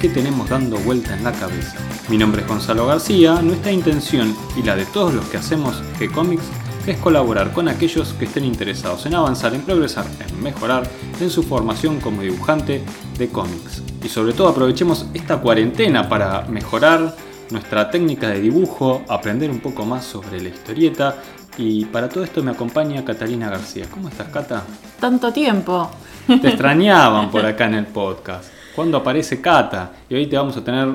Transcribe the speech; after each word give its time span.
que 0.00 0.08
tenemos 0.08 0.48
dando 0.48 0.76
vuelta 0.78 1.16
en 1.16 1.24
la 1.24 1.32
cabeza. 1.32 1.76
Mi 2.08 2.18
nombre 2.18 2.42
es 2.42 2.48
Gonzalo 2.48 2.86
García, 2.86 3.40
nuestra 3.42 3.72
intención 3.72 4.36
y 4.56 4.62
la 4.62 4.76
de 4.76 4.84
todos 4.86 5.14
los 5.14 5.24
que 5.26 5.38
hacemos 5.38 5.82
G-Comics 5.98 6.44
es 6.86 6.98
colaborar 6.98 7.52
con 7.52 7.68
aquellos 7.68 8.12
que 8.14 8.26
estén 8.26 8.44
interesados 8.44 9.06
en 9.06 9.14
avanzar, 9.14 9.54
en 9.54 9.62
progresar, 9.62 10.06
en 10.28 10.42
mejorar 10.42 10.88
en 11.20 11.30
su 11.30 11.42
formación 11.42 12.00
como 12.00 12.22
dibujante 12.22 12.82
de 13.18 13.28
cómics. 13.28 13.82
Y 14.04 14.08
sobre 14.08 14.32
todo 14.32 14.48
aprovechemos 14.48 15.06
esta 15.14 15.38
cuarentena 15.38 16.08
para 16.08 16.42
mejorar 16.42 17.16
nuestra 17.50 17.90
técnica 17.90 18.28
de 18.28 18.40
dibujo, 18.40 19.02
aprender 19.08 19.50
un 19.50 19.60
poco 19.60 19.84
más 19.84 20.04
sobre 20.04 20.40
la 20.40 20.48
historieta. 20.48 21.16
Y 21.58 21.86
para 21.86 22.08
todo 22.08 22.22
esto 22.22 22.42
me 22.42 22.50
acompaña 22.50 23.04
Catalina 23.04 23.48
García. 23.48 23.86
¿Cómo 23.90 24.08
estás, 24.08 24.28
Cata? 24.28 24.62
Tanto 25.00 25.32
tiempo. 25.32 25.90
Te 26.26 26.48
extrañaban 26.48 27.30
por 27.30 27.44
acá 27.46 27.66
en 27.66 27.74
el 27.74 27.86
podcast. 27.86 28.55
¿Cuándo 28.76 28.98
aparece 28.98 29.40
Cata? 29.40 29.90
Y 30.10 30.16
hoy 30.16 30.26
te 30.26 30.36
vamos 30.36 30.54
a 30.58 30.62
tener 30.62 30.86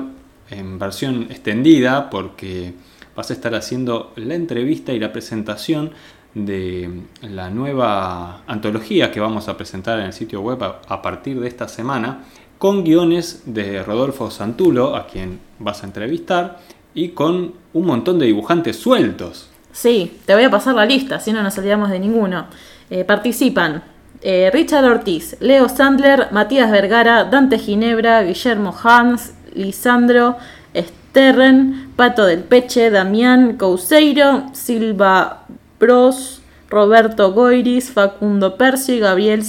en 0.50 0.78
versión 0.78 1.26
extendida 1.30 2.10
porque 2.10 2.74
vas 3.16 3.28
a 3.30 3.32
estar 3.32 3.56
haciendo 3.56 4.12
la 4.14 4.36
entrevista 4.36 4.92
y 4.92 5.00
la 5.00 5.12
presentación 5.12 5.90
de 6.32 7.02
la 7.22 7.50
nueva 7.50 8.44
antología 8.46 9.10
que 9.10 9.18
vamos 9.18 9.48
a 9.48 9.56
presentar 9.56 9.98
en 9.98 10.06
el 10.06 10.12
sitio 10.12 10.42
web 10.42 10.62
a, 10.62 11.02
partir 11.02 11.40
de 11.40 11.48
esta 11.48 11.66
semana, 11.66 12.22
con 12.56 12.84
guiones 12.84 13.42
de 13.46 13.82
Rodolfo 13.82 14.30
Santulo, 14.30 14.94
a 14.94 15.08
quien 15.08 15.40
vas 15.58 15.82
a 15.82 15.86
entrevistar, 15.86 16.60
y 16.94 17.08
con 17.08 17.52
un 17.72 17.84
montón 17.84 18.20
de 18.20 18.26
dibujantes 18.26 18.76
sueltos. 18.76 19.50
Sí, 19.72 20.20
te 20.24 20.36
voy 20.36 20.44
a 20.44 20.50
pasar 20.50 20.76
la 20.76 20.86
lista, 20.86 21.18
si 21.18 21.32
no 21.32 21.42
nos 21.42 21.58
olvidamos 21.58 21.90
de 21.90 21.98
ninguno. 21.98 22.46
Eh, 22.90 23.02
participan 23.02 23.82
eh, 24.22 24.50
Richard 24.52 24.84
Ortiz, 24.84 25.36
Leo 25.40 25.68
Sandler, 25.68 26.28
Matías 26.30 26.70
Vergara, 26.70 27.24
Dante 27.24 27.58
Ginebra, 27.58 28.22
Guillermo 28.22 28.74
Hans, 28.82 29.34
Lisandro 29.54 30.36
Sterren, 30.74 31.90
Pato 31.94 32.24
del 32.24 32.40
Peche, 32.40 32.90
Damián 32.90 33.58
Couseiro, 33.58 34.44
Silva 34.54 35.46
Bros, 35.78 36.40
Roberto 36.70 37.32
Goiris, 37.32 37.90
Facundo 37.90 38.56
Percio 38.56 38.94
y 38.94 38.98
Gabriel 38.98 39.44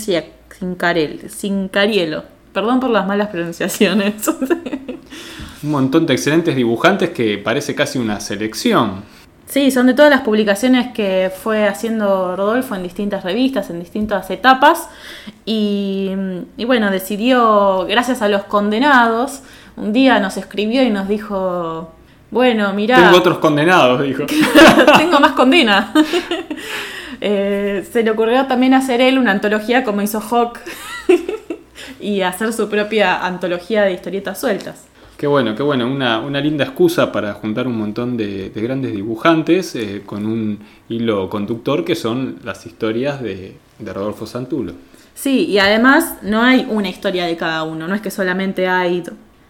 Cincarielo. 1.29 2.25
Perdón 2.51 2.81
por 2.81 2.89
las 2.89 3.07
malas 3.07 3.29
pronunciaciones. 3.29 4.27
Un 5.63 5.71
montón 5.71 6.05
de 6.05 6.13
excelentes 6.13 6.55
dibujantes 6.55 7.11
que 7.11 7.37
parece 7.37 7.75
casi 7.75 7.97
una 7.97 8.19
selección. 8.19 9.03
Sí, 9.45 9.71
son 9.71 9.87
de 9.87 9.93
todas 9.93 10.09
las 10.09 10.21
publicaciones 10.21 10.93
que 10.93 11.31
fue 11.43 11.67
haciendo 11.67 12.35
Rodolfo 12.35 12.75
en 12.75 12.83
distintas 12.83 13.23
revistas, 13.23 13.69
en 13.69 13.79
distintas 13.79 14.29
etapas. 14.29 14.89
Y, 15.45 16.11
bueno, 16.65 16.89
decidió, 16.89 17.85
gracias 17.87 18.21
a 18.21 18.29
los 18.29 18.45
condenados, 18.45 19.41
un 19.75 19.93
día 19.93 20.19
nos 20.19 20.37
escribió 20.37 20.81
y 20.83 20.89
nos 20.89 21.07
dijo, 21.07 21.91
bueno, 22.31 22.73
mira... 22.73 22.95
Tengo 22.95 23.17
otros 23.17 23.37
condenados, 23.39 24.01
dijo. 24.01 24.23
Tengo 24.97 25.19
más 25.19 25.33
condena. 25.33 25.93
Eh, 27.25 27.87
se 27.89 28.03
le 28.03 28.11
ocurrió 28.11 28.47
también 28.47 28.73
hacer 28.73 28.99
él 28.99 29.17
una 29.17 29.31
antología 29.31 29.85
como 29.85 30.01
hizo 30.01 30.19
Hawk 30.19 30.59
y 32.01 32.19
hacer 32.19 32.51
su 32.51 32.67
propia 32.67 33.25
antología 33.25 33.83
de 33.83 33.93
historietas 33.93 34.41
sueltas. 34.41 34.87
Qué 35.23 35.27
bueno, 35.27 35.55
qué 35.55 35.63
bueno. 35.63 35.87
Una, 35.87 36.41
linda 36.41 36.65
excusa 36.65 37.13
para 37.13 37.33
juntar 37.35 37.65
un 37.65 37.77
montón 37.77 38.17
de, 38.17 38.51
grandes 38.53 38.91
dibujantes 38.91 39.73
eh, 39.73 40.03
con 40.05 40.25
un 40.25 40.59
hilo 40.89 41.29
conductor 41.29 41.85
que 41.85 41.95
son 41.95 42.39
las 42.43 42.65
historias 42.65 43.21
de, 43.21 43.55
Rodolfo 43.79 44.27
Santulo. 44.27 44.73
Sí, 45.15 45.45
y 45.45 45.59
además 45.59 46.17
no 46.23 46.41
hay 46.41 46.67
una 46.69 46.89
historia 46.89 47.25
de 47.25 47.37
cada 47.37 47.63
uno, 47.63 47.87
no 47.87 47.95
es 47.95 48.01
que 48.01 48.11
solamente 48.11 48.67
hay 48.67 49.01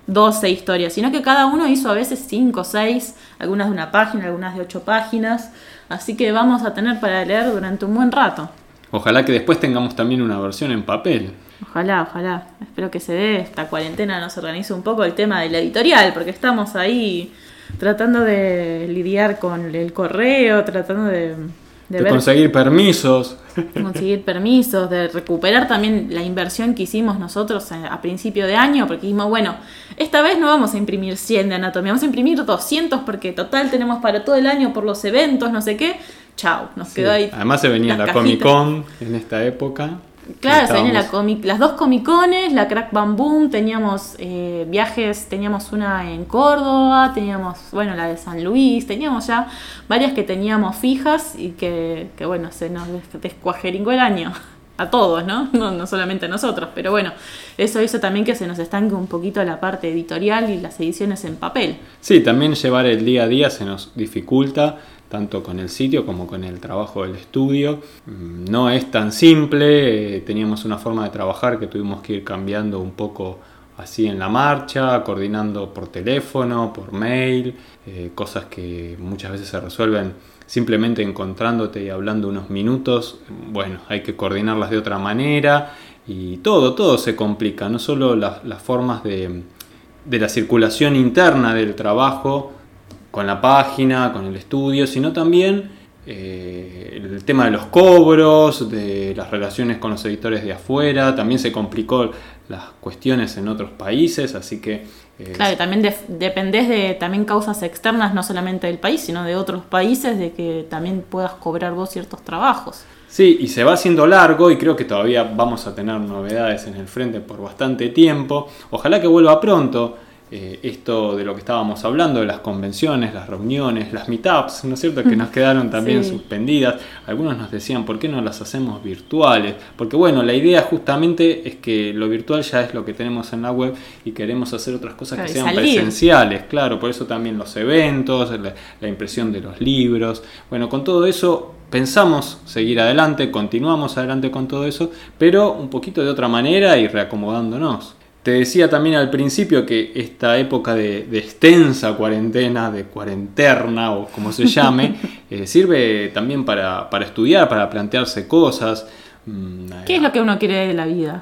12 0.05 0.47
historias, 0.51 0.93
sino 0.93 1.11
que 1.11 1.23
cada 1.23 1.47
uno 1.47 1.67
hizo 1.67 1.89
a 1.89 1.95
veces 1.95 2.23
5 2.27 2.63
6, 2.63 3.15
algunas 3.39 3.65
de 3.65 3.73
una 3.73 3.89
página, 3.89 4.25
algunas 4.25 4.53
de 4.53 4.61
8 4.61 4.83
páginas, 4.83 5.53
así 5.89 6.15
que 6.15 6.31
vamos 6.31 6.61
a 6.61 6.75
tener 6.75 6.99
para 6.99 7.25
leer 7.25 7.51
durante 7.51 7.85
un 7.85 7.95
buen 7.95 8.11
rato. 8.11 8.47
Ojalá 8.91 9.25
que 9.25 9.31
después 9.31 9.59
tengamos 9.59 9.95
también 9.95 10.21
una 10.21 10.39
versión 10.39 10.71
en 10.71 10.83
papel. 10.83 11.31
Ojalá, 11.69 12.07
ojalá. 12.09 12.47
Espero 12.61 12.91
que 12.91 12.99
se 12.99 13.13
dé 13.13 13.39
esta 13.39 13.67
cuarentena, 13.67 14.19
nos 14.19 14.37
organice 14.37 14.73
un 14.73 14.83
poco 14.83 15.03
el 15.03 15.13
tema 15.13 15.41
de 15.41 15.49
la 15.49 15.59
editorial, 15.59 16.13
porque 16.13 16.29
estamos 16.29 16.75
ahí 16.75 17.31
tratando 17.77 18.21
de 18.21 18.87
lidiar 18.89 19.39
con 19.39 19.73
el 19.73 19.93
correo, 19.93 20.63
tratando 20.63 21.05
de... 21.05 21.35
De, 21.89 22.07
conseguir 22.07 22.51
permisos. 22.51 23.37
Conseguir 23.73 24.23
permisos, 24.23 24.89
de 24.89 25.09
recuperar 25.09 25.67
también 25.67 26.07
la 26.09 26.23
inversión 26.23 26.73
que 26.73 26.83
hicimos 26.83 27.19
nosotros 27.19 27.71
a 27.71 28.01
principio 28.01 28.47
de 28.47 28.55
año, 28.55 28.87
porque 28.87 29.01
dijimos, 29.01 29.29
bueno, 29.29 29.55
esta 29.97 30.23
vez 30.23 30.39
no 30.39 30.47
vamos 30.47 30.73
a 30.73 30.77
imprimir 30.77 31.17
100 31.17 31.49
de 31.49 31.55
anatomía, 31.55 31.91
vamos 31.91 32.01
a 32.01 32.07
imprimir 32.07 32.43
200 32.43 33.01
porque 33.01 33.31
total 33.31 33.69
tenemos 33.69 34.01
para 34.01 34.23
todo 34.23 34.35
el 34.35 34.47
año 34.47 34.73
por 34.73 34.85
los 34.85 35.05
eventos, 35.05 35.51
no 35.51 35.61
sé 35.61 35.77
qué. 35.77 35.97
Chao, 36.35 36.69
nos 36.75 36.93
quedó 36.93 37.11
ahí. 37.11 37.29
Además 37.31 37.61
se 37.61 37.67
venía 37.67 37.95
la 37.95 38.11
Comic 38.11 38.41
Con 38.41 38.85
en 38.99 39.13
esta 39.13 39.43
época. 39.43 39.99
Claro, 40.39 40.67
se 40.67 40.93
la 40.93 41.07
las 41.43 41.59
dos 41.59 41.71
comicones, 41.73 42.53
la 42.53 42.67
Crack 42.67 42.91
Bam 42.91 43.15
Boom, 43.15 43.49
teníamos 43.49 44.15
eh, 44.19 44.65
viajes, 44.69 45.27
teníamos 45.27 45.71
una 45.71 46.11
en 46.11 46.25
Córdoba, 46.25 47.11
teníamos, 47.13 47.57
bueno, 47.71 47.95
la 47.95 48.07
de 48.07 48.17
San 48.17 48.43
Luis, 48.43 48.87
teníamos 48.87 49.27
ya 49.27 49.47
varias 49.87 50.13
que 50.13 50.23
teníamos 50.23 50.77
fijas 50.77 51.35
y 51.37 51.49
que, 51.51 52.09
que 52.17 52.25
bueno, 52.25 52.51
se 52.51 52.69
nos 52.69 52.87
descuajeringó 53.21 53.91
el 53.91 53.99
año. 53.99 54.33
A 54.75 54.89
todos, 54.89 55.23
¿no? 55.23 55.49
¿no? 55.53 55.69
No 55.69 55.85
solamente 55.85 56.25
a 56.25 56.29
nosotros, 56.29 56.69
pero 56.73 56.89
bueno, 56.89 57.11
eso 57.59 57.79
hizo 57.79 57.99
también 57.99 58.25
que 58.25 58.33
se 58.33 58.47
nos 58.47 58.57
estanque 58.57 58.95
un 58.95 59.05
poquito 59.05 59.43
la 59.43 59.59
parte 59.59 59.91
editorial 59.91 60.49
y 60.49 60.59
las 60.59 60.79
ediciones 60.79 61.23
en 61.25 61.35
papel. 61.35 61.77
Sí, 62.01 62.21
también 62.21 62.55
llevar 62.55 62.87
el 62.87 63.05
día 63.05 63.25
a 63.25 63.27
día 63.27 63.51
se 63.51 63.65
nos 63.65 63.91
dificulta 63.93 64.79
tanto 65.13 65.43
con 65.43 65.59
el 65.59 65.69
sitio 65.69 66.07
como 66.07 66.25
con 66.25 66.43
el 66.43 66.59
trabajo 66.59 67.03
del 67.03 67.15
estudio. 67.15 67.79
Mm, 68.07 68.45
no 68.49 68.71
es 68.71 68.89
tan 68.89 69.11
simple, 69.11 70.17
eh, 70.17 70.21
teníamos 70.21 70.65
una 70.65 70.79
forma 70.79 71.03
de 71.03 71.11
trabajar 71.11 71.59
que 71.59 71.67
tuvimos 71.67 72.01
que 72.01 72.13
ir 72.13 72.23
cambiando 72.23 72.79
un 72.79 72.93
poco 72.93 73.37
así 73.77 74.07
en 74.07 74.17
la 74.17 74.27
marcha, 74.27 75.03
coordinando 75.03 75.71
por 75.71 75.89
teléfono, 75.89 76.73
por 76.73 76.93
mail, 76.93 77.55
eh, 77.85 78.09
cosas 78.15 78.45
que 78.45 78.97
muchas 78.99 79.33
veces 79.33 79.49
se 79.49 79.59
resuelven 79.59 80.13
simplemente 80.47 81.03
encontrándote 81.03 81.83
y 81.83 81.89
hablando 81.89 82.27
unos 82.27 82.49
minutos. 82.49 83.19
Bueno, 83.51 83.81
hay 83.89 84.01
que 84.01 84.15
coordinarlas 84.15 84.71
de 84.71 84.79
otra 84.79 84.97
manera 84.97 85.75
y 86.07 86.37
todo, 86.37 86.73
todo 86.73 86.97
se 86.97 87.15
complica, 87.15 87.69
no 87.69 87.77
solo 87.77 88.15
las, 88.15 88.41
formas 88.63 89.03
de, 89.03 89.43
de 90.05 90.19
la 90.19 90.27
circulación 90.27 90.95
interna 90.95 91.53
del 91.53 91.75
trabajo, 91.75 92.51
con 93.13 93.27
la 93.27 93.39
página, 93.39 94.11
con 94.11 94.25
el 94.25 94.35
estudio, 94.35 94.87
sino 94.87 95.13
también 95.13 95.69
eh, 96.07 96.99
el 96.99 97.23
tema 97.23 97.45
de 97.45 97.51
los 97.51 97.65
cobros, 97.67 98.71
de 98.71 99.13
las 99.15 99.29
relaciones 99.29 99.77
con 99.77 99.91
los 99.91 100.03
editores 100.05 100.43
de 100.43 100.51
afuera, 100.51 101.15
también 101.15 101.37
se 101.37 101.51
complicó 101.51 102.09
las 102.49 102.63
cuestiones 102.79 103.37
en 103.37 103.49
otros 103.49 103.69
países, 103.69 104.33
así 104.33 104.59
que... 104.59 104.87
Eh, 105.19 105.33
claro, 105.35 105.55
también 105.57 105.87
dependés 106.07 106.67
de 106.67 106.95
también 106.95 107.23
causas 107.23 107.61
externas, 107.61 108.15
no 108.15 108.23
solamente 108.23 108.65
del 108.65 108.79
país, 108.79 109.01
sino 109.01 109.23
de 109.23 109.35
otros 109.35 109.63
países, 109.63 110.17
de 110.17 110.31
que 110.31 110.65
también 110.67 111.05
puedas 111.07 111.33
cobrar 111.33 111.73
vos 111.73 111.91
ciertos 111.91 112.23
trabajos. 112.23 112.83
Sí, 113.07 113.37
y 113.41 113.47
se 113.47 113.63
va 113.63 113.73
haciendo 113.73 114.07
largo 114.07 114.49
y 114.49 114.57
creo 114.57 114.75
que 114.75 114.85
todavía 114.85 115.21
vamos 115.21 115.67
a 115.67 115.75
tener 115.75 115.99
novedades 115.99 116.65
en 116.65 116.77
el 116.77 116.87
frente 116.87 117.19
por 117.19 117.39
bastante 117.39 117.89
tiempo. 117.89 118.47
Ojalá 118.71 118.99
que 118.99 119.05
vuelva 119.05 119.39
pronto. 119.39 119.99
Eh, 120.35 120.59
esto 120.63 121.15
de 121.15 121.23
lo 121.23 121.35
que 121.35 121.41
estábamos 121.41 121.85
hablando, 121.85 122.21
de 122.21 122.25
las 122.25 122.39
convenciones, 122.39 123.13
las 123.13 123.29
reuniones, 123.29 123.93
las 123.93 124.09
meetups, 124.09 124.63
¿no 124.63 124.73
es 124.73 124.79
cierto? 124.79 125.03
Que 125.03 125.15
nos 125.15 125.29
quedaron 125.29 125.69
también 125.69 126.03
suspendidas. 126.03 126.81
Algunos 127.05 127.37
nos 127.37 127.51
decían, 127.51 127.85
¿por 127.85 127.99
qué 127.99 128.09
no 128.09 128.19
las 128.19 128.41
hacemos 128.41 128.83
virtuales? 128.83 129.53
Porque 129.75 129.95
bueno, 129.95 130.23
la 130.23 130.33
idea 130.33 130.63
justamente 130.63 131.47
es 131.47 131.57
que 131.57 131.93
lo 131.93 132.09
virtual 132.09 132.41
ya 132.41 132.61
es 132.61 132.73
lo 132.73 132.83
que 132.83 132.95
tenemos 132.95 133.31
en 133.31 133.43
la 133.43 133.51
web 133.51 133.75
y 134.05 134.11
queremos 134.13 134.51
hacer 134.53 134.73
otras 134.73 134.95
cosas 134.95 135.19
que 135.19 135.27
sean 135.27 135.53
presenciales, 135.53 136.45
claro, 136.49 136.79
por 136.79 136.89
eso 136.89 137.05
también 137.05 137.37
los 137.37 137.55
eventos, 137.55 138.31
la 138.81 138.87
impresión 138.87 139.31
de 139.31 139.39
los 139.39 139.61
libros. 139.61 140.23
Bueno, 140.49 140.67
con 140.67 140.83
todo 140.83 141.05
eso 141.05 141.53
pensamos 141.69 142.39
seguir 142.45 142.79
adelante, 142.79 143.29
continuamos 143.29 143.99
adelante 143.99 144.31
con 144.31 144.47
todo 144.47 144.65
eso, 144.65 144.89
pero 145.19 145.53
un 145.53 145.69
poquito 145.69 146.03
de 146.03 146.09
otra 146.09 146.27
manera 146.27 146.75
y 146.79 146.87
reacomodándonos. 146.87 147.97
Te 148.23 148.31
decía 148.31 148.69
también 148.69 148.95
al 148.95 149.09
principio 149.09 149.65
que 149.65 149.91
esta 149.95 150.37
época 150.37 150.73
de, 150.73 150.99
extensa 151.11 151.93
cuarentena, 151.93 152.71
de 152.71 152.85
cuarentena 152.85 153.91
o 153.91 154.07
como 154.07 154.31
se 154.31 154.45
llame, 154.45 154.95
eh, 155.29 155.45
sirve 155.45 156.07
también 156.13 156.45
para, 156.45 156.89
para 156.89 157.03
estudiar, 157.03 157.49
para 157.49 157.69
plantearse 157.69 158.25
cosas. 158.25 158.87
Mm, 159.25 159.67
¿Qué 159.85 159.97
es 159.97 160.01
lo 160.01 160.13
que 160.13 160.21
uno 160.21 160.39
quiere 160.39 160.67
de 160.67 160.73
la 160.73 160.85
vida? 160.85 161.21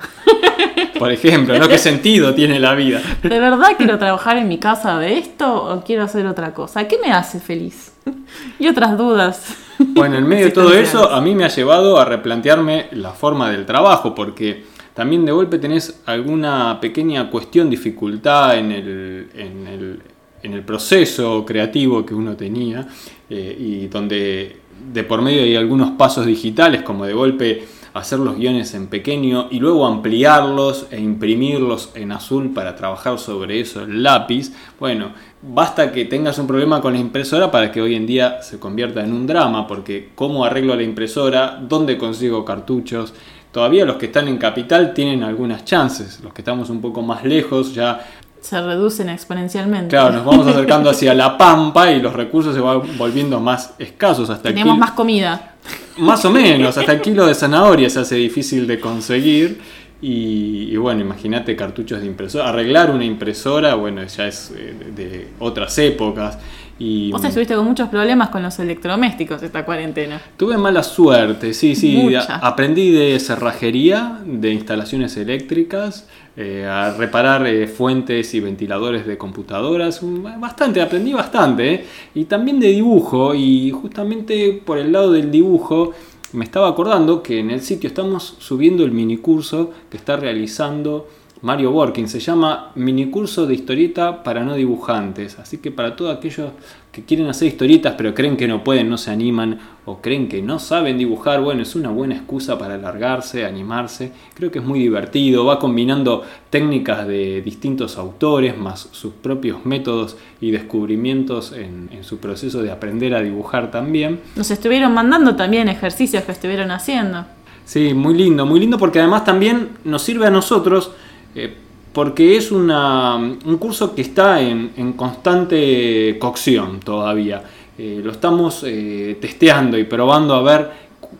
Por 0.99 1.11
ejemplo, 1.11 1.57
¿no? 1.57 1.67
¿Qué 1.67 1.79
sentido 1.79 2.35
tiene 2.35 2.59
la 2.59 2.75
vida? 2.75 3.01
¿De 3.23 3.39
verdad 3.39 3.69
quiero 3.77 3.97
trabajar 3.97 4.37
en 4.37 4.47
mi 4.47 4.59
casa 4.59 4.99
de 4.99 5.17
esto 5.17 5.51
o 5.55 5.83
quiero 5.83 6.03
hacer 6.03 6.27
otra 6.27 6.53
cosa? 6.53 6.87
¿Qué 6.87 6.99
me 7.03 7.11
hace 7.11 7.39
feliz? 7.39 7.93
Y 8.59 8.67
otras 8.67 8.95
dudas. 8.95 9.55
Bueno, 9.79 10.17
en 10.17 10.27
medio 10.27 10.45
de 10.45 10.51
todo 10.51 10.73
eso, 10.73 11.11
a 11.11 11.19
mí 11.21 11.33
me 11.33 11.45
ha 11.45 11.47
llevado 11.47 11.99
a 11.99 12.05
replantearme 12.05 12.87
la 12.91 13.11
forma 13.11 13.49
del 13.49 13.65
trabajo, 13.65 14.13
porque 14.13 14.65
también 14.93 15.25
de 15.25 15.31
golpe 15.31 15.57
tenés 15.57 16.01
alguna 16.05 16.79
pequeña 16.79 17.29
cuestión, 17.29 17.69
dificultad 17.69 18.57
en 18.57 18.71
el, 18.71 19.29
en 19.35 19.67
el, 19.67 20.01
en 20.43 20.53
el 20.53 20.63
proceso 20.63 21.45
creativo 21.45 22.05
que 22.05 22.13
uno 22.13 22.35
tenía, 22.35 22.87
eh, 23.29 23.55
y 23.59 23.87
donde 23.87 24.57
de 24.93 25.03
por 25.03 25.21
medio 25.21 25.43
hay 25.43 25.55
algunos 25.55 25.91
pasos 25.91 26.25
digitales, 26.25 26.81
como 26.81 27.05
de 27.05 27.13
golpe 27.13 27.63
hacer 27.93 28.19
los 28.19 28.37
guiones 28.37 28.73
en 28.73 28.87
pequeño 28.87 29.47
y 29.51 29.59
luego 29.59 29.85
ampliarlos 29.85 30.87
e 30.91 30.99
imprimirlos 30.99 31.91
en 31.95 32.11
azul 32.11 32.53
para 32.53 32.75
trabajar 32.75 33.19
sobre 33.19 33.59
eso 33.59 33.81
el 33.81 34.03
lápiz. 34.03 34.53
Bueno, 34.79 35.11
basta 35.41 35.91
que 35.91 36.05
tengas 36.05 36.39
un 36.39 36.47
problema 36.47 36.81
con 36.81 36.93
la 36.93 36.99
impresora 36.99 37.51
para 37.51 37.71
que 37.71 37.81
hoy 37.81 37.95
en 37.95 38.07
día 38.07 38.41
se 38.41 38.59
convierta 38.59 39.03
en 39.03 39.11
un 39.11 39.27
drama, 39.27 39.67
porque 39.67 40.09
cómo 40.15 40.45
arreglo 40.45 40.75
la 40.75 40.83
impresora, 40.83 41.61
dónde 41.61 41.97
consigo 41.97 42.45
cartuchos. 42.45 43.13
Todavía 43.51 43.85
los 43.85 43.97
que 43.97 44.05
están 44.07 44.27
en 44.27 44.37
capital 44.37 44.93
tienen 44.93 45.23
algunas 45.23 45.65
chances, 45.65 46.21
los 46.23 46.33
que 46.33 46.41
estamos 46.41 46.69
un 46.69 46.79
poco 46.79 47.01
más 47.01 47.25
lejos 47.25 47.73
ya 47.73 48.05
se 48.41 48.59
reducen 48.59 49.07
exponencialmente. 49.09 49.89
Claro, 49.89 50.13
nos 50.13 50.25
vamos 50.25 50.47
acercando 50.47 50.89
hacia 50.89 51.13
la 51.13 51.37
pampa 51.37 51.91
y 51.91 52.01
los 52.01 52.13
recursos 52.13 52.55
se 52.55 52.59
van 52.59 52.81
volviendo 52.97 53.39
más 53.39 53.75
escasos. 53.77 54.29
Hasta 54.29 54.49
Tenemos 54.49 54.77
más 54.77 54.91
comida. 54.91 55.55
Más 55.97 56.25
o 56.25 56.31
menos, 56.31 56.75
hasta 56.77 56.93
el 56.93 57.01
kilo 57.01 57.27
de 57.27 57.35
zanahoria 57.35 57.89
se 57.89 57.99
hace 57.99 58.15
difícil 58.15 58.65
de 58.65 58.79
conseguir. 58.79 59.61
Y, 60.03 60.75
bueno, 60.77 61.01
imagínate 61.01 61.55
cartuchos 61.55 62.01
de 62.01 62.07
impresora. 62.07 62.49
Arreglar 62.49 62.89
una 62.89 63.05
impresora, 63.05 63.75
bueno, 63.75 64.03
ya 64.03 64.25
es 64.25 64.51
eh, 64.57 64.75
de 64.95 65.27
otras 65.37 65.77
épocas. 65.77 66.39
Y, 66.83 67.11
Vos 67.11 67.23
estuviste 67.23 67.53
con 67.53 67.65
muchos 67.65 67.89
problemas 67.89 68.29
con 68.29 68.41
los 68.41 68.57
electrodomésticos 68.57 69.43
esta 69.43 69.63
cuarentena. 69.63 70.19
Tuve 70.35 70.57
mala 70.57 70.81
suerte, 70.81 71.53
sí, 71.53 71.75
sí. 71.75 72.11
Aprendí 72.41 72.89
de 72.91 73.19
cerrajería, 73.19 74.19
de 74.25 74.51
instalaciones 74.51 75.15
eléctricas, 75.15 76.07
eh, 76.35 76.65
a 76.65 76.91
reparar 76.97 77.45
eh, 77.45 77.67
fuentes 77.67 78.33
y 78.33 78.39
ventiladores 78.39 79.05
de 79.05 79.15
computadoras. 79.15 79.99
Bastante, 80.39 80.81
aprendí 80.81 81.13
bastante. 81.13 81.73
Eh. 81.73 81.85
Y 82.15 82.25
también 82.25 82.59
de 82.59 82.69
dibujo. 82.69 83.35
Y 83.35 83.69
justamente 83.69 84.59
por 84.65 84.79
el 84.79 84.91
lado 84.91 85.11
del 85.11 85.29
dibujo 85.29 85.91
me 86.33 86.45
estaba 86.45 86.67
acordando 86.67 87.21
que 87.21 87.39
en 87.39 87.51
el 87.51 87.61
sitio 87.61 87.89
estamos 87.89 88.37
subiendo 88.39 88.83
el 88.83 88.91
minicurso 88.91 89.71
que 89.91 89.97
está 89.97 90.17
realizando 90.17 91.07
Mario 91.41 91.71
Borkin. 91.71 92.07
Se 92.07 92.19
llama 92.19 92.71
Minicurso 92.75 93.47
de 93.47 93.55
historieta 93.55 94.23
para 94.23 94.43
no 94.43 94.55
dibujantes. 94.55 95.39
Así 95.39 95.57
que 95.57 95.71
para 95.71 95.95
todos 95.95 96.15
aquellos 96.15 96.51
que 96.91 97.03
quieren 97.03 97.27
hacer 97.27 97.47
historietas 97.47 97.95
pero 97.97 98.13
creen 98.13 98.37
que 98.37 98.47
no 98.47 98.63
pueden, 98.63 98.89
no 98.89 98.97
se 98.97 99.11
animan 99.11 99.59
o 99.85 100.01
creen 100.01 100.27
que 100.27 100.41
no 100.41 100.59
saben 100.59 100.97
dibujar, 100.97 101.41
bueno, 101.41 101.63
es 101.63 101.75
una 101.75 101.89
buena 101.89 102.15
excusa 102.15 102.57
para 102.57 102.75
alargarse, 102.75 103.45
animarse. 103.45 104.11
Creo 104.35 104.51
que 104.51 104.59
es 104.59 104.65
muy 104.65 104.79
divertido, 104.79 105.45
va 105.45 105.57
combinando 105.57 106.23
técnicas 106.49 107.07
de 107.07 107.41
distintos 107.41 107.97
autores 107.97 108.57
más 108.57 108.89
sus 108.91 109.13
propios 109.13 109.65
métodos 109.65 110.17
y 110.39 110.51
descubrimientos 110.51 111.53
en, 111.53 111.89
en 111.91 112.03
su 112.03 112.19
proceso 112.19 112.61
de 112.61 112.71
aprender 112.71 113.15
a 113.15 113.21
dibujar 113.21 113.71
también. 113.71 114.19
Nos 114.35 114.51
estuvieron 114.51 114.93
mandando 114.93 115.35
también 115.35 115.69
ejercicios 115.69 116.23
que 116.23 116.33
estuvieron 116.33 116.71
haciendo. 116.71 117.25
Sí, 117.65 117.93
muy 117.93 118.15
lindo, 118.15 118.45
muy 118.45 118.59
lindo 118.59 118.77
porque 118.77 118.99
además 118.99 119.23
también 119.23 119.69
nos 119.85 120.01
sirve 120.01 120.27
a 120.27 120.31
nosotros 120.31 120.91
eh, 121.35 121.53
porque 121.93 122.37
es 122.37 122.51
un 122.51 123.57
curso 123.59 123.93
que 123.93 124.01
está 124.01 124.41
en, 124.41 124.93
constante 124.93 126.17
cocción 126.19 126.79
todavía. 126.79 127.43
Eh, 127.77 128.01
lo 128.03 128.11
estamos 128.11 128.63
eh, 128.65 129.17
testeando 129.19 129.77
y 129.77 129.83
probando 129.83 130.35
a 130.35 130.41
ver 130.41 130.71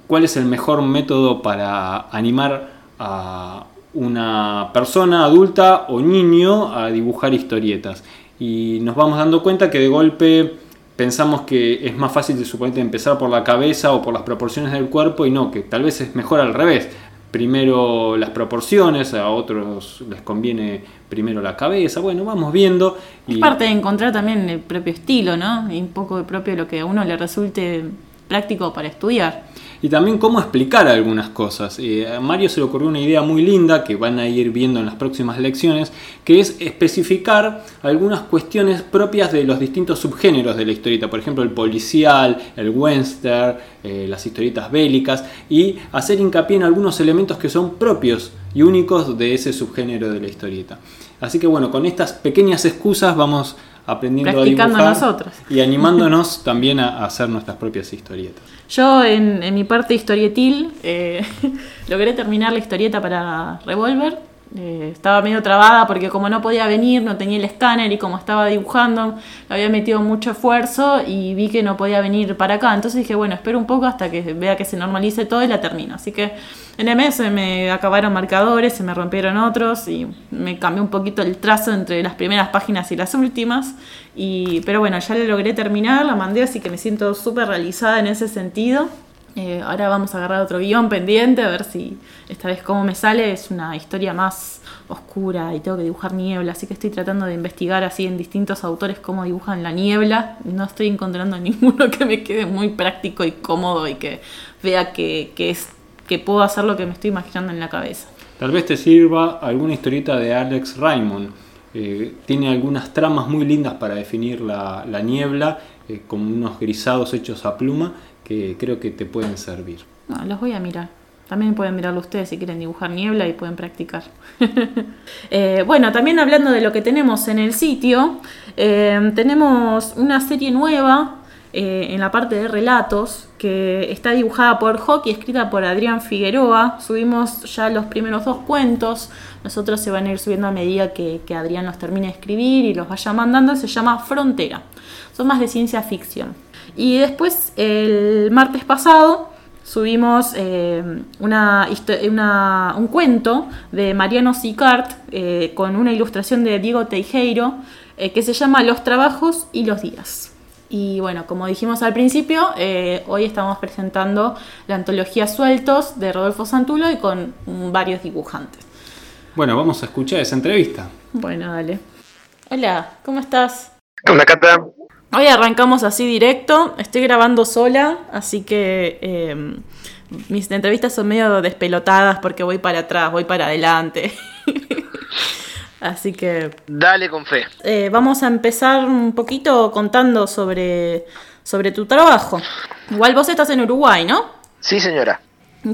cuál 0.07 0.23
es 0.23 0.37
el 0.37 0.45
mejor 0.45 0.81
método 0.81 1.41
para 1.41 2.07
animar 2.11 2.71
a 2.99 3.65
una 3.93 4.69
persona 4.73 5.25
adulta 5.25 5.87
o 5.89 5.99
niño 5.99 6.73
a 6.73 6.89
dibujar 6.89 7.33
historietas. 7.33 8.03
Y 8.39 8.79
nos 8.81 8.95
vamos 8.95 9.17
dando 9.17 9.43
cuenta 9.43 9.69
que 9.69 9.79
de 9.79 9.89
golpe 9.89 10.53
pensamos 10.95 11.41
que 11.41 11.85
es 11.85 11.97
más 11.97 12.11
fácil 12.11 12.37
de 12.37 12.45
suponete 12.45 12.79
empezar 12.79 13.17
por 13.17 13.29
la 13.29 13.43
cabeza 13.43 13.91
o 13.91 14.01
por 14.01 14.13
las 14.13 14.23
proporciones 14.23 14.71
del 14.71 14.85
cuerpo 14.85 15.25
y 15.25 15.31
no, 15.31 15.51
que 15.51 15.61
tal 15.61 15.83
vez 15.83 15.99
es 15.99 16.15
mejor 16.15 16.39
al 16.39 16.53
revés 16.53 16.89
primero 17.31 18.17
las 18.17 18.29
proporciones, 18.31 19.13
a 19.13 19.29
otros 19.29 20.03
les 20.09 20.21
conviene 20.21 20.83
primero 21.09 21.41
la 21.41 21.55
cabeza, 21.55 22.01
bueno, 22.01 22.25
vamos 22.25 22.51
viendo. 22.51 22.97
Y... 23.27 23.33
Es 23.33 23.39
parte 23.39 23.63
de 23.63 23.71
encontrar 23.71 24.11
también 24.11 24.49
el 24.49 24.59
propio 24.59 24.93
estilo, 24.93 25.37
¿no? 25.37 25.71
Y 25.71 25.79
un 25.79 25.87
poco 25.87 26.17
de 26.17 26.23
propio 26.25 26.55
lo 26.55 26.67
que 26.67 26.81
a 26.81 26.85
uno 26.85 27.03
le 27.03 27.17
resulte 27.17 27.85
práctico 28.27 28.73
para 28.73 28.87
estudiar 28.87 29.50
y 29.81 29.89
también 29.89 30.17
cómo 30.17 30.39
explicar 30.39 30.87
algunas 30.87 31.29
cosas. 31.29 31.79
Eh, 31.79 32.07
a 32.07 32.19
Mario 32.19 32.49
se 32.49 32.59
le 32.59 32.65
ocurrió 32.65 32.87
una 32.87 32.99
idea 32.99 33.21
muy 33.21 33.41
linda 33.41 33.83
que 33.83 33.95
van 33.95 34.19
a 34.19 34.27
ir 34.27 34.51
viendo 34.51 34.79
en 34.79 34.85
las 34.85 34.95
próximas 34.95 35.39
lecciones, 35.39 35.91
que 36.23 36.39
es 36.39 36.55
especificar 36.59 37.65
algunas 37.81 38.21
cuestiones 38.21 38.81
propias 38.81 39.31
de 39.31 39.43
los 39.43 39.59
distintos 39.59 39.99
subgéneros 39.99 40.55
de 40.55 40.65
la 40.65 40.71
historieta, 40.71 41.09
por 41.09 41.19
ejemplo 41.19 41.43
el 41.43 41.51
policial, 41.51 42.37
el 42.55 42.69
western, 42.69 43.57
eh, 43.83 44.05
las 44.07 44.25
historietas 44.25 44.71
bélicas, 44.71 45.25
y 45.49 45.77
hacer 45.91 46.19
hincapié 46.19 46.57
en 46.57 46.63
algunos 46.63 46.99
elementos 46.99 47.37
que 47.37 47.49
son 47.49 47.75
propios 47.75 48.31
y 48.53 48.61
únicos 48.61 49.17
de 49.17 49.33
ese 49.33 49.53
subgénero 49.53 50.11
de 50.11 50.19
la 50.19 50.27
historieta. 50.27 50.79
Así 51.19 51.39
que 51.39 51.47
bueno, 51.47 51.71
con 51.71 51.85
estas 51.85 52.13
pequeñas 52.13 52.65
excusas 52.65 53.15
vamos 53.15 53.55
aprendiendo 53.85 54.41
a 54.41 54.43
dibujar 54.43 55.31
y 55.49 55.59
animándonos 55.59 56.43
también 56.43 56.79
a 56.79 57.03
hacer 57.05 57.29
nuestras 57.29 57.57
propias 57.57 57.91
historietas. 57.93 58.43
Yo 58.71 59.03
en, 59.03 59.53
mi 59.53 59.65
parte 59.65 59.93
historietil 59.93 60.71
eh, 60.81 61.25
logré 61.89 62.13
terminar 62.13 62.53
la 62.53 62.59
historieta 62.59 63.01
para 63.01 63.59
Revolver. 63.65 64.17
Eh, 64.55 64.91
estaba 64.93 65.21
medio 65.21 65.41
trabada 65.43 65.87
porque 65.87 66.09
como 66.09 66.29
no 66.29 66.41
podía 66.41 66.67
venir, 66.67 67.01
no 67.01 67.17
tenía 67.17 67.37
el 67.37 67.43
escáner 67.43 67.91
y 67.91 67.97
como 67.97 68.17
estaba 68.17 68.47
dibujando, 68.47 69.15
había 69.49 69.69
metido 69.69 70.01
mucho 70.01 70.31
esfuerzo 70.31 71.01
y 71.05 71.33
vi 71.35 71.49
que 71.49 71.63
no 71.63 71.75
podía 71.75 71.99
venir 71.99 72.37
para 72.37 72.55
acá. 72.55 72.73
Entonces 72.73 72.99
dije, 72.99 73.13
bueno, 73.15 73.35
espero 73.35 73.57
un 73.57 73.65
poco 73.65 73.85
hasta 73.85 74.09
que 74.09 74.21
vea 74.33 74.55
que 74.55 74.63
se 74.63 74.77
normalice 74.77 75.25
todo 75.25 75.43
y 75.43 75.47
la 75.47 75.59
termino. 75.59 75.95
Así 75.95 76.13
que 76.13 76.31
en 76.81 76.87
el 76.87 76.95
mes 76.95 77.13
se 77.13 77.29
me 77.29 77.69
acabaron 77.69 78.11
marcadores, 78.11 78.73
se 78.73 78.81
me 78.81 78.93
rompieron 78.95 79.37
otros 79.37 79.87
y 79.87 80.07
me 80.31 80.57
cambió 80.57 80.81
un 80.81 80.89
poquito 80.89 81.21
el 81.21 81.37
trazo 81.37 81.71
entre 81.71 82.01
las 82.01 82.15
primeras 82.15 82.49
páginas 82.49 82.91
y 82.91 82.95
las 82.95 83.13
últimas. 83.13 83.75
Y, 84.15 84.61
pero 84.61 84.79
bueno, 84.79 84.97
ya 84.97 85.13
le 85.13 85.27
logré 85.27 85.53
terminar, 85.53 86.03
la 86.05 86.15
mandé, 86.15 86.41
así 86.41 86.59
que 86.59 86.71
me 86.71 86.79
siento 86.79 87.13
súper 87.13 87.47
realizada 87.47 87.99
en 87.99 88.07
ese 88.07 88.27
sentido. 88.27 88.89
Eh, 89.35 89.61
ahora 89.63 89.87
vamos 89.87 90.13
a 90.13 90.17
agarrar 90.17 90.41
otro 90.41 90.57
guion 90.57 90.89
pendiente, 90.89 91.43
a 91.43 91.49
ver 91.49 91.63
si 91.63 91.99
esta 92.27 92.47
vez 92.47 92.63
cómo 92.63 92.83
me 92.83 92.95
sale. 92.95 93.31
Es 93.31 93.51
una 93.51 93.75
historia 93.75 94.13
más 94.13 94.61
oscura 94.87 95.53
y 95.53 95.59
tengo 95.59 95.77
que 95.77 95.83
dibujar 95.83 96.13
niebla, 96.13 96.51
así 96.53 96.65
que 96.65 96.73
estoy 96.73 96.89
tratando 96.89 97.27
de 97.27 97.35
investigar 97.35 97.83
así 97.83 98.07
en 98.07 98.17
distintos 98.17 98.63
autores 98.63 98.97
cómo 98.97 99.23
dibujan 99.23 99.61
la 99.61 99.71
niebla. 99.71 100.39
No 100.43 100.63
estoy 100.63 100.87
encontrando 100.87 101.37
ninguno 101.39 101.91
que 101.91 102.05
me 102.05 102.23
quede 102.23 102.47
muy 102.47 102.69
práctico 102.69 103.23
y 103.23 103.33
cómodo 103.33 103.87
y 103.87 103.95
que 103.95 104.21
vea 104.63 104.91
que, 104.91 105.31
es, 105.37 105.69
que 106.11 106.19
puedo 106.19 106.41
hacer 106.41 106.65
lo 106.65 106.75
que 106.75 106.85
me 106.85 106.91
estoy 106.91 107.09
imaginando 107.09 107.53
en 107.53 107.59
la 107.61 107.69
cabeza. 107.69 108.09
Tal 108.37 108.51
vez 108.51 108.65
te 108.65 108.75
sirva 108.75 109.39
alguna 109.41 109.75
historieta 109.75 110.17
de 110.17 110.33
Alex 110.33 110.75
Raymond 110.75 111.31
eh, 111.73 112.15
tiene 112.25 112.49
algunas 112.49 112.93
tramas 112.93 113.29
muy 113.29 113.45
lindas 113.45 113.75
para 113.75 113.95
definir 113.95 114.41
la, 114.41 114.83
niebla, 115.01 115.59
eh, 115.87 116.01
con 116.05 116.19
unos 116.19 116.59
grisados 116.59 117.13
hechos 117.13 117.45
a 117.45 117.57
pluma 117.57 117.93
que 118.25 118.57
creo 118.59 118.77
que 118.77 118.91
te 118.91 119.05
pueden 119.05 119.37
servir. 119.37 119.79
los 120.25 120.37
voy 120.41 120.51
a 120.51 120.59
mirar. 120.59 120.89
También 121.29 121.55
pueden 121.55 121.77
mirarlo 121.77 122.01
ustedes 122.01 122.27
si 122.27 122.37
quieren 122.37 122.59
dibujar 122.59 122.89
niebla 122.89 123.25
y 123.25 123.31
pueden 123.31 123.55
practicar. 123.55 124.03
Eh, 125.29 125.63
bueno, 125.65 125.93
también 125.93 126.19
hablando 126.19 126.51
de 126.51 126.59
lo 126.59 126.73
que 126.73 126.81
tenemos 126.81 127.29
en 127.29 127.39
el 127.39 127.53
sitio, 127.53 128.19
tenemos 128.57 129.93
una 129.95 130.19
serie 130.19 130.51
nueva 130.51 131.20
en 131.53 131.99
la 131.99 132.11
parte 132.11 132.35
de 132.35 132.47
relatos 132.47 133.27
que 133.37 133.91
está 133.91 134.11
dibujada 134.11 134.59
por 134.59 134.79
Hawk 134.79 135.07
y 135.07 135.09
escrita 135.09 135.49
por 135.49 135.65
Adrián 135.65 136.01
Figueroa. 136.01 136.79
Subimos 136.79 137.43
ya 137.55 137.69
los 137.69 137.85
primeros 137.85 138.23
dos 138.23 138.37
cuentos. 138.45 139.09
Nosotros 139.43 139.81
se 139.81 139.91
van 139.91 140.05
a 140.05 140.11
ir 140.11 140.19
subiendo 140.19 140.47
a 140.47 140.51
medida 140.51 140.93
que, 140.93 141.21
Adrián 141.35 141.65
los 141.65 141.77
termine 141.77 142.07
de 142.07 142.13
escribir 142.13 142.65
y 142.65 142.73
los 142.73 142.87
vaya 142.87 143.13
mandando. 143.13 143.55
Se 143.55 143.67
llama 143.67 143.99
Frontera. 143.99 144.61
Son 145.11 145.27
más 145.27 145.39
de 145.39 145.47
ciencia 145.47 145.81
ficción. 145.81 146.35
Y 146.75 146.99
después, 146.99 147.53
el 147.57 148.29
martes 148.31 148.63
pasado, 148.63 149.29
subimos 149.63 150.33
eh, 150.35 150.83
un 151.19 152.87
cuento 152.87 153.47
de 153.71 153.93
Mariano 153.93 154.33
Sicart 154.33 154.91
eh, 155.11 155.53
con 155.55 155.75
una 155.75 155.91
ilustración 155.91 156.43
de 156.43 156.59
Diego 156.59 156.87
Teijeiro 156.87 157.55
eh, 157.97 158.11
que 158.11 158.21
se 158.21 158.33
llama 158.33 158.63
Los 158.63 158.83
trabajos 158.83 159.47
y 159.51 159.65
los 159.65 159.81
días. 159.81 160.30
Y 160.73 161.01
bueno, 161.01 161.27
como 161.27 161.47
dijimos 161.47 161.83
al 161.83 161.91
principio, 161.91 162.51
eh, 162.55 163.03
hoy 163.07 163.25
estamos 163.25 163.57
presentando 163.57 164.37
la 164.67 164.75
antología 164.75 165.27
Sueltos 165.27 165.99
de 165.99 166.13
Rodolfo 166.13 166.45
Santulo 166.45 166.89
y 166.89 166.95
con 166.95 167.33
varios 167.45 168.01
dibujantes. 168.03 168.65
Bueno, 169.35 169.57
vamos 169.57 169.83
a 169.83 169.87
escuchar 169.87 170.21
esa 170.21 170.33
entrevista. 170.33 170.87
Bueno, 171.11 171.51
dale. 171.51 171.77
Hola, 172.49 172.89
¿cómo 173.03 173.19
estás? 173.19 173.73
Hola, 174.09 174.23
Cata. 174.23 174.65
Hoy 175.11 175.27
arrancamos 175.27 175.83
así 175.83 176.07
directo. 176.07 176.73
Estoy 176.77 177.01
grabando 177.01 177.43
sola, 177.43 177.97
así 178.13 178.43
que 178.43 178.97
eh, 179.01 179.59
mis 180.29 180.49
entrevistas 180.51 180.95
son 180.95 181.09
medio 181.09 181.41
despelotadas 181.41 182.19
porque 182.19 182.43
voy 182.43 182.59
para 182.59 182.79
atrás, 182.79 183.11
voy 183.11 183.25
para 183.25 183.47
adelante. 183.47 184.13
Así 185.81 186.13
que... 186.13 186.51
Dale 186.67 187.09
con 187.09 187.25
fe. 187.25 187.45
Eh, 187.63 187.89
vamos 187.91 188.21
a 188.21 188.27
empezar 188.27 188.85
un 188.85 189.13
poquito 189.13 189.71
contando 189.71 190.27
sobre, 190.27 191.05
sobre 191.43 191.71
tu 191.71 191.87
trabajo. 191.87 192.39
Igual 192.91 193.15
vos 193.15 193.27
estás 193.29 193.49
en 193.49 193.61
Uruguay, 193.61 194.05
¿no? 194.05 194.31
Sí, 194.59 194.79
señora. 194.79 195.19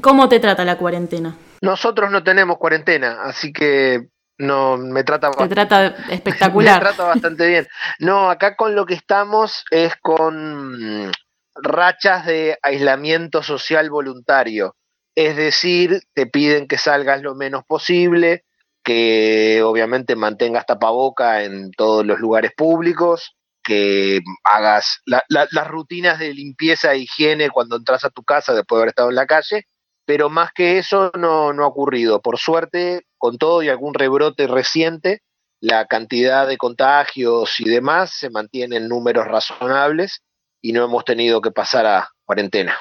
¿Cómo 0.01 0.29
te 0.29 0.39
trata 0.39 0.63
la 0.63 0.77
cuarentena? 0.77 1.35
Nosotros 1.61 2.09
no 2.09 2.23
tenemos 2.23 2.57
cuarentena, 2.57 3.17
así 3.23 3.51
que 3.51 4.07
no 4.37 4.77
me 4.77 5.03
trata 5.03 5.31
Te 5.31 5.47
trata 5.47 5.87
espectacular. 6.09 6.75
me 6.83 6.89
trata 6.89 7.03
bastante 7.03 7.47
bien. 7.47 7.67
No, 7.99 8.29
acá 8.29 8.55
con 8.55 8.75
lo 8.75 8.85
que 8.85 8.93
estamos 8.93 9.65
es 9.71 9.93
con 10.01 11.11
rachas 11.55 12.25
de 12.25 12.57
aislamiento 12.61 13.43
social 13.43 13.89
voluntario. 13.89 14.75
Es 15.15 15.35
decir, 15.35 15.99
te 16.13 16.27
piden 16.27 16.67
que 16.67 16.77
salgas 16.77 17.21
lo 17.21 17.35
menos 17.35 17.63
posible, 17.65 18.43
que 18.88 19.62
obviamente 19.63 20.15
mantengas 20.15 20.65
tapaboca 20.65 21.44
en 21.44 21.72
todos 21.72 22.06
los 22.06 22.20
lugares 22.20 22.53
públicos, 22.56 23.36
que 23.62 24.22
hagas 24.46 25.01
las 25.06 25.67
rutinas 25.67 26.20
de 26.20 26.34
limpieza 26.34 26.94
e 26.94 27.00
higiene 27.00 27.50
cuando 27.50 27.75
entras 27.75 28.06
a 28.06 28.12
tu 28.12 28.24
casa 28.24 28.53
después 28.53 28.77
de 28.77 28.84
haber 28.84 28.89
estado 28.91 29.10
en 29.10 29.17
la 29.17 29.25
calle, 29.25 29.65
pero 30.06 30.29
más 30.29 30.53
que 30.53 30.77
eso 30.77 31.12
no, 31.20 31.51
no 31.51 31.65
ha 31.65 31.67
ocurrido. 31.67 32.22
Por 32.22 32.38
suerte, 32.38 33.01
con 33.17 33.38
todo 33.38 33.62
y 33.62 33.67
algún 33.67 33.94
rebrote 33.94 34.48
reciente, 34.48 35.20
la 35.60 35.86
cantidad 35.88 36.48
de 36.48 36.56
contagios 36.56 37.60
y 37.60 37.65
demás 37.65 38.12
se 38.17 38.29
mantiene 38.29 38.77
en 38.77 38.88
números 38.88 39.27
razonables 39.27 40.22
y 40.62 40.72
no 40.72 40.86
hemos 40.86 41.03
tenido 41.03 41.41
que 41.41 41.51
pasar 41.51 41.86
a 41.86 42.10
cuarentena. 42.24 42.77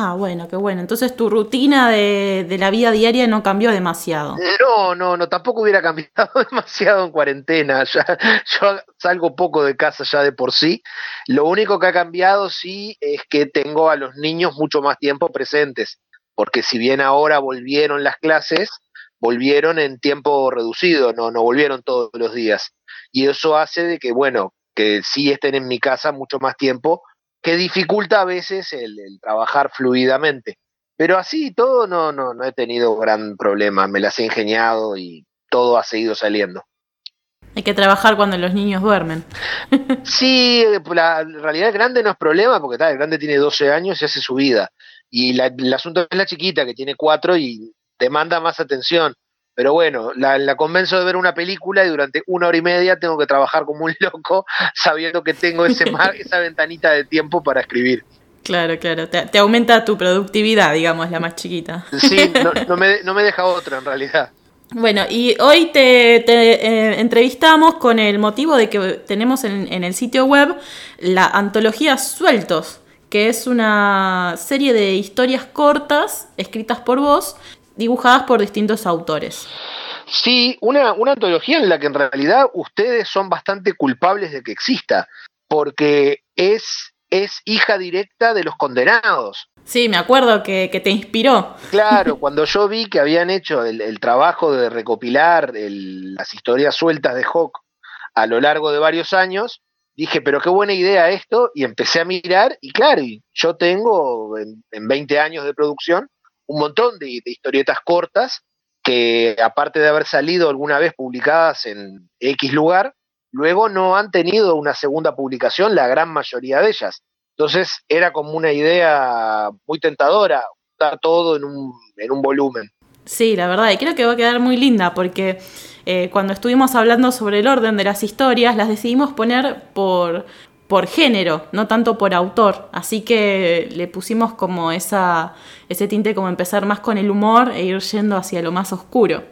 Ah, 0.00 0.14
bueno, 0.14 0.46
qué 0.46 0.54
bueno. 0.54 0.80
Entonces 0.80 1.16
tu 1.16 1.28
rutina 1.28 1.90
de, 1.90 2.46
la 2.56 2.70
vida 2.70 2.92
diaria 2.92 3.26
no 3.26 3.42
cambió 3.42 3.72
demasiado. 3.72 4.36
No, 4.60 4.94
no, 4.94 5.16
no, 5.16 5.28
tampoco 5.28 5.62
hubiera 5.62 5.82
cambiado 5.82 6.30
demasiado 6.48 7.04
en 7.04 7.10
cuarentena. 7.10 7.82
Ya, 7.82 8.06
yo 8.44 8.78
salgo 8.96 9.34
poco 9.34 9.64
de 9.64 9.76
casa 9.76 10.04
ya 10.04 10.22
de 10.22 10.30
por 10.30 10.52
sí. 10.52 10.84
Lo 11.26 11.46
único 11.46 11.80
que 11.80 11.88
ha 11.88 11.92
cambiado 11.92 12.48
sí 12.48 12.96
es 13.00 13.22
que 13.28 13.46
tengo 13.46 13.90
a 13.90 13.96
los 13.96 14.14
niños 14.14 14.54
mucho 14.54 14.82
más 14.82 14.98
tiempo 14.98 15.32
presentes, 15.32 15.98
porque 16.36 16.62
si 16.62 16.78
bien 16.78 17.00
ahora 17.00 17.40
volvieron 17.40 18.04
las 18.04 18.18
clases, 18.18 18.70
volvieron 19.18 19.80
en 19.80 19.98
tiempo 19.98 20.52
reducido, 20.52 21.12
no, 21.12 21.32
no 21.32 21.42
volvieron 21.42 21.82
todos 21.82 22.10
los 22.12 22.32
días. 22.34 22.70
Y 23.10 23.26
eso 23.26 23.56
hace 23.56 23.82
de 23.82 23.98
que, 23.98 24.12
bueno, 24.12 24.54
que 24.76 25.02
sí 25.02 25.32
estén 25.32 25.56
en 25.56 25.66
mi 25.66 25.80
casa 25.80 26.12
mucho 26.12 26.38
más 26.38 26.56
tiempo 26.56 27.02
que 27.48 27.56
dificulta 27.56 28.20
a 28.20 28.24
veces 28.26 28.74
el, 28.74 28.94
trabajar 29.22 29.70
fluidamente. 29.72 30.58
Pero 30.98 31.16
así 31.16 31.54
todo 31.54 31.86
no, 31.86 32.12
no, 32.12 32.34
no 32.34 32.44
he 32.44 32.52
tenido 32.52 32.94
gran 32.98 33.38
problema, 33.38 33.88
me 33.88 34.00
las 34.00 34.18
he 34.18 34.24
ingeniado 34.24 34.98
y 34.98 35.24
todo 35.48 35.78
ha 35.78 35.82
seguido 35.82 36.14
saliendo. 36.14 36.62
Hay 37.56 37.62
que 37.62 37.72
trabajar 37.72 38.16
cuando 38.16 38.36
los 38.36 38.52
niños 38.52 38.82
duermen. 38.82 39.24
sí, 40.04 40.62
la, 40.92 41.24
realidad 41.24 41.68
el 41.68 41.72
grande 41.72 42.02
no 42.02 42.10
es 42.10 42.16
problema 42.18 42.60
porque 42.60 42.76
tal, 42.76 42.92
el 42.92 42.98
grande 42.98 43.16
tiene 43.16 43.36
12 43.36 43.72
años 43.72 44.02
y 44.02 44.04
hace 44.04 44.20
su 44.20 44.34
vida. 44.34 44.68
Y 45.08 45.40
el 45.40 45.72
asunto 45.72 46.06
es 46.10 46.18
la 46.18 46.26
chiquita 46.26 46.66
que 46.66 46.74
tiene 46.74 46.96
4 46.96 47.38
y 47.38 47.72
demanda 47.98 48.40
más 48.40 48.60
atención. 48.60 49.14
Pero 49.58 49.72
bueno, 49.72 50.12
la, 50.14 50.54
convenzo 50.54 51.00
de 51.00 51.04
ver 51.04 51.16
una 51.16 51.34
película 51.34 51.84
y 51.84 51.88
durante 51.88 52.22
una 52.28 52.46
hora 52.46 52.56
y 52.56 52.62
media 52.62 52.96
tengo 52.96 53.18
que 53.18 53.26
trabajar 53.26 53.64
como 53.64 53.86
un 53.86 53.94
loco 53.98 54.46
sabiendo 54.72 55.24
que 55.24 55.34
tengo 55.34 55.66
ese 55.66 55.84
mar, 55.90 56.14
esa 56.14 56.38
ventanita 56.38 56.92
de 56.92 57.02
tiempo 57.02 57.42
para 57.42 57.62
escribir. 57.62 58.04
Claro, 58.44 58.78
claro. 58.78 59.08
Te, 59.08 59.36
aumenta 59.36 59.84
tu 59.84 59.98
productividad, 59.98 60.74
digamos, 60.74 61.10
la 61.10 61.18
más 61.18 61.34
chiquita. 61.34 61.84
Sí, 61.98 62.32
no, 62.68 62.76
me, 62.76 63.22
deja 63.24 63.46
otra 63.46 63.78
en 63.78 63.84
realidad. 63.84 64.30
Bueno, 64.70 65.02
y 65.10 65.36
hoy 65.40 65.72
te, 65.72 66.18
eh, 66.18 67.00
entrevistamos 67.00 67.74
con 67.78 67.98
el 67.98 68.20
motivo 68.20 68.56
de 68.56 68.68
que 68.68 68.78
tenemos 69.08 69.42
en, 69.42 69.66
en, 69.72 69.82
el 69.82 69.92
sitio 69.92 70.26
web 70.26 70.54
la 71.00 71.26
antología 71.26 71.98
Sueltos, 71.98 72.78
que 73.10 73.28
es 73.28 73.48
una 73.48 74.36
serie 74.38 74.72
de 74.72 74.94
historias 74.94 75.44
cortas 75.46 76.28
escritas 76.36 76.78
por 76.78 77.00
vos 77.00 77.34
dibujadas 77.78 78.24
por 78.24 78.40
distintos 78.40 78.86
autores. 78.86 79.48
Sí, 80.06 80.58
una, 80.60 80.92
una 80.92 81.12
antología 81.12 81.58
en 81.58 81.68
la 81.68 81.78
que 81.78 81.86
en 81.86 81.94
realidad 81.94 82.46
ustedes 82.54 83.08
son 83.08 83.28
bastante 83.28 83.74
culpables 83.74 84.32
de 84.32 84.42
que 84.42 84.52
exista, 84.52 85.06
porque 85.48 86.20
es, 86.34 86.92
es 87.10 87.40
hija 87.44 87.78
directa 87.78 88.34
de 88.34 88.44
los 88.44 88.56
condenados. 88.56 89.48
Sí, 89.64 89.88
me 89.88 89.98
acuerdo 89.98 90.42
que, 90.42 90.80
te 90.82 90.90
inspiró. 90.90 91.54
Claro, 91.70 92.16
cuando 92.20 92.44
yo 92.44 92.68
vi 92.68 92.86
que 92.86 93.00
habían 93.00 93.30
hecho 93.30 93.64
el, 93.64 94.00
trabajo 94.00 94.52
de 94.52 94.70
recopilar 94.70 95.52
las 95.54 96.32
historias 96.34 96.74
sueltas 96.74 97.14
de 97.14 97.24
Hawk 97.24 97.58
a 98.14 98.26
lo 98.26 98.40
largo 98.40 98.72
de 98.72 98.78
varios 98.78 99.12
años, 99.12 99.62
dije, 99.94 100.22
pero 100.22 100.40
qué 100.40 100.48
buena 100.48 100.72
idea 100.72 101.10
esto, 101.10 101.50
y 101.54 101.64
empecé 101.64 102.00
a 102.00 102.04
mirar, 102.04 102.56
y 102.60 102.72
claro, 102.72 103.02
yo 103.34 103.56
tengo 103.56 104.38
en, 104.38 104.64
en 104.70 104.88
20 104.88 105.20
años 105.20 105.44
de 105.44 105.54
producción, 105.54 106.08
un 106.48 106.60
montón 106.60 106.98
de, 106.98 107.20
historietas 107.24 107.78
cortas 107.84 108.40
que 108.82 109.36
aparte 109.42 109.80
de 109.80 109.88
haber 109.88 110.06
salido 110.06 110.48
alguna 110.48 110.78
vez 110.78 110.94
publicadas 110.94 111.66
en 111.66 112.08
X 112.18 112.52
lugar, 112.52 112.94
luego 113.32 113.68
no 113.68 113.96
han 113.96 114.10
tenido 114.10 114.54
una 114.54 114.74
segunda 114.74 115.14
publicación, 115.14 115.74
la 115.74 115.86
gran 115.86 116.08
mayoría 116.08 116.60
de 116.60 116.70
ellas. 116.70 117.02
Entonces 117.36 117.84
era 117.88 118.12
como 118.12 118.32
una 118.32 118.52
idea 118.52 119.50
muy 119.66 119.78
tentadora, 119.78 120.42
dar 120.78 120.98
todo 120.98 121.36
en 121.36 121.44
un, 121.44 121.72
en 121.96 122.10
un 122.10 122.22
volumen. 122.22 122.70
Sí, 123.04 123.36
la 123.36 123.46
verdad, 123.46 123.70
y 123.70 123.76
creo 123.76 123.94
que 123.94 124.06
va 124.06 124.12
a 124.12 124.16
quedar 124.16 124.40
muy 124.40 124.56
linda 124.56 124.94
porque 124.94 125.38
eh, 125.86 126.10
cuando 126.10 126.32
estuvimos 126.32 126.74
hablando 126.74 127.12
sobre 127.12 127.40
el 127.40 127.46
orden 127.46 127.76
de 127.76 127.84
las 127.84 128.02
historias, 128.02 128.56
las 128.56 128.68
decidimos 128.68 129.12
poner 129.12 129.62
por, 129.72 130.26
por 130.68 130.86
género, 130.86 131.46
no 131.50 131.66
tanto 131.66 131.98
por 131.98 132.14
autor. 132.14 132.68
Así 132.72 133.00
que 133.00 133.68
le 133.72 133.88
pusimos 133.88 134.34
como 134.34 134.70
esa, 134.70 135.34
ese 135.68 135.88
tinte 135.88 136.14
como 136.14 136.28
empezar 136.28 136.66
más 136.66 136.80
con 136.80 136.98
el 136.98 137.10
humor 137.10 137.50
e 137.52 137.64
ir 137.64 137.80
yendo 137.80 138.16
hacia 138.16 138.42
lo 138.42 138.52
más 138.52 138.72
oscuro. 138.72 139.24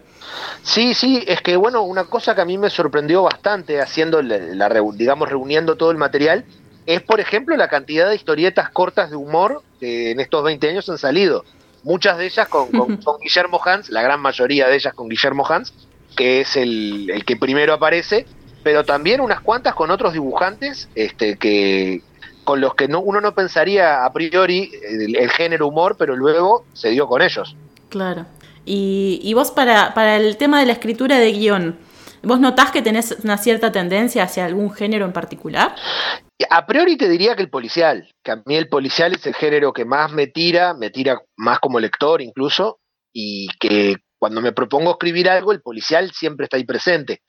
Sí, 0.63 0.95
sí, 0.95 1.23
es 1.27 1.41
que 1.43 1.57
bueno, 1.57 1.83
una 1.83 2.05
cosa 2.05 2.35
que 2.35 2.41
a 2.41 2.45
mí 2.45 2.59
me 2.59 2.71
sorprendió 2.71 3.23
bastante 3.23 3.81
haciendo 3.81 4.21
la, 4.23 4.69
digamos 4.95 5.29
reuniendo 5.29 5.77
todo 5.77 5.91
el 5.93 5.97
material 5.97 6.45
es 6.87 7.03
por 7.03 7.21
ejemplo 7.21 7.57
la 7.57 7.69
cantidad 7.69 8.09
de 8.09 8.17
historietas 8.17 8.71
cortas 8.71 9.11
de 9.11 9.17
humor 9.17 9.63
que 9.79 10.11
en 10.11 10.21
estos 10.21 10.43
20 10.43 10.69
años 10.71 10.89
han 10.89 10.99
salido. 10.99 11.45
Muchas 11.83 12.19
de 12.19 12.27
ellas 12.27 12.49
con, 12.49 12.71
con, 13.05 13.19
Guillermo 13.21 13.61
Hans, 13.65 13.91
la 13.91 14.03
gran 14.03 14.21
mayoría 14.21 14.69
de 14.69 14.77
ellas 14.77 14.95
con 14.95 15.09
Guillermo 15.09 15.47
Hans, 15.47 15.73
que 16.17 16.41
es 16.41 16.57
el, 16.57 17.11
el 17.11 17.25
que 17.25 17.37
primero 17.37 17.75
aparece, 17.75 18.27
pero 18.67 18.83
también 18.83 19.21
unas 19.21 19.43
cuantas 19.43 19.77
con 19.77 19.93
otros 19.93 20.13
dibujantes 20.13 20.89
este, 20.97 21.37
que 21.37 22.03
con 22.43 22.61
los 22.61 22.75
que 22.75 22.89
no, 22.89 22.99
uno 22.99 23.21
no 23.21 23.33
pensaría 23.33 24.05
a 24.05 24.13
priori 24.13 24.73
el, 24.83 25.31
género 25.31 25.69
humor, 25.69 25.95
pero 25.97 26.17
luego 26.17 26.65
se 26.73 26.91
dio 26.91 27.07
con 27.07 27.23
ellos. 27.23 27.55
Claro. 27.91 28.27
Y, 28.65 29.33
vos 29.35 29.53
para, 29.53 29.95
para 29.95 30.17
el 30.17 30.37
tema 30.37 30.59
de 30.59 30.67
la 30.67 30.73
escritura 30.73 31.21
de 31.21 31.31
guion, 31.31 31.79
¿vos 32.25 32.41
notás 32.41 32.73
que 32.73 32.83
tenés 32.83 33.17
una 33.23 33.39
cierta 33.39 33.71
tendencia 33.71 34.25
hacia 34.25 34.45
algún 34.45 34.73
género 34.73 35.05
en 35.05 35.13
particular? 35.13 35.77
A 36.51 36.67
priori 36.67 36.97
te 36.97 37.09
diría 37.09 37.37
que 37.37 37.43
el 37.43 37.51
policial, 37.51 38.11
que 38.25 38.33
a 38.33 38.43
mí 38.45 38.57
el 38.57 38.69
policial 38.69 39.13
es 39.13 39.25
el 39.29 39.35
género 39.37 39.73
que 39.73 39.85
más 39.85 40.11
me 40.11 40.27
tira, 40.27 40.75
me 40.75 40.91
tira 40.91 41.21
más 41.37 41.61
como 41.61 41.79
lector 41.79 42.21
incluso, 42.21 42.81
y 43.13 43.47
que 43.61 43.95
cuando 44.19 44.41
me 44.41 44.53
propongo 44.53 44.91
escribir 44.91 45.29
algo, 45.31 45.53
el 45.53 45.61
policial 45.61 46.11
siempre 46.11 46.45
está 46.45 46.57
ahí 46.57 46.65
presente. 46.65 47.21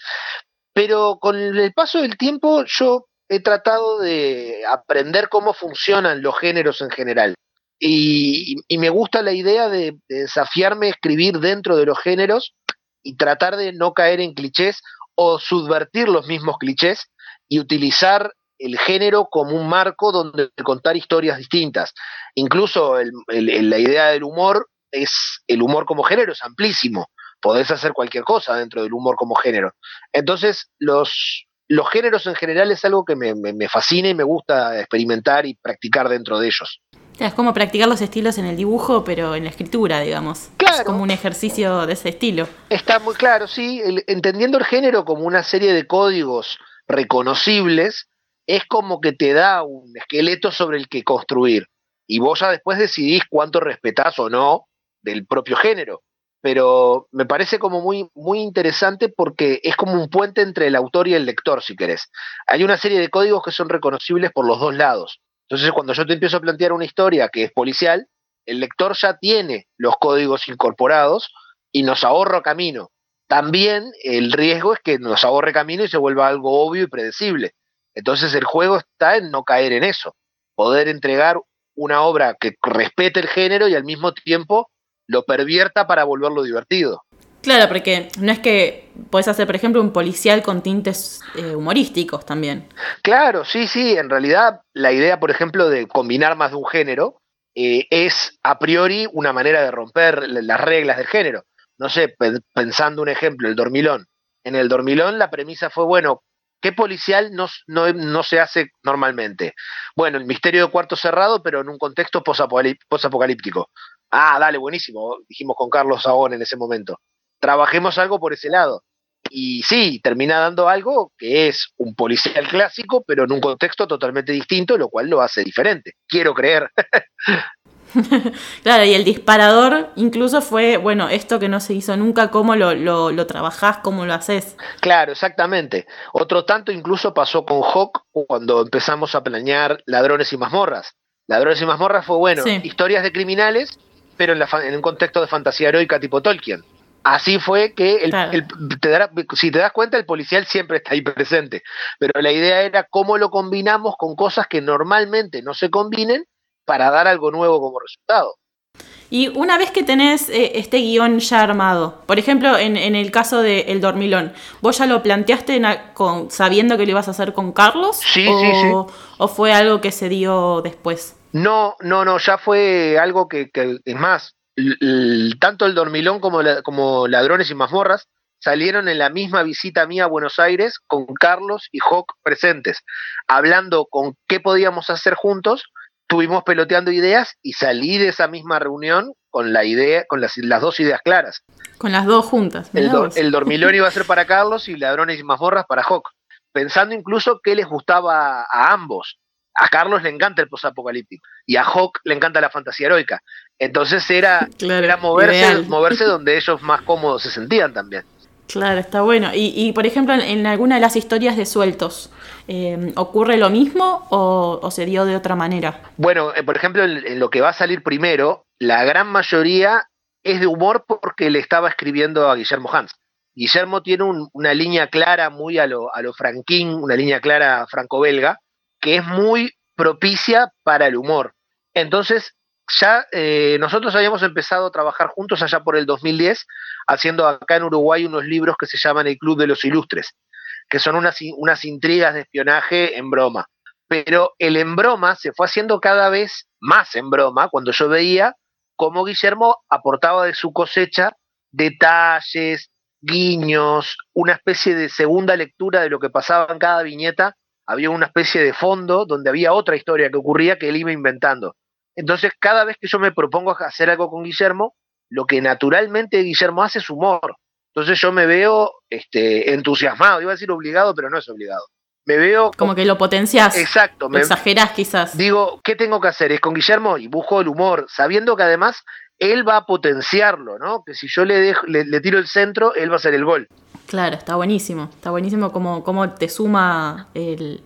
Pero 0.77 1.17
con 1.19 1.35
el 1.35 1.73
paso 1.73 2.03
del 2.03 2.17
tiempo 2.17 2.63
yo 2.67 3.07
he 3.27 3.39
tratado 3.39 3.97
de 3.97 4.61
aprender 4.69 5.27
cómo 5.27 5.55
funcionan 5.55 6.21
los 6.21 6.37
géneros 6.37 6.81
en 6.81 6.91
general. 6.91 7.33
Y, 7.79 8.57
me 8.77 8.91
gusta 8.91 9.23
la 9.23 9.31
idea 9.31 9.69
de, 9.69 9.97
desafiarme 10.07 10.85
a 10.85 10.89
escribir 10.91 11.39
dentro 11.39 11.77
de 11.77 11.87
los 11.87 11.97
géneros 11.97 12.53
y 13.01 13.17
tratar 13.17 13.57
de 13.57 13.73
no 13.73 13.93
caer 13.93 14.21
en 14.21 14.35
clichés 14.35 14.83
o 15.15 15.39
subvertir 15.39 16.09
los 16.09 16.27
mismos 16.27 16.57
clichés 16.59 17.07
y 17.49 17.57
utilizar 17.59 18.31
el 18.59 18.77
género 18.77 19.29
como 19.31 19.59
un 19.59 19.67
marco 19.67 20.11
donde 20.11 20.51
contar 20.63 20.95
historias 20.95 21.39
distintas. 21.39 21.95
Incluso 22.35 22.97
la 23.29 23.79
idea 23.79 24.09
del 24.09 24.23
humor 24.23 24.69
es 24.91 25.41
el 25.47 25.63
humor 25.63 25.87
como 25.87 26.03
género 26.03 26.33
es 26.33 26.43
amplísimo 26.43 27.09
podés 27.41 27.71
hacer 27.71 27.93
cualquier 27.93 28.23
cosa 28.23 28.55
dentro 28.55 28.83
del 28.83 28.93
humor 28.93 29.15
como 29.15 29.35
género. 29.35 29.73
Entonces, 30.11 30.69
los, 30.79 31.45
los 31.67 31.89
géneros 31.89 32.25
en 32.27 32.35
general 32.35 32.71
es 32.71 32.83
algo 32.85 33.05
que 33.05 33.15
me, 33.15 33.35
me, 33.35 33.69
fascina 33.69 34.09
y 34.09 34.13
me 34.13 34.23
gusta 34.23 34.79
experimentar 34.79 35.45
y 35.45 35.55
practicar 35.55 36.09
dentro 36.09 36.39
de 36.39 36.47
ellos. 36.47 36.81
Es 37.19 37.33
como 37.33 37.53
practicar 37.53 37.87
los 37.87 38.01
estilos 38.01 38.37
en 38.37 38.45
el 38.45 38.55
dibujo, 38.55 39.03
pero 39.03 39.35
en 39.35 39.43
la 39.43 39.49
escritura, 39.49 39.99
digamos. 40.01 40.49
Claro. 40.57 40.77
Es 40.77 40.83
como 40.83 41.01
un 41.01 41.11
ejercicio 41.11 41.85
de 41.87 41.93
ese 41.93 42.09
estilo. 42.09 42.47
Está 42.69 42.99
muy 42.99 43.15
claro, 43.15 43.47
sí. 43.47 43.81
entendiendo 44.07 44.57
el 44.57 44.65
género 44.65 45.03
como 45.03 45.23
una 45.23 45.43
serie 45.43 45.73
de 45.73 45.87
códigos 45.87 46.59
reconocibles, 46.87 48.07
es 48.45 48.63
como 48.65 49.01
que 49.01 49.13
te 49.13 49.33
da 49.33 49.63
un 49.63 49.91
esqueleto 49.97 50.51
sobre 50.51 50.77
el 50.77 50.87
que 50.87 51.03
construir. 51.03 51.67
Y 52.07 52.19
vos 52.19 52.39
ya 52.39 52.51
después 52.51 52.77
decidís 52.77 53.23
cuánto 53.29 53.59
respetás 53.59 54.17
o 54.19 54.29
no 54.29 54.67
del 55.01 55.25
propio 55.25 55.57
género 55.57 56.01
pero 56.41 57.07
me 57.11 57.25
parece 57.25 57.59
como 57.59 57.81
muy, 57.81 58.09
muy 58.13 58.39
interesante 58.39 59.09
porque 59.09 59.59
es 59.63 59.75
como 59.75 59.93
un 59.93 60.09
puente 60.09 60.41
entre 60.41 60.67
el 60.67 60.75
autor 60.75 61.07
y 61.07 61.13
el 61.13 61.25
lector, 61.25 61.63
si 61.63 61.75
querés. 61.75 62.09
Hay 62.47 62.63
una 62.63 62.77
serie 62.77 62.99
de 62.99 63.09
códigos 63.09 63.43
que 63.43 63.51
son 63.51 63.69
reconocibles 63.69 64.31
por 64.31 64.45
los 64.45 64.59
dos 64.59 64.75
lados. 64.75 65.19
Entonces, 65.49 65.71
cuando 65.71 65.93
yo 65.93 66.05
te 66.05 66.13
empiezo 66.13 66.37
a 66.37 66.41
plantear 66.41 66.73
una 66.73 66.85
historia 66.85 67.29
que 67.29 67.43
es 67.43 67.51
policial, 67.51 68.07
el 68.45 68.59
lector 68.59 68.95
ya 68.97 69.17
tiene 69.17 69.67
los 69.77 69.95
códigos 69.97 70.47
incorporados 70.47 71.31
y 71.71 71.83
nos 71.83 72.03
ahorra 72.03 72.41
camino. 72.41 72.91
También 73.27 73.91
el 74.03 74.31
riesgo 74.31 74.73
es 74.73 74.79
que 74.79 74.99
nos 74.99 75.23
ahorre 75.25 75.51
camino 75.51 75.83
y 75.83 75.89
se 75.89 75.97
vuelva 75.97 76.27
algo 76.27 76.65
obvio 76.65 76.83
y 76.83 76.87
predecible. 76.87 77.51
Entonces 77.93 78.33
el 78.35 78.45
juego 78.45 78.77
está 78.77 79.17
en 79.17 79.31
no 79.31 79.43
caer 79.43 79.73
en 79.73 79.83
eso, 79.83 80.15
poder 80.55 80.87
entregar 80.87 81.37
una 81.75 82.01
obra 82.01 82.35
que 82.39 82.55
respete 82.61 83.19
el 83.19 83.27
género 83.27 83.67
y 83.67 83.75
al 83.75 83.83
mismo 83.83 84.13
tiempo 84.13 84.69
lo 85.07 85.23
pervierta 85.23 85.87
para 85.87 86.03
volverlo 86.03 86.43
divertido. 86.43 87.03
Claro, 87.41 87.67
porque 87.67 88.09
no 88.19 88.31
es 88.31 88.39
que 88.39 88.89
puedes 89.09 89.27
hacer, 89.27 89.45
por 89.45 89.55
ejemplo, 89.55 89.81
un 89.81 89.93
policial 89.93 90.43
con 90.43 90.61
tintes 90.61 91.21
eh, 91.35 91.55
humorísticos 91.55 92.25
también. 92.25 92.67
Claro, 93.01 93.45
sí, 93.45 93.67
sí. 93.67 93.97
En 93.97 94.09
realidad, 94.09 94.61
la 94.73 94.91
idea, 94.91 95.19
por 95.19 95.31
ejemplo, 95.31 95.69
de 95.69 95.87
combinar 95.87 96.35
más 96.35 96.51
de 96.51 96.57
un 96.57 96.65
género 96.65 97.21
eh, 97.55 97.87
es 97.89 98.37
a 98.43 98.59
priori 98.59 99.07
una 99.13 99.33
manera 99.33 99.61
de 99.61 99.71
romper 99.71 100.27
las 100.27 100.59
reglas 100.59 100.97
del 100.97 101.07
género. 101.07 101.43
No 101.77 101.89
sé, 101.89 102.15
pensando 102.53 103.01
un 103.01 103.09
ejemplo, 103.09 103.47
el 103.47 103.55
dormilón. 103.55 104.07
En 104.43 104.55
el 104.55 104.67
dormilón 104.67 105.17
la 105.17 105.29
premisa 105.29 105.69
fue, 105.69 105.85
bueno, 105.85 106.23
¿qué 106.61 106.71
policial 106.73 107.33
no, 107.33 107.47
no, 107.67 107.93
no 107.93 108.23
se 108.23 108.39
hace 108.39 108.71
normalmente? 108.83 109.53
Bueno, 109.95 110.17
el 110.17 110.25
misterio 110.25 110.65
de 110.65 110.71
cuarto 110.71 110.95
cerrado, 110.95 111.41
pero 111.43 111.61
en 111.61 111.69
un 111.69 111.77
contexto 111.77 112.23
posapocalíptico. 112.23 113.69
Ah, 114.11 114.37
dale, 114.39 114.57
buenísimo, 114.57 115.17
dijimos 115.27 115.55
con 115.57 115.69
Carlos 115.69 116.03
Saón 116.03 116.33
en 116.33 116.41
ese 116.41 116.57
momento. 116.57 116.99
Trabajemos 117.39 117.97
algo 117.97 118.19
por 118.19 118.33
ese 118.33 118.49
lado. 118.49 118.83
Y 119.29 119.61
sí, 119.63 119.99
termina 120.01 120.39
dando 120.39 120.69
algo 120.69 121.11
que 121.17 121.49
es 121.49 121.73
un 121.77 121.95
policial 121.95 122.47
clásico, 122.47 123.03
pero 123.05 123.25
en 123.25 123.31
un 123.33 123.41
contexto 123.41 123.87
totalmente 123.87 124.31
distinto, 124.31 124.77
lo 124.77 124.89
cual 124.89 125.09
lo 125.09 125.21
hace 125.21 125.43
diferente. 125.43 125.93
Quiero 126.07 126.33
creer. 126.33 126.71
claro, 128.63 128.83
y 128.83 128.93
el 128.93 129.03
disparador 129.03 129.91
incluso 129.95 130.41
fue, 130.41 130.77
bueno, 130.77 131.09
esto 131.09 131.39
que 131.39 131.49
no 131.49 131.59
se 131.59 131.73
hizo 131.73 131.95
nunca, 131.97 132.29
cómo 132.31 132.55
lo, 132.55 132.73
lo, 132.73 133.11
lo 133.11 133.27
trabajás, 133.27 133.77
cómo 133.77 134.05
lo 134.05 134.13
haces. 134.13 134.55
Claro, 134.81 135.11
exactamente. 135.11 135.87
Otro 136.13 136.45
tanto 136.45 136.71
incluso 136.71 137.13
pasó 137.13 137.45
con 137.45 137.61
Hawk 137.63 138.03
cuando 138.11 138.61
empezamos 138.61 139.15
a 139.15 139.23
planear 139.23 139.81
ladrones 139.85 140.31
y 140.33 140.37
mazmorras. 140.37 140.93
Ladrones 141.27 141.61
y 141.61 141.65
mazmorras 141.65 142.05
fue, 142.05 142.17
bueno, 142.17 142.43
historias 142.63 143.03
de 143.03 143.11
criminales 143.11 143.77
pero 144.17 144.33
en, 144.33 144.75
un 144.75 144.81
contexto 144.81 145.21
de 145.21 145.27
fantasía 145.27 145.69
heroica 145.69 145.99
tipo 145.99 146.21
Tolkien. 146.21 146.63
Así 147.03 147.39
fue 147.39 147.73
que 147.73 148.03
el, 148.03 148.45
si 149.33 149.49
te 149.49 149.59
das 149.59 149.71
cuenta, 149.71 149.97
el 149.97 150.05
policial 150.05 150.45
siempre 150.45 150.77
está 150.77 150.91
ahí 150.91 151.01
presente. 151.01 151.63
Pero 151.99 152.19
la 152.19 152.33
idea 152.33 152.63
era 152.63 152.83
cómo 152.83 153.17
lo 153.17 153.29
combinamos 153.29 153.95
con 153.97 154.15
cosas 154.15 154.47
que 154.47 154.59
normalmente 154.59 155.41
no 155.41 155.53
se 155.53 155.69
combinen 155.69 156.25
para 156.65 156.91
dar 156.91 157.07
algo 157.07 157.31
nuevo 157.31 157.61
como 157.61 157.79
resultado. 157.79 158.35
Y 159.09 159.29
una 159.29 159.57
vez 159.57 159.71
que 159.71 159.83
tenés 159.83 160.27
eh, 160.29 160.53
este 160.55 160.79
guion 160.79 161.19
ya 161.19 161.41
armado, 161.41 162.01
por 162.05 162.19
ejemplo, 162.19 162.57
en, 162.57 162.75
el 162.75 163.09
caso 163.09 163.41
de 163.41 163.61
El 163.61 163.79
Dormilón, 163.79 164.33
¿vos 164.59 164.77
ya 164.79 164.85
lo 164.85 165.01
planteaste 165.01 165.61
con, 165.93 166.29
sabiendo 166.29 166.77
que 166.77 166.85
lo 166.85 166.91
ibas 166.91 167.07
a 167.07 167.11
hacer 167.11 167.33
con 167.33 167.53
Carlos? 167.53 167.97
Sí, 167.99 168.25
sí, 168.25 168.51
sí. 168.51 168.71
¿O 169.17 169.27
fue 169.29 169.53
algo 169.53 169.79
que 169.79 169.93
se 169.93 170.09
dio 170.09 170.61
después? 170.61 171.16
No, 171.33 171.75
no, 171.81 172.05
no, 172.05 172.17
ya 172.17 172.37
fue 172.37 172.97
algo 172.99 173.27
que, 173.27 173.49
es 173.53 173.95
más, 173.95 174.35
tanto 175.39 175.65
el 175.65 175.75
dormilón 175.75 176.19
como, 176.19 176.39
como 176.63 177.07
ladrones 177.07 177.49
y 177.51 177.55
mazmorras 177.55 178.07
salieron 178.39 178.87
en 178.87 178.99
la 178.99 179.09
misma 179.09 179.43
visita 179.43 179.87
mía 179.87 180.05
a 180.05 180.07
Buenos 180.07 180.39
Aires 180.39 180.79
con 180.85 181.05
Carlos 181.19 181.67
y 181.71 181.79
Hawk 181.79 182.13
presentes, 182.23 182.83
hablando 183.27 183.87
con 183.89 184.15
qué 184.27 184.39
podíamos 184.39 184.89
hacer 184.89 185.15
juntos, 185.15 185.63
estuvimos 186.01 186.43
peloteando 186.43 186.91
ideas 186.91 187.35
y 187.41 187.53
salí 187.53 187.97
de 187.97 188.09
esa 188.09 188.27
misma 188.27 188.59
reunión 188.59 189.13
con 189.29 189.53
la 189.53 189.65
idea, 189.65 190.05
con 190.07 190.21
las, 190.21 190.35
dos 190.61 190.79
ideas 190.79 191.01
claras. 191.03 191.43
Con 191.77 191.91
las 191.91 192.05
dos 192.05 192.25
juntas. 192.25 192.69
El, 192.73 192.89
el, 193.15 193.31
dormilón 193.31 193.75
iba 193.75 193.87
a 193.87 193.91
ser 193.91 194.05
para 194.05 194.25
Carlos 194.27 194.67
y 194.69 194.77
ladrones 194.77 195.19
y 195.19 195.23
mazmorras 195.23 195.65
para 195.67 195.83
Hawk, 195.83 196.09
pensando 196.53 196.95
incluso 196.95 197.39
que 197.43 197.55
les 197.55 197.67
gustaba 197.67 198.43
a 198.43 198.71
ambos 198.71 199.19
a 199.57 199.67
Carlos 199.69 200.03
le 200.03 200.09
encanta 200.09 200.41
el 200.41 200.49
posapocalíptico 200.49 201.27
y 201.45 201.55
a 201.55 201.63
Hawk 201.63 201.99
le 202.03 202.13
encanta 202.13 202.39
la 202.39 202.49
fantasía 202.49 202.87
heroica. 202.87 203.21
Entonces 203.57 204.09
era, 204.09 204.47
era 204.59 204.97
moverse, 204.97 205.63
moverse 205.63 206.05
donde 206.05 206.37
ellos 206.37 206.61
más 206.61 206.83
cómodos 206.83 207.23
se 207.23 207.31
sentían 207.31 207.73
también. 207.73 208.03
Claro, 208.47 208.79
está 208.79 209.01
bueno. 209.01 209.31
Y, 209.33 209.73
por 209.73 209.85
ejemplo, 209.85 210.13
en, 210.13 210.47
alguna 210.47 210.75
de 210.75 210.81
las 210.81 210.95
historias 210.95 211.35
de 211.35 211.45
sueltos, 211.45 212.09
eh, 212.47 212.93
¿ocurre 212.95 213.35
lo 213.35 213.49
mismo 213.49 214.07
o, 214.09 214.71
se 214.71 214.85
dio 214.85 215.03
de 215.03 215.17
otra 215.17 215.35
manera? 215.35 215.81
Bueno, 215.97 216.33
eh, 216.33 216.43
por 216.43 216.55
ejemplo, 216.55 216.83
en, 216.83 217.19
lo 217.19 217.29
que 217.29 217.41
va 217.41 217.49
a 217.49 217.53
salir 217.53 217.83
primero, 217.83 218.45
la 218.57 218.85
gran 218.85 219.07
mayoría 219.07 219.89
es 220.23 220.39
de 220.39 220.47
humor 220.47 220.85
porque 220.87 221.29
le 221.29 221.39
estaba 221.39 221.67
escribiendo 221.67 222.29
a 222.31 222.35
Guillermo 222.35 222.73
Hans. 222.73 222.95
Guillermo 223.35 223.83
tiene 223.83 224.05
una 224.31 224.53
línea 224.53 224.87
clara 224.87 225.29
muy 225.29 225.59
a 225.59 225.67
lo, 225.67 225.93
a 225.93 226.01
lo 226.01 226.13
franquín, 226.13 226.69
una 226.69 226.95
línea 226.95 227.19
clara 227.19 227.67
franco-belga, 227.69 228.39
que 228.87 228.95
es 228.95 229.05
muy 229.05 229.51
propicia 229.75 230.53
para 230.63 230.87
el 230.87 230.95
humor. 230.95 231.33
Entonces, 231.73 232.37
ya 232.79 233.05
eh, 233.11 233.57
nosotros 233.59 233.93
habíamos 233.93 234.23
empezado 234.23 234.67
a 234.67 234.71
trabajar 234.71 235.09
juntos 235.09 235.41
allá 235.41 235.59
por 235.59 235.75
el 235.75 235.85
2010, 235.85 236.45
haciendo 236.87 237.27
acá 237.27 237.57
en 237.57 237.63
Uruguay 237.63 238.05
unos 238.05 238.23
libros 238.23 238.55
que 238.57 238.65
se 238.65 238.77
llaman 238.77 239.07
El 239.07 239.17
Club 239.17 239.39
de 239.39 239.47
los 239.47 239.65
Ilustres, 239.65 240.15
que 240.69 240.79
son 240.79 240.95
unas, 240.95 241.17
unas 241.35 241.65
intrigas 241.65 242.13
de 242.13 242.21
espionaje 242.21 242.97
en 242.97 243.09
broma. 243.09 243.47
Pero 243.89 244.31
el 244.39 244.55
en 244.55 244.77
broma 244.77 245.15
se 245.15 245.33
fue 245.33 245.47
haciendo 245.47 245.81
cada 245.81 246.07
vez 246.07 246.47
más 246.61 246.95
en 246.95 247.09
broma 247.09 247.49
cuando 247.49 247.73
yo 247.73 247.89
veía 247.89 248.35
cómo 248.77 249.03
Guillermo 249.03 249.57
aportaba 249.69 250.25
de 250.25 250.33
su 250.33 250.53
cosecha 250.53 251.11
detalles, 251.51 252.71
guiños, 253.01 253.97
una 254.13 254.31
especie 254.31 254.75
de 254.75 254.87
segunda 254.87 255.35
lectura 255.35 255.81
de 255.81 255.89
lo 255.89 255.99
que 255.99 256.09
pasaba 256.09 256.53
en 256.53 256.59
cada 256.59 256.83
viñeta 256.83 257.35
había 257.67 257.89
una 257.89 258.07
especie 258.07 258.41
de 258.41 258.53
fondo 258.53 259.05
donde 259.05 259.29
había 259.29 259.53
otra 259.53 259.75
historia 259.75 260.09
que 260.09 260.17
ocurría 260.17 260.57
que 260.57 260.69
él 260.69 260.77
iba 260.77 260.91
inventando. 260.91 261.55
Entonces, 261.95 262.31
cada 262.39 262.63
vez 262.63 262.77
que 262.79 262.87
yo 262.87 262.99
me 262.99 263.11
propongo 263.11 263.55
hacer 263.59 263.89
algo 263.89 264.09
con 264.09 264.23
Guillermo, 264.23 264.75
lo 265.09 265.25
que 265.25 265.41
naturalmente 265.41 266.21
Guillermo 266.21 266.63
hace 266.63 266.79
es 266.79 266.89
humor. 266.89 267.35
Entonces 267.73 267.99
yo 267.99 268.11
me 268.11 268.25
veo 268.25 268.71
este, 268.89 269.53
entusiasmado, 269.53 270.21
iba 270.21 270.31
a 270.31 270.35
decir 270.35 270.49
obligado, 270.49 270.95
pero 270.95 271.09
no 271.09 271.17
es 271.17 271.29
obligado. 271.29 271.65
Me 272.05 272.17
veo... 272.17 272.51
Como 272.57 272.73
que 272.73 272.85
lo 272.85 272.97
potencias. 272.97 273.57
Exacto. 273.57 274.09
me 274.09 274.19
exagerás 274.19 274.71
quizás. 274.71 275.17
Digo, 275.17 275.59
¿qué 275.63 275.75
tengo 275.75 275.99
que 275.99 276.07
hacer? 276.07 276.31
Es 276.31 276.39
con 276.39 276.53
Guillermo 276.53 276.97
y 276.97 277.07
busco 277.07 277.41
el 277.41 277.49
humor, 277.49 277.85
sabiendo 277.89 278.35
que 278.37 278.43
además 278.43 278.83
él 279.19 279.47
va 279.47 279.57
a 279.57 279.65
potenciarlo, 279.65 280.57
¿no? 280.57 280.83
Que 280.85 280.93
si 280.93 281.07
yo 281.07 281.25
le, 281.25 281.39
dejo, 281.39 281.65
le, 281.67 281.99
tiro 282.01 282.17
el 282.17 282.27
centro, 282.27 282.73
él 282.75 282.89
va 282.89 282.93
a 282.93 282.97
hacer 282.97 283.13
el 283.13 283.25
gol. 283.25 283.47
Claro, 283.87 284.17
está 284.17 284.35
buenísimo. 284.35 284.89
Está 284.93 285.11
buenísimo 285.11 285.51
cómo, 285.53 285.83
cómo 285.83 286.13
te 286.13 286.27
suma 286.27 287.07
el, 287.13 287.63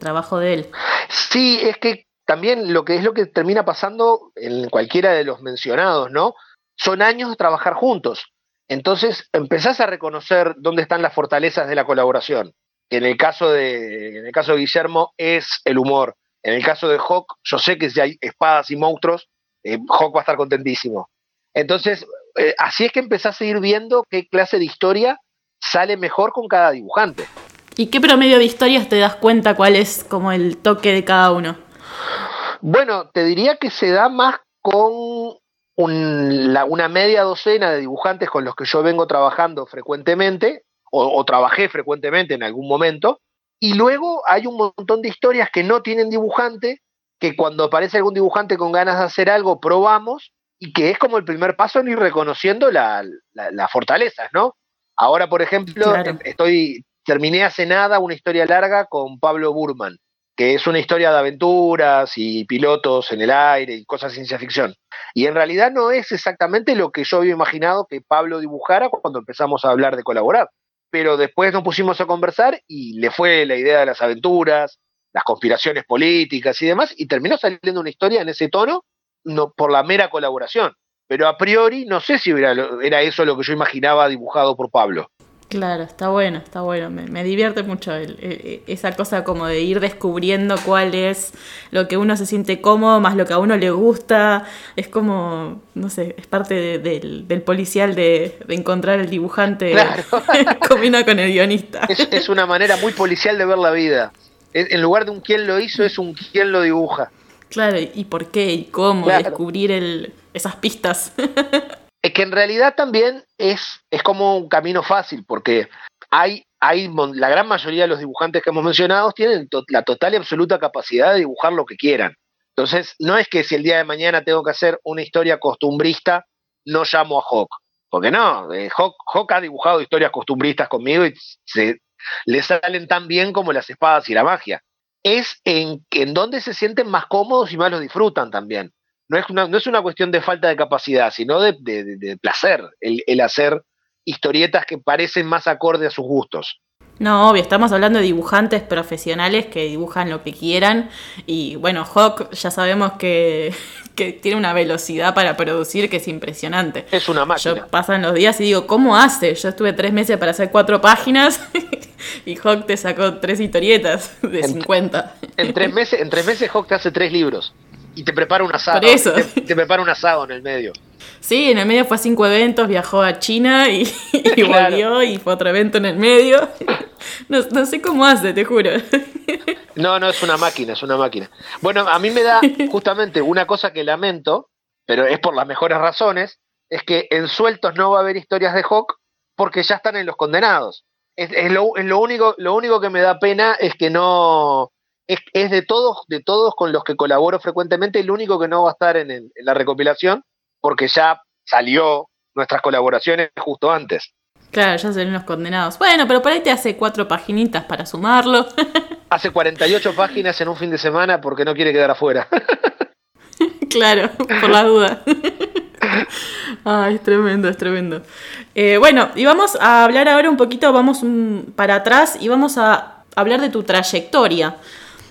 trabajo 0.00 0.38
de 0.38 0.54
él. 0.54 0.66
Sí, 1.08 1.60
es 1.62 1.78
que 1.78 2.06
también 2.26 2.72
lo 2.72 2.84
que 2.84 2.96
es 2.96 3.04
lo 3.04 3.14
que 3.14 3.26
termina 3.26 3.64
pasando 3.64 4.32
en 4.34 4.68
cualquiera 4.68 5.12
de 5.12 5.22
los 5.22 5.42
mencionados, 5.42 6.10
¿no? 6.10 6.34
Son 6.76 7.02
años 7.02 7.30
de 7.30 7.36
trabajar 7.36 7.74
juntos. 7.74 8.32
Entonces 8.68 9.28
empezás 9.32 9.80
a 9.80 9.86
reconocer 9.86 10.54
dónde 10.58 10.82
están 10.82 11.02
las 11.02 11.14
fortalezas 11.14 11.68
de 11.68 11.76
la 11.76 11.84
colaboración. 11.84 12.52
En 12.90 13.04
el 13.04 13.16
caso 13.16 13.50
de, 13.50 14.18
en 14.18 14.26
el 14.26 14.32
caso 14.32 14.52
de 14.52 14.58
Guillermo 14.58 15.12
es 15.16 15.60
el 15.64 15.78
humor. 15.78 16.16
En 16.42 16.54
el 16.54 16.64
caso 16.64 16.88
de 16.88 16.98
Hawk, 16.98 17.36
yo 17.44 17.58
sé 17.58 17.78
que 17.78 17.90
si 17.90 18.00
hay 18.00 18.16
espadas 18.20 18.70
y 18.72 18.76
monstruos, 18.76 19.28
eh, 19.62 19.78
Hawk 19.88 20.16
va 20.16 20.20
a 20.20 20.22
estar 20.22 20.36
contentísimo. 20.36 21.10
Entonces, 21.54 22.06
eh, 22.36 22.54
así 22.58 22.86
es 22.86 22.92
que 22.92 23.00
empezás 23.00 23.40
a 23.40 23.44
ir 23.44 23.60
viendo 23.60 24.04
qué 24.08 24.26
clase 24.26 24.58
de 24.58 24.64
historia 24.64 25.20
sale 25.60 25.96
mejor 25.96 26.32
con 26.32 26.48
cada 26.48 26.72
dibujante. 26.72 27.26
¿Y 27.76 27.86
qué 27.86 28.00
promedio 28.00 28.38
de 28.38 28.44
historias 28.44 28.88
te 28.88 28.98
das 28.98 29.16
cuenta 29.16 29.54
cuál 29.54 29.76
es 29.76 30.04
como 30.04 30.32
el 30.32 30.56
toque 30.58 30.92
de 30.92 31.04
cada 31.04 31.32
uno? 31.32 31.56
Bueno, 32.60 33.08
te 33.08 33.24
diría 33.24 33.56
que 33.56 33.70
se 33.70 33.90
da 33.90 34.08
más 34.08 34.36
con 34.60 34.92
una 35.76 36.88
media 36.88 37.22
docena 37.22 37.70
de 37.70 37.80
dibujantes 37.80 38.28
con 38.28 38.44
los 38.44 38.54
que 38.54 38.66
yo 38.66 38.82
vengo 38.82 39.06
trabajando 39.06 39.64
frecuentemente, 39.66 40.64
o, 40.92 41.24
trabajé 41.24 41.68
frecuentemente 41.68 42.34
en 42.34 42.42
algún 42.42 42.68
momento, 42.68 43.20
Y 43.62 43.74
luego 43.74 44.22
hay 44.26 44.46
un 44.46 44.56
montón 44.56 45.02
de 45.02 45.08
historias 45.08 45.50
que 45.50 45.62
no 45.62 45.82
tienen 45.82 46.08
dibujante, 46.08 46.80
que 47.18 47.36
cuando 47.36 47.64
aparece 47.64 47.98
algún 47.98 48.14
dibujante 48.14 48.56
con 48.56 48.72
ganas 48.72 48.98
de 48.98 49.04
hacer 49.04 49.28
algo, 49.28 49.60
probamos, 49.60 50.32
y 50.58 50.72
que 50.72 50.90
es 50.90 50.98
como 50.98 51.18
el 51.18 51.24
primer 51.24 51.56
paso 51.56 51.80
en 51.80 51.88
ir 51.88 51.98
reconociendo 51.98 52.70
las 52.70 53.70
fortalezas, 53.70 54.30
¿no? 54.32 54.56
Ahora, 55.00 55.30
por 55.30 55.40
ejemplo, 55.40 55.94
estoy, 56.24 56.84
terminé 57.06 57.42
hace 57.42 57.64
nada 57.64 57.98
una 58.00 58.12
historia 58.12 58.44
larga 58.44 58.84
con 58.84 59.18
Pablo 59.18 59.50
Burman, 59.50 59.96
que 60.36 60.52
es 60.52 60.66
una 60.66 60.78
historia 60.78 61.10
de 61.10 61.16
aventuras 61.16 62.12
y 62.16 62.44
pilotos 62.44 63.10
en 63.10 63.22
el 63.22 63.30
aire 63.30 63.76
y 63.76 63.86
cosas 63.86 64.12
de 64.12 64.16
ciencia 64.16 64.38
ficción. 64.38 64.74
Y 65.14 65.24
en 65.24 65.34
realidad 65.34 65.72
no 65.72 65.90
es 65.90 66.12
exactamente 66.12 66.74
lo 66.74 66.90
que 66.90 67.04
yo 67.04 67.16
había 67.16 67.32
imaginado 67.32 67.86
que 67.88 68.02
Pablo 68.02 68.40
dibujara 68.40 68.90
cuando 68.90 69.20
empezamos 69.20 69.64
a 69.64 69.70
hablar 69.70 69.96
de 69.96 70.02
colaborar. 70.02 70.50
Pero 70.90 71.16
después 71.16 71.50
nos 71.54 71.62
pusimos 71.62 71.98
a 72.02 72.06
conversar 72.06 72.60
y 72.68 73.00
le 73.00 73.10
fue 73.10 73.46
la 73.46 73.56
idea 73.56 73.80
de 73.80 73.86
las 73.86 74.02
aventuras, 74.02 74.80
las 75.14 75.24
conspiraciones 75.24 75.84
políticas 75.84 76.60
y 76.60 76.66
demás, 76.66 76.92
y 76.94 77.06
terminó 77.06 77.38
saliendo 77.38 77.80
una 77.80 77.88
historia 77.88 78.20
en 78.20 78.28
ese 78.28 78.50
tono 78.50 78.84
no, 79.24 79.50
por 79.56 79.72
la 79.72 79.82
mera 79.82 80.10
colaboración. 80.10 80.74
Pero 81.10 81.26
a 81.26 81.36
priori 81.36 81.86
no 81.86 81.98
sé 81.98 82.20
si 82.20 82.30
era, 82.30 82.54
era 82.84 83.02
eso 83.02 83.24
lo 83.24 83.36
que 83.36 83.42
yo 83.42 83.52
imaginaba 83.52 84.08
dibujado 84.08 84.54
por 84.54 84.70
Pablo. 84.70 85.10
Claro, 85.48 85.82
está 85.82 86.08
bueno, 86.08 86.38
está 86.38 86.60
bueno. 86.60 86.88
Me, 86.88 87.24
divierte 87.24 87.64
mucho 87.64 87.92
esa 87.96 88.92
cosa 88.92 89.24
como 89.24 89.48
de 89.48 89.60
ir 89.60 89.80
descubriendo 89.80 90.54
cuál 90.64 90.94
es 90.94 91.32
lo 91.72 91.88
que 91.88 91.96
uno 91.96 92.16
se 92.16 92.26
siente 92.26 92.60
cómodo, 92.60 93.00
más 93.00 93.16
lo 93.16 93.26
que 93.26 93.32
a 93.32 93.38
uno 93.38 93.56
le 93.56 93.72
gusta. 93.72 94.44
Es 94.76 94.86
como, 94.86 95.60
no 95.74 95.90
sé, 95.90 96.14
es 96.16 96.28
parte 96.28 96.78
del, 96.78 97.42
policial 97.44 97.96
de, 97.96 98.38
encontrar 98.46 99.00
el 99.00 99.10
dibujante 99.10 99.72
claro. 99.72 100.04
combina 100.68 101.04
con 101.04 101.18
el 101.18 101.32
guionista. 101.32 101.88
Es, 101.88 102.28
una 102.28 102.46
manera 102.46 102.76
muy 102.76 102.92
policial 102.92 103.36
de 103.36 103.46
ver 103.46 103.58
la 103.58 103.72
vida. 103.72 104.12
En, 104.52 104.80
lugar 104.80 105.06
de 105.06 105.10
un 105.10 105.20
quién 105.20 105.48
lo 105.48 105.58
hizo, 105.58 105.82
es 105.82 105.98
un 105.98 106.14
quién 106.14 106.52
lo 106.52 106.62
dibuja. 106.62 107.10
Claro, 107.50 107.78
y 107.78 108.04
por 108.04 108.30
qué, 108.30 108.52
y 108.52 108.64
cómo, 108.64 109.08
descubrir 109.08 109.72
el, 109.72 110.14
esas 110.32 110.56
pistas. 110.56 111.12
Es 112.02 112.14
que 112.14 112.22
en 112.22 112.32
realidad 112.32 112.76
también 112.76 113.24
es, 113.36 113.82
es 113.90 114.02
como 114.02 114.38
un 114.38 114.48
camino 114.48 114.82
fácil, 114.82 115.22
porque 115.26 115.68
hay, 116.10 116.46
hay 116.58 116.90
la 117.12 117.28
gran 117.28 117.46
mayoría 117.46 117.82
de 117.82 117.88
los 117.88 117.98
dibujantes 117.98 118.42
que 118.42 118.48
hemos 118.48 118.64
mencionado 118.64 119.12
tienen 119.12 119.48
la 119.68 119.82
total 119.82 120.14
y 120.14 120.16
absoluta 120.16 120.58
capacidad 120.58 121.12
de 121.12 121.18
dibujar 121.18 121.52
lo 121.52 121.66
que 121.66 121.76
quieran. 121.76 122.14
Entonces, 122.56 122.94
no 122.98 123.18
es 123.18 123.28
que 123.28 123.44
si 123.44 123.54
el 123.54 123.62
día 123.62 123.76
de 123.76 123.84
mañana 123.84 124.24
tengo 124.24 124.42
que 124.42 124.50
hacer 124.50 124.80
una 124.82 125.02
historia 125.02 125.38
costumbrista, 125.38 126.24
no 126.64 126.84
llamo 126.90 127.18
a 127.18 127.24
Hawk. 127.28 127.50
Porque 127.90 128.10
no, 128.10 128.52
eh, 128.52 128.70
Hawk, 128.74 129.32
ha 129.32 129.40
dibujado 129.40 129.80
historias 129.80 130.10
costumbristas 130.10 130.68
conmigo 130.68 131.04
y 131.04 131.12
se, 131.44 131.80
le 132.24 132.42
salen 132.42 132.86
tan 132.86 133.08
bien 133.08 133.32
como 133.32 133.52
las 133.52 133.68
espadas 133.68 134.08
y 134.08 134.14
la 134.14 134.24
magia. 134.24 134.62
Es 135.02 135.40
en, 135.44 135.84
en 135.90 136.14
donde 136.14 136.40
se 136.40 136.54
sienten 136.54 136.88
más 136.88 137.06
cómodos 137.06 137.52
y 137.52 137.56
más 137.56 137.70
lo 137.70 137.80
disfrutan 137.80 138.30
también 138.30 138.72
no 139.10 139.18
es 139.18 139.28
una, 139.28 139.48
no 139.48 139.58
es 139.58 139.66
una 139.66 139.82
cuestión 139.82 140.12
de 140.12 140.22
falta 140.22 140.48
de 140.48 140.56
capacidad, 140.56 141.10
sino 141.10 141.40
de, 141.40 142.16
placer, 142.22 142.62
el, 142.80 143.20
hacer 143.20 143.60
historietas 144.04 144.64
que 144.64 144.78
parecen 144.78 145.26
más 145.26 145.48
acorde 145.48 145.88
a 145.88 145.90
sus 145.90 146.04
gustos. 146.04 146.60
No, 147.00 147.30
obvio, 147.30 147.40
estamos 147.40 147.72
hablando 147.72 147.98
de 147.98 148.04
dibujantes 148.04 148.62
profesionales 148.62 149.46
que 149.46 149.64
dibujan 149.64 150.10
lo 150.10 150.22
que 150.22 150.34
quieran. 150.34 150.90
Y 151.26 151.56
bueno, 151.56 151.86
Hawk 151.86 152.30
ya 152.32 152.50
sabemos 152.50 152.92
que, 152.98 153.54
tiene 154.22 154.36
una 154.36 154.52
velocidad 154.52 155.14
para 155.14 155.34
producir 155.36 155.88
que 155.88 155.96
es 155.96 156.08
impresionante. 156.08 156.84
Es 156.90 157.08
una 157.08 157.24
máquina. 157.24 157.54
Yo 157.54 157.66
pasan 157.68 158.02
los 158.02 158.14
días 158.14 158.38
y 158.40 158.44
digo, 158.44 158.66
¿cómo 158.66 158.96
hace? 158.96 159.34
Yo 159.34 159.48
estuve 159.48 159.72
tres 159.72 159.94
meses 159.94 160.18
para 160.18 160.32
hacer 160.32 160.50
cuatro 160.50 160.82
páginas 160.82 161.40
y 162.26 162.36
Hawk 162.36 162.66
te 162.66 162.76
sacó 162.76 163.14
tres 163.14 163.40
historietas 163.40 164.20
de 164.20 164.42
50. 164.42 165.14
En 165.38 165.54
tres 165.54 165.72
meses, 165.72 166.00
en 166.00 166.10
tres 166.10 166.26
meses 166.26 166.50
Hawk 166.54 166.68
te 166.68 166.74
hace 166.74 166.90
tres 166.90 167.10
libros 167.10 167.54
y 167.94 168.02
te 168.02 168.12
prepara 168.12 168.44
un 168.44 168.54
asado. 168.54 168.86
eso. 168.86 169.12
Te, 169.12 169.54
prepara 169.54 169.82
un 169.82 169.88
asado 169.88 170.24
en 170.24 170.32
el 170.32 170.42
medio. 170.42 170.72
Sí, 171.20 171.50
en 171.50 171.58
el 171.58 171.66
medio 171.66 171.84
fue 171.84 171.96
a 171.96 171.98
cinco 171.98 172.26
eventos, 172.26 172.68
viajó 172.68 173.02
a 173.02 173.18
China 173.18 173.68
y, 173.68 173.84
volvió 174.46 175.02
y 175.02 175.18
fue 175.18 175.32
otro 175.32 175.48
evento 175.48 175.78
en 175.78 175.86
el 175.86 175.96
medio. 175.96 176.48
No, 177.28 177.66
sé 177.66 177.80
cómo 177.80 178.04
hace, 178.04 178.32
te 178.32 178.44
juro. 178.44 178.70
No, 179.76 179.98
no, 179.98 180.10
es 180.10 180.22
una 180.22 180.36
máquina, 180.36 180.72
es 180.74 180.82
una 180.82 180.96
máquina. 180.96 181.30
Bueno, 181.60 181.88
a 181.88 181.98
mí 181.98 182.10
me 182.10 182.22
da 182.22 182.40
justamente 182.70 183.22
una 183.22 183.46
cosa 183.46 183.72
que 183.72 183.84
lamento, 183.84 184.50
pero 184.84 185.06
es 185.06 185.18
por 185.20 185.34
las 185.34 185.46
mejores 185.46 185.78
razones, 185.78 186.40
es 186.68 186.82
que 186.82 187.06
en 187.10 187.28
sueltos 187.28 187.74
no 187.76 187.92
va 187.92 187.98
a 187.98 188.02
haber 188.02 188.16
historias 188.16 188.54
de 188.54 188.62
Hawk 188.62 188.96
porque 189.36 189.62
ya 189.62 189.76
están 189.76 189.96
en 189.96 190.06
los 190.06 190.16
condenados. 190.16 190.84
Es, 191.16 191.52
lo, 191.52 191.76
es 191.76 191.84
lo, 191.84 191.98
único, 191.98 192.34
lo 192.38 192.54
único 192.54 192.80
que 192.80 192.90
me 192.90 193.00
da 193.00 193.18
pena 193.18 193.54
es 193.54 193.74
que 193.74 193.90
no, 193.90 194.70
es, 195.32 195.50
de 195.50 195.62
todos, 195.62 196.04
de 196.08 196.20
todos 196.20 196.54
con 196.54 196.72
los 196.72 196.84
que 196.84 196.96
colaboro 196.96 197.40
frecuentemente, 197.40 197.98
el 198.00 198.10
único 198.10 198.38
que 198.38 198.48
no 198.48 198.64
va 198.64 198.70
a 198.70 198.72
estar 198.72 198.96
en, 198.96 199.30
la 199.36 199.54
recopilación, 199.54 200.22
porque 200.60 200.86
ya 200.88 201.20
salió 201.44 202.08
nuestras 202.34 202.62
colaboraciones 202.62 203.30
justo 203.36 203.70
antes. 203.72 204.12
Claro, 204.50 204.76
ya 204.76 204.92
salieron 204.92 205.14
los 205.14 205.24
condenados. 205.24 205.78
Bueno, 205.78 206.06
pero 206.08 206.20
por 206.22 206.32
ahí 206.32 206.40
te 206.40 206.50
hace 206.50 206.76
cuatro 206.76 207.06
paginitas 207.06 207.64
para 207.64 207.86
sumarlo. 207.86 208.46
hace 209.10 209.30
48 209.30 209.94
páginas 209.94 210.40
en 210.40 210.48
un 210.48 210.56
fin 210.56 210.70
de 210.70 210.78
semana 210.78 211.20
porque 211.20 211.44
no 211.44 211.54
quiere 211.54 211.72
quedar 211.72 211.90
afuera. 211.90 212.28
claro, 213.70 214.10
por 214.16 214.50
la 214.50 214.64
duda. 214.64 215.02
Ay, 216.64 216.96
es 216.96 217.02
tremendo, 217.02 217.48
es 217.48 217.56
tremendo. 217.56 218.02
Eh, 218.54 218.76
bueno, 218.78 219.10
y 219.14 219.24
vamos 219.24 219.56
a 219.60 219.84
hablar 219.84 220.08
ahora 220.08 220.28
un 220.28 220.36
poquito, 220.36 220.72
vamos 220.72 221.00
para 221.56 221.76
atrás 221.76 222.16
y 222.20 222.28
vamos 222.28 222.58
a 222.58 223.04
hablar 223.14 223.40
de 223.40 223.50
tu 223.50 223.62
trayectoria. 223.62 224.56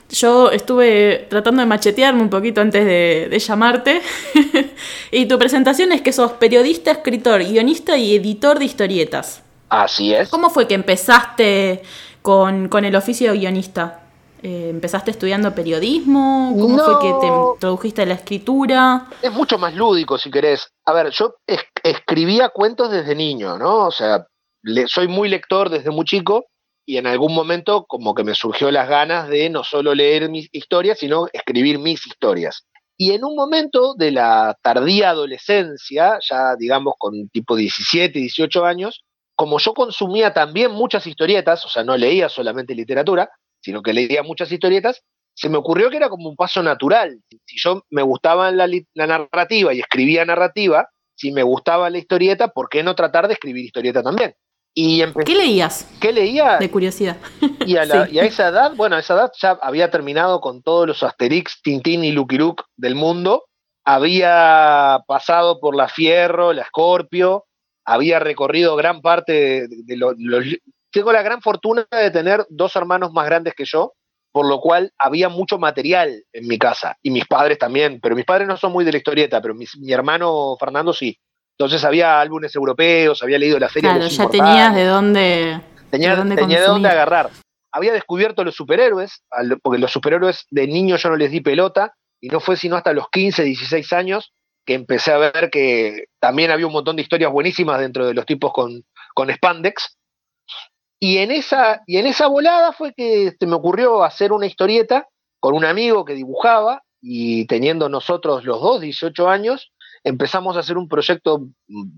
Yo 0.10 0.50
estuve 0.50 1.28
tratando 1.30 1.62
de 1.62 1.68
machetearme 1.68 2.22
un 2.22 2.30
poquito 2.30 2.62
antes 2.62 2.84
de, 2.84 3.40
llamarte. 3.40 4.02
y 5.12 5.28
tu 5.28 5.38
presentación 5.38 5.92
es 5.92 6.02
que 6.02 6.12
sos 6.12 6.34
periodista, 6.34 6.92
escritor, 6.92 7.44
guionista 7.44 7.96
y 7.96 8.16
editor 8.16 8.58
de 8.58 8.66
historietas. 8.66 9.44
Así 9.70 10.14
es. 10.14 10.30
¿Cómo 10.30 10.50
fue 10.50 10.68
que 10.68 10.74
empezaste 10.74 11.84
con, 12.24 12.70
el 12.84 12.96
oficio 12.96 13.32
de 13.32 13.38
guionista? 13.38 14.02
Eh, 14.42 14.70
¿Empezaste 14.72 15.12
estudiando 15.12 15.54
periodismo? 15.54 16.56
¿Cómo 16.60 16.80
fue 16.80 17.00
que 17.00 17.14
te 17.20 17.28
introdujiste 17.28 18.02
a 18.02 18.06
la 18.08 18.16
escritura? 18.16 19.08
Es 19.22 19.32
mucho 19.32 19.60
más 19.60 19.76
lúdico, 19.76 20.18
si 20.18 20.32
querés. 20.32 20.72
A 20.86 20.94
ver, 20.94 21.12
yo 21.12 21.36
escribía 21.84 22.50
cuentos 22.50 22.90
desde 22.90 23.14
niño, 23.14 23.60
¿no? 23.60 23.86
O 23.86 23.92
sea, 23.92 24.26
soy 24.88 25.08
muy 25.08 25.30
lector 25.30 25.70
desde 25.70 25.92
muy 25.92 26.06
chico 26.06 26.46
y 26.90 26.98
en 26.98 27.06
algún 27.06 27.36
momento 27.36 27.86
como 27.86 28.16
que 28.16 28.24
me 28.24 28.34
surgió 28.34 28.72
las 28.72 28.90
ganas 28.90 29.30
de 29.30 29.48
no 29.52 29.64
solo 29.64 29.94
leer 29.94 30.28
mis 30.28 30.50
historias, 30.52 30.98
sino 30.98 31.28
escribir 31.34 31.78
mis 31.78 32.08
historias. 32.08 32.66
Y 32.98 33.12
en 33.12 33.24
un 33.24 33.36
momento 33.36 33.94
de 33.94 34.10
la 34.10 34.58
tardía 34.64 35.12
adolescencia, 35.12 36.18
ya 36.28 36.56
digamos 36.58 36.96
con 36.98 37.30
tipo 37.30 37.56
17, 37.56 38.18
18 38.18 38.66
años, 38.66 39.06
como 39.36 39.60
yo 39.60 39.76
consumía 39.76 40.34
también 40.34 40.72
muchas 40.72 41.06
historietas, 41.06 41.64
o 41.64 41.70
sea, 41.70 41.84
no 41.84 41.96
leía 41.96 42.28
solamente 42.28 42.74
literatura, 42.74 43.30
sino 43.62 43.84
que 43.84 43.94
leía 43.94 44.24
muchas 44.24 44.52
historietas, 44.52 45.04
se 45.36 45.48
me 45.48 45.58
ocurrió 45.58 45.92
que 45.92 45.98
era 45.98 46.10
como 46.10 46.28
un 46.28 46.36
paso 46.36 46.64
natural. 46.64 47.22
Si 47.46 47.60
yo 47.60 47.84
me 47.92 48.02
gustaba 48.02 48.50
la, 48.50 48.68
la 48.96 49.06
narrativa 49.06 49.76
y 49.76 49.80
escribía 49.80 50.26
narrativa, 50.26 50.90
si 51.14 51.32
me 51.32 51.44
gustaba 51.44 51.92
la 51.92 52.00
historieta, 52.00 52.48
¿por 52.48 52.68
qué 52.68 52.82
no 52.82 52.96
tratar 52.96 53.28
de 53.28 53.36
escribir 53.36 53.66
historieta 53.66 54.02
también? 54.02 54.34
¿Qué 55.26 55.36
leías? 55.36 55.88
¿Qué 56.00 56.14
leía? 56.14 56.58
De 56.58 56.70
curiosidad. 56.70 57.18
Y 57.66 57.76
a, 57.78 57.84
esa 57.84 58.48
edad, 58.48 58.74
bueno, 58.76 58.96
a 58.96 59.00
esa 59.00 59.14
edad 59.14 59.32
ya 59.40 59.52
había 59.62 59.92
terminado 59.92 60.42
con 60.42 60.64
todos 60.64 60.88
los 60.88 61.04
Asterix, 61.04 61.62
Tintín 61.62 62.04
y 62.04 62.12
Lucky 62.12 62.38
Luke 62.38 62.64
del 62.78 62.96
mundo. 62.96 63.46
Había 63.86 65.00
pasado 65.06 65.60
por 65.60 65.76
la 65.76 65.88
Fierro, 65.88 66.52
la 66.52 66.66
Scorpio, 66.66 67.46
había 67.86 68.20
recorrido 68.20 68.76
gran 68.76 69.02
parte 69.02 69.68
de, 69.68 69.98
los... 69.98 70.16
Tengo 70.92 71.12
la 71.12 71.22
gran 71.22 71.42
fortuna 71.42 71.86
de 71.92 72.10
tener 72.10 72.46
dos 72.50 72.76
hermanos 72.76 73.12
más 73.14 73.26
grandes 73.26 73.54
que 73.54 73.66
yo, 73.66 73.94
por 74.32 74.48
lo 74.48 74.60
cual 74.60 74.92
había 74.98 75.30
mucho 75.30 75.60
material 75.60 76.24
en 76.34 76.48
mi 76.48 76.58
casa, 76.58 76.98
y 77.04 77.12
mis 77.12 77.28
padres 77.28 77.60
también, 77.60 78.00
pero 78.02 78.16
mis 78.16 78.26
padres 78.26 78.48
no 78.48 78.58
son 78.58 78.72
muy 78.72 78.84
de 78.84 78.94
la 78.94 78.98
historieta, 78.98 79.42
pero 79.42 79.54
mi 79.54 79.92
hermano 79.92 80.56
Fernando 80.60 80.94
sí. 80.94 81.20
Entonces 81.60 81.84
había 81.84 82.22
álbumes 82.22 82.56
europeos, 82.56 83.22
había 83.22 83.38
leído 83.38 83.60
la 83.60 83.68
feria. 83.68 83.94
Claro, 83.94 84.08
ya 84.08 84.30
tenías 84.30 84.74
de 84.74 84.86
dónde. 84.86 85.62
Tenía 85.92 86.16
de 86.16 86.62
dónde, 86.62 86.88
agarrar. 86.88 87.32
Había 87.74 87.92
descubierto 87.92 88.46
los 88.46 88.56
superhéroes, 88.56 89.24
porque 89.62 89.78
los 89.78 89.92
superhéroes 89.92 90.46
de 90.52 90.68
niño 90.68 90.96
yo 90.96 91.10
no 91.10 91.18
les 91.18 91.32
di 91.32 91.42
pelota, 91.42 91.94
y 92.22 92.30
no 92.30 92.40
fue 92.40 92.56
sino 92.56 92.78
hasta 92.78 92.94
los 92.94 93.10
15, 93.10 93.44
16 93.44 93.92
años 93.92 94.34
que 94.66 94.74
empecé 94.74 95.12
a 95.12 95.18
ver 95.18 95.50
que 95.50 96.06
también 96.22 96.50
había 96.50 96.66
un 96.66 96.72
montón 96.72 96.96
de 96.96 97.02
historias 97.02 97.32
buenísimas 97.32 97.80
dentro 97.80 98.08
de 98.08 98.14
los 98.14 98.26
tipos 98.26 98.54
con, 98.54 98.86
con 99.14 99.30
spandex. 99.30 99.98
Y 100.98 101.18
en, 101.18 101.32
esa, 101.32 101.82
y 101.86 101.98
en 101.98 102.08
esa 102.08 102.28
volada 102.28 102.72
fue 102.72 102.94
que 102.94 103.34
se 103.38 103.48
me 103.48 103.56
ocurrió 103.56 104.04
hacer 104.06 104.32
una 104.32 104.46
historieta 104.46 105.08
con 105.42 105.56
un 105.56 105.66
amigo 105.66 106.06
que 106.06 106.14
dibujaba, 106.14 106.84
y 107.02 107.46
teniendo 107.48 107.90
nosotros 107.90 108.46
los 108.46 108.62
dos, 108.62 108.80
18 108.80 109.30
años, 109.30 109.74
empezamos 110.04 110.56
a 110.56 110.62
hacer 110.62 110.78
un 110.78 110.88
proyecto 110.88 111.48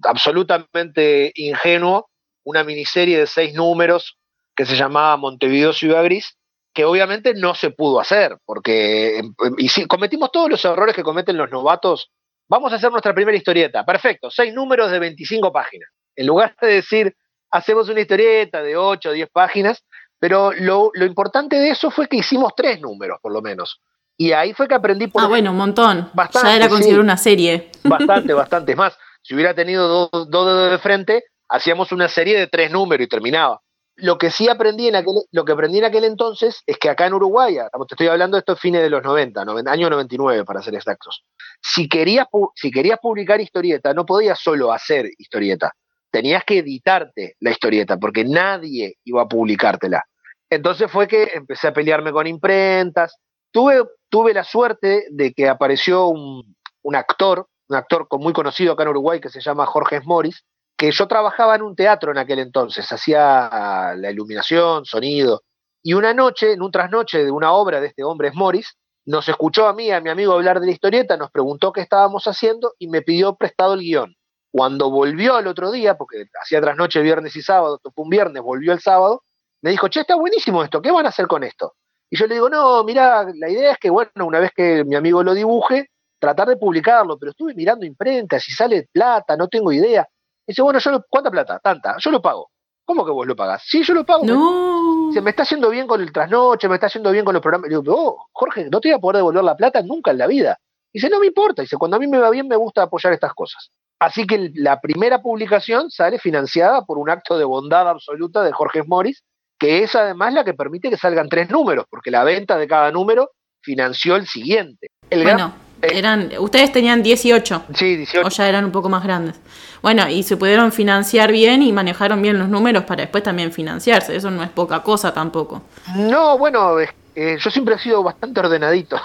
absolutamente 0.03 1.31
ingenuo, 1.35 2.09
una 2.43 2.63
miniserie 2.63 3.19
de 3.19 3.27
seis 3.27 3.53
números 3.53 4.17
que 4.55 4.65
se 4.65 4.75
llamaba 4.75 5.17
Montevideo 5.17 5.73
Ciudad 5.73 6.03
Gris, 6.03 6.37
que 6.73 6.85
obviamente 6.85 7.33
no 7.33 7.53
se 7.55 7.71
pudo 7.71 7.99
hacer, 7.99 8.37
porque 8.45 9.19
em, 9.19 9.33
em, 9.43 9.55
y 9.57 9.69
si, 9.69 9.85
cometimos 9.85 10.31
todos 10.31 10.49
los 10.49 10.63
errores 10.63 10.95
que 10.95 11.03
cometen 11.03 11.37
los 11.37 11.51
novatos. 11.51 12.11
Vamos 12.47 12.73
a 12.73 12.75
hacer 12.75 12.91
nuestra 12.91 13.13
primera 13.13 13.37
historieta. 13.37 13.85
Perfecto, 13.85 14.29
seis 14.29 14.53
números 14.53 14.91
de 14.91 14.99
25 14.99 15.51
páginas. 15.51 15.89
En 16.15 16.27
lugar 16.27 16.55
de 16.61 16.67
decir, 16.67 17.15
hacemos 17.49 17.89
una 17.89 18.01
historieta 18.01 18.61
de 18.61 18.75
8 18.75 19.09
o 19.09 19.13
10 19.13 19.29
páginas, 19.29 19.85
pero 20.19 20.51
lo, 20.51 20.91
importante 20.95 21.55
de 21.57 21.71
eso 21.71 21.89
fue 21.89 22.07
que 22.07 22.17
hicimos 22.17 22.53
tres 22.55 22.79
números, 22.79 23.17
por 23.21 23.33
lo 23.33 23.41
menos. 23.41 23.81
Y 24.21 24.33
ahí 24.33 24.53
fue 24.53 24.67
que 24.67 24.75
aprendí 24.75 25.07
por... 25.07 25.23
Ah, 25.23 25.27
bueno, 25.27 25.49
un 25.49 25.57
montón. 25.57 26.11
Bastante, 26.13 26.47
ya 26.47 26.55
era 26.55 26.69
considerado 26.69 27.01
una 27.01 27.17
serie. 27.17 27.71
Bastante, 27.83 28.33
bastante. 28.35 28.73
Es 28.73 28.77
más, 28.77 28.95
si 29.23 29.33
hubiera 29.33 29.55
tenido 29.55 29.87
dos, 29.87 30.29
dos 30.29 30.45
dedos 30.45 30.69
de 30.69 30.77
frente, 30.77 31.23
hacíamos 31.49 31.91
una 31.91 32.07
serie 32.07 32.37
de 32.37 32.45
tres 32.45 32.69
números 32.69 33.03
y 33.03 33.09
terminaba. 33.09 33.61
Lo 33.95 34.19
que 34.19 34.29
sí 34.29 34.47
aprendí 34.47 34.87
en 34.87 34.95
aquel, 34.95 35.15
lo 35.31 35.43
que 35.43 35.53
aprendí 35.53 35.79
en 35.79 35.85
aquel 35.85 36.03
entonces 36.03 36.61
es 36.67 36.77
que 36.77 36.89
acá 36.89 37.07
en 37.07 37.15
Uruguay, 37.15 37.55
te 37.55 37.93
estoy 37.95 38.09
hablando 38.09 38.37
de 38.37 38.41
estos 38.41 38.59
fines 38.59 38.83
de 38.83 38.91
los 38.91 39.01
90, 39.01 39.41
año 39.41 39.89
99 39.89 40.45
para 40.45 40.61
ser 40.61 40.75
exactos, 40.75 41.23
si 41.59 41.89
querías, 41.89 42.27
si 42.53 42.69
querías 42.69 42.99
publicar 43.01 43.41
historieta, 43.41 43.91
no 43.95 44.05
podías 44.05 44.39
solo 44.39 44.71
hacer 44.71 45.09
historieta, 45.17 45.73
tenías 46.11 46.43
que 46.43 46.59
editarte 46.59 47.37
la 47.39 47.49
historieta, 47.49 47.97
porque 47.97 48.23
nadie 48.23 48.97
iba 49.03 49.23
a 49.23 49.27
publicártela. 49.27 50.03
Entonces 50.47 50.91
fue 50.91 51.07
que 51.07 51.31
empecé 51.33 51.69
a 51.69 51.73
pelearme 51.73 52.11
con 52.11 52.27
imprentas. 52.27 53.17
Tuve, 53.51 54.33
la 54.33 54.43
suerte 54.43 55.05
de 55.11 55.33
que 55.33 55.47
apareció 55.47 56.07
un, 56.07 56.55
actor, 56.93 57.47
un 57.67 57.75
actor 57.75 58.07
muy 58.19 58.33
conocido 58.33 58.73
acá 58.73 58.83
en 58.83 58.89
Uruguay 58.89 59.19
que 59.19 59.29
se 59.29 59.41
llama 59.41 59.65
Jorge 59.65 60.01
Morris, 60.01 60.43
que 60.77 60.91
yo 60.91 61.07
trabajaba 61.07 61.55
en 61.55 61.61
un 61.61 61.75
teatro 61.75 62.11
en 62.11 62.17
aquel 62.17 62.39
entonces, 62.39 62.91
hacía 62.91 63.93
la 63.95 64.11
iluminación, 64.11 64.85
sonido, 64.85 65.43
y 65.83 65.93
una 65.93 66.13
noche, 66.13 66.53
en 66.53 66.61
un 66.61 66.71
trasnoche 66.71 67.23
de 67.23 67.31
una 67.31 67.53
obra 67.53 67.81
de 67.81 67.87
este 67.87 68.03
hombre 68.03 68.29
es 68.29 68.35
Morris, 68.35 68.77
nos 69.05 69.27
escuchó 69.27 69.67
a 69.67 69.73
mí 69.73 69.89
a 69.91 69.99
mi 69.99 70.09
amigo 70.09 70.33
hablar 70.33 70.59
de 70.59 70.67
la 70.67 70.71
historieta, 70.71 71.17
nos 71.17 71.31
preguntó 71.31 71.71
qué 71.71 71.81
estábamos 71.81 72.25
haciendo 72.25 72.75
y 72.77 72.87
me 72.87 73.01
pidió 73.01 73.35
prestado 73.35 73.73
el 73.73 73.79
guion. 73.79 74.15
Cuando 74.51 74.91
volvió 74.91 75.35
al 75.35 75.47
otro 75.47 75.71
día, 75.71 75.97
porque 75.97 76.25
hacía 76.39 76.61
trasnoche 76.61 77.01
viernes 77.01 77.35
y 77.35 77.41
sábado, 77.41 77.79
fue 77.83 78.03
un 78.03 78.09
viernes, 78.09 78.43
volvió 78.43 78.73
el 78.73 78.79
sábado, 78.79 79.23
me 79.61 79.71
dijo, 79.71 79.87
che, 79.87 80.01
está 80.01 80.15
buenísimo 80.15 80.63
esto, 80.63 80.81
¿qué 80.81 80.91
van 80.91 81.05
a 81.05 81.09
hacer 81.09 81.27
con 81.27 81.43
esto? 81.43 81.73
Y 82.11 82.17
yo 82.17 82.27
le 82.27 82.35
digo, 82.35 82.49
no, 82.49 82.83
mira, 82.83 83.25
la 83.33 83.49
idea 83.49 83.71
es 83.71 83.79
que, 83.79 83.89
bueno, 83.89 84.11
una 84.27 84.39
vez 84.39 84.51
que 84.55 84.83
mi 84.83 84.95
amigo 84.95 85.23
lo 85.23 85.33
dibuje, 85.33 85.87
tratar 86.19 86.49
de 86.49 86.57
publicarlo, 86.57 87.17
pero 87.17 87.31
estuve 87.31 87.55
mirando 87.55 87.85
imprenta, 87.85 88.39
si 88.39 88.51
sale 88.51 88.87
plata, 88.93 89.35
no 89.35 89.47
tengo 89.47 89.71
idea 89.71 90.07
dice, 90.51 90.61
bueno, 90.61 90.79
yo 90.79 91.03
¿cuánta 91.09 91.31
plata? 91.31 91.59
Tanta, 91.59 91.95
yo 91.99 92.11
lo 92.11 92.21
pago. 92.21 92.49
¿Cómo 92.85 93.05
que 93.05 93.11
vos 93.11 93.25
lo 93.25 93.35
pagás? 93.35 93.63
Sí, 93.65 93.83
yo 93.83 93.93
lo 93.93 94.05
pago. 94.05 94.25
No. 94.25 95.11
Se 95.13 95.21
me 95.21 95.29
está 95.29 95.43
haciendo 95.43 95.69
bien 95.69 95.87
con 95.87 96.01
el 96.01 96.11
trasnoche, 96.11 96.67
me 96.67 96.75
está 96.75 96.87
haciendo 96.87 97.11
bien 97.11 97.23
con 97.23 97.33
los 97.33 97.41
programas. 97.41 97.69
digo, 97.69 97.83
oh, 97.87 98.27
Jorge, 98.33 98.69
no 98.69 98.81
te 98.81 98.89
voy 98.89 98.97
a 98.97 98.99
poder 98.99 99.17
devolver 99.17 99.43
la 99.43 99.55
plata 99.55 99.81
nunca 99.81 100.11
en 100.11 100.17
la 100.17 100.27
vida. 100.27 100.57
Dice, 100.93 101.09
no 101.09 101.19
me 101.19 101.27
importa. 101.27 101.61
Dice, 101.61 101.77
cuando 101.77 101.97
a 101.97 101.99
mí 101.99 102.07
me 102.07 102.17
va 102.17 102.29
bien, 102.29 102.47
me 102.47 102.55
gusta 102.55 102.83
apoyar 102.83 103.13
estas 103.13 103.33
cosas. 103.33 103.69
Así 103.99 104.25
que 104.25 104.51
la 104.55 104.81
primera 104.81 105.21
publicación 105.21 105.89
sale 105.91 106.17
financiada 106.17 106.83
por 106.83 106.97
un 106.97 107.09
acto 107.09 107.37
de 107.37 107.45
bondad 107.45 107.87
absoluta 107.87 108.43
de 108.43 108.51
Jorge 108.51 108.83
Morris, 108.83 109.23
que 109.61 109.83
es 109.83 109.95
además 109.95 110.33
la 110.33 110.43
que 110.43 110.55
permite 110.55 110.89
que 110.89 110.97
salgan 110.97 111.29
tres 111.29 111.51
números, 111.51 111.85
porque 111.87 112.09
la 112.09 112.23
venta 112.23 112.57
de 112.57 112.67
cada 112.67 112.89
número 112.91 113.29
financió 113.61 114.15
el 114.15 114.25
siguiente. 114.25 114.87
El 115.07 115.21
bueno, 115.21 115.53
eran, 115.83 116.31
ustedes 116.39 116.71
tenían 116.71 117.03
18. 117.03 117.65
Sí, 117.75 117.95
18. 117.95 118.25
O 118.25 118.29
ya 118.31 118.49
eran 118.49 118.65
un 118.65 118.71
poco 118.71 118.89
más 118.89 119.03
grandes. 119.03 119.39
Bueno, 119.83 120.09
y 120.09 120.23
se 120.23 120.35
pudieron 120.35 120.71
financiar 120.71 121.31
bien 121.31 121.61
y 121.61 121.71
manejaron 121.71 122.23
bien 122.23 122.39
los 122.39 122.49
números 122.49 122.85
para 122.85 123.03
después 123.03 123.21
también 123.21 123.51
financiarse. 123.51 124.15
Eso 124.15 124.31
no 124.31 124.41
es 124.41 124.49
poca 124.49 124.81
cosa 124.81 125.13
tampoco. 125.13 125.61
No, 125.95 126.39
bueno, 126.39 126.79
eh, 126.79 127.37
yo 127.39 127.51
siempre 127.51 127.75
he 127.75 127.77
sido 127.77 128.01
bastante 128.01 128.39
ordenadito. 128.39 128.99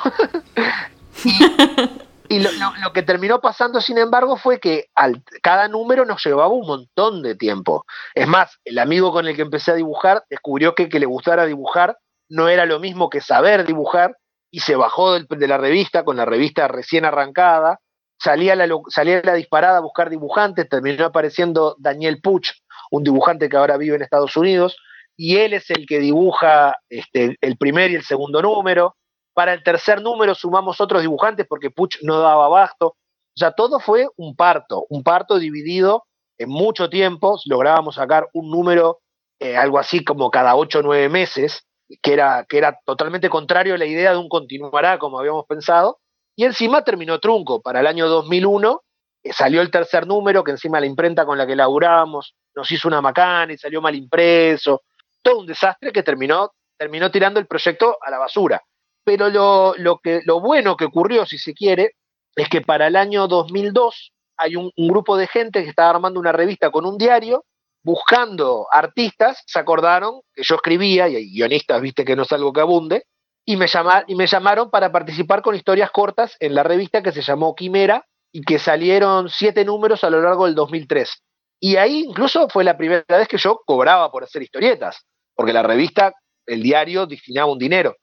y, 2.28 2.40
lo, 2.40 2.92
que 2.92 3.02
terminó 3.02 3.40
pasando, 3.40 3.80
sin 3.80 3.98
embargo, 3.98 4.36
fue 4.36 4.60
que 4.60 4.86
al, 4.94 5.22
cada 5.42 5.68
número 5.68 6.04
nos 6.04 6.24
llevaba 6.24 6.48
un 6.48 6.66
montón 6.66 7.22
de 7.22 7.34
tiempo. 7.34 7.84
Es 8.14 8.26
más, 8.26 8.58
el 8.64 8.78
amigo 8.78 9.12
con 9.12 9.26
el 9.26 9.36
que 9.36 9.42
empecé 9.42 9.72
a 9.72 9.74
dibujar 9.74 10.24
descubrió 10.30 10.74
que 10.74 10.88
que 10.88 11.00
le 11.00 11.06
gustara 11.06 11.46
dibujar 11.46 11.98
no 12.28 12.48
era 12.48 12.66
lo 12.66 12.80
mismo 12.80 13.08
que 13.08 13.20
saber 13.20 13.66
dibujar 13.66 14.16
y 14.50 14.60
se 14.60 14.76
bajó 14.76 15.18
de 15.18 15.48
la 15.48 15.58
revista 15.58 16.04
con 16.04 16.16
la 16.16 16.24
revista 16.24 16.68
recién 16.68 17.04
arrancada 17.04 17.80
salía 18.18 18.56
la, 18.56 18.68
salía 18.88 19.20
la 19.22 19.34
disparada 19.34 19.78
a 19.78 19.82
buscar 19.82 20.10
dibujantes, 20.10 20.68
terminó 20.68 21.06
apareciendo 21.06 21.76
Daniel 21.78 22.20
Puch, 22.22 22.52
un 22.90 23.02
dibujante 23.02 23.48
que 23.48 23.56
ahora 23.56 23.76
vive 23.76 23.96
en 23.96 24.02
Estados 24.02 24.36
Unidos, 24.36 24.76
y 25.16 25.36
él 25.36 25.54
es 25.54 25.70
el 25.70 25.86
que 25.86 25.98
dibuja 25.98 26.76
este, 26.88 27.36
el 27.40 27.56
primer 27.56 27.90
y 27.90 27.94
el 27.94 28.04
segundo 28.04 28.42
número. 28.42 28.96
Para 29.36 29.52
el 29.52 29.62
tercer 29.62 30.00
número 30.00 30.34
sumamos 30.34 30.80
otros 30.80 31.02
dibujantes 31.02 31.46
porque 31.46 31.70
Puch 31.70 31.98
no 32.00 32.20
daba 32.20 32.46
abasto. 32.46 32.86
O 32.86 33.38
sea, 33.38 33.52
todo 33.52 33.80
fue 33.80 34.08
un 34.16 34.34
parto, 34.34 34.86
un 34.88 35.02
parto 35.02 35.38
dividido 35.38 36.04
en 36.38 36.48
mucho 36.48 36.88
tiempo. 36.88 37.38
Lográbamos 37.44 37.96
sacar 37.96 38.30
un 38.32 38.50
número, 38.50 39.00
eh, 39.38 39.54
algo 39.54 39.78
así 39.78 40.02
como 40.02 40.30
cada 40.30 40.56
ocho 40.56 40.78
o 40.78 40.82
nueve 40.82 41.10
meses, 41.10 41.66
que 42.00 42.14
era, 42.14 42.46
que 42.48 42.56
era 42.56 42.80
totalmente 42.86 43.28
contrario 43.28 43.74
a 43.74 43.78
la 43.78 43.84
idea 43.84 44.12
de 44.12 44.16
un 44.16 44.30
continuará 44.30 44.98
como 44.98 45.18
habíamos 45.18 45.44
pensado. 45.44 45.98
Y 46.34 46.44
encima 46.44 46.82
terminó 46.82 47.20
trunco. 47.20 47.60
Para 47.60 47.80
el 47.80 47.86
año 47.88 48.08
2001 48.08 48.80
eh, 49.22 49.34
salió 49.34 49.60
el 49.60 49.70
tercer 49.70 50.06
número, 50.06 50.44
que 50.44 50.52
encima 50.52 50.80
la 50.80 50.86
imprenta 50.86 51.26
con 51.26 51.36
la 51.36 51.46
que 51.46 51.56
laburamos 51.56 52.34
nos 52.54 52.72
hizo 52.72 52.88
una 52.88 53.02
macana 53.02 53.52
y 53.52 53.58
salió 53.58 53.82
mal 53.82 53.94
impreso. 53.94 54.80
Todo 55.20 55.40
un 55.40 55.46
desastre 55.46 55.92
que 55.92 56.02
terminó, 56.02 56.52
terminó 56.78 57.10
tirando 57.10 57.38
el 57.38 57.46
proyecto 57.46 57.98
a 58.00 58.10
la 58.10 58.16
basura. 58.16 58.62
Pero 59.06 59.30
lo, 59.30 60.00
que, 60.02 60.20
lo 60.24 60.40
bueno 60.40 60.76
que 60.76 60.86
ocurrió, 60.86 61.26
si 61.26 61.38
se 61.38 61.54
quiere, 61.54 61.92
es 62.34 62.48
que 62.48 62.60
para 62.60 62.88
el 62.88 62.96
año 62.96 63.28
2002 63.28 64.12
hay 64.36 64.56
un, 64.56 64.72
grupo 64.76 65.16
de 65.16 65.28
gente 65.28 65.62
que 65.62 65.70
estaba 65.70 65.90
armando 65.90 66.18
una 66.18 66.32
revista 66.32 66.72
con 66.72 66.84
un 66.84 66.98
diario 66.98 67.44
buscando 67.84 68.66
artistas, 68.68 69.44
se 69.46 69.60
acordaron 69.60 70.22
que 70.34 70.42
yo 70.42 70.56
escribía, 70.56 71.08
y 71.08 71.14
hay 71.14 71.30
guionistas, 71.30 71.80
viste 71.80 72.04
que 72.04 72.16
no 72.16 72.24
es 72.24 72.32
algo 72.32 72.52
que 72.52 72.60
abunde, 72.60 73.04
y 73.44 73.56
me, 73.56 73.66
y 74.08 74.16
me 74.16 74.26
llamaron 74.26 74.70
para 74.70 74.90
participar 74.90 75.40
con 75.40 75.54
historias 75.54 75.92
cortas 75.92 76.36
en 76.40 76.56
la 76.56 76.64
revista 76.64 77.00
que 77.00 77.12
se 77.12 77.22
llamó 77.22 77.54
Quimera 77.54 78.04
y 78.32 78.42
que 78.42 78.58
salieron 78.58 79.28
siete 79.28 79.64
números 79.64 80.02
a 80.02 80.10
lo 80.10 80.20
largo 80.20 80.46
del 80.46 80.56
2003. 80.56 81.22
Y 81.60 81.76
ahí 81.76 82.00
incluso 82.08 82.48
fue 82.48 82.64
la 82.64 82.76
primera 82.76 83.04
vez 83.06 83.28
que 83.28 83.38
yo 83.38 83.60
cobraba 83.64 84.10
por 84.10 84.24
hacer 84.24 84.42
historietas, 84.42 85.06
porque 85.36 85.52
la 85.52 85.62
revista, 85.62 86.12
el 86.44 86.60
diario, 86.60 87.06
destinaba 87.06 87.52
un 87.52 87.60
dinero. 87.60 87.94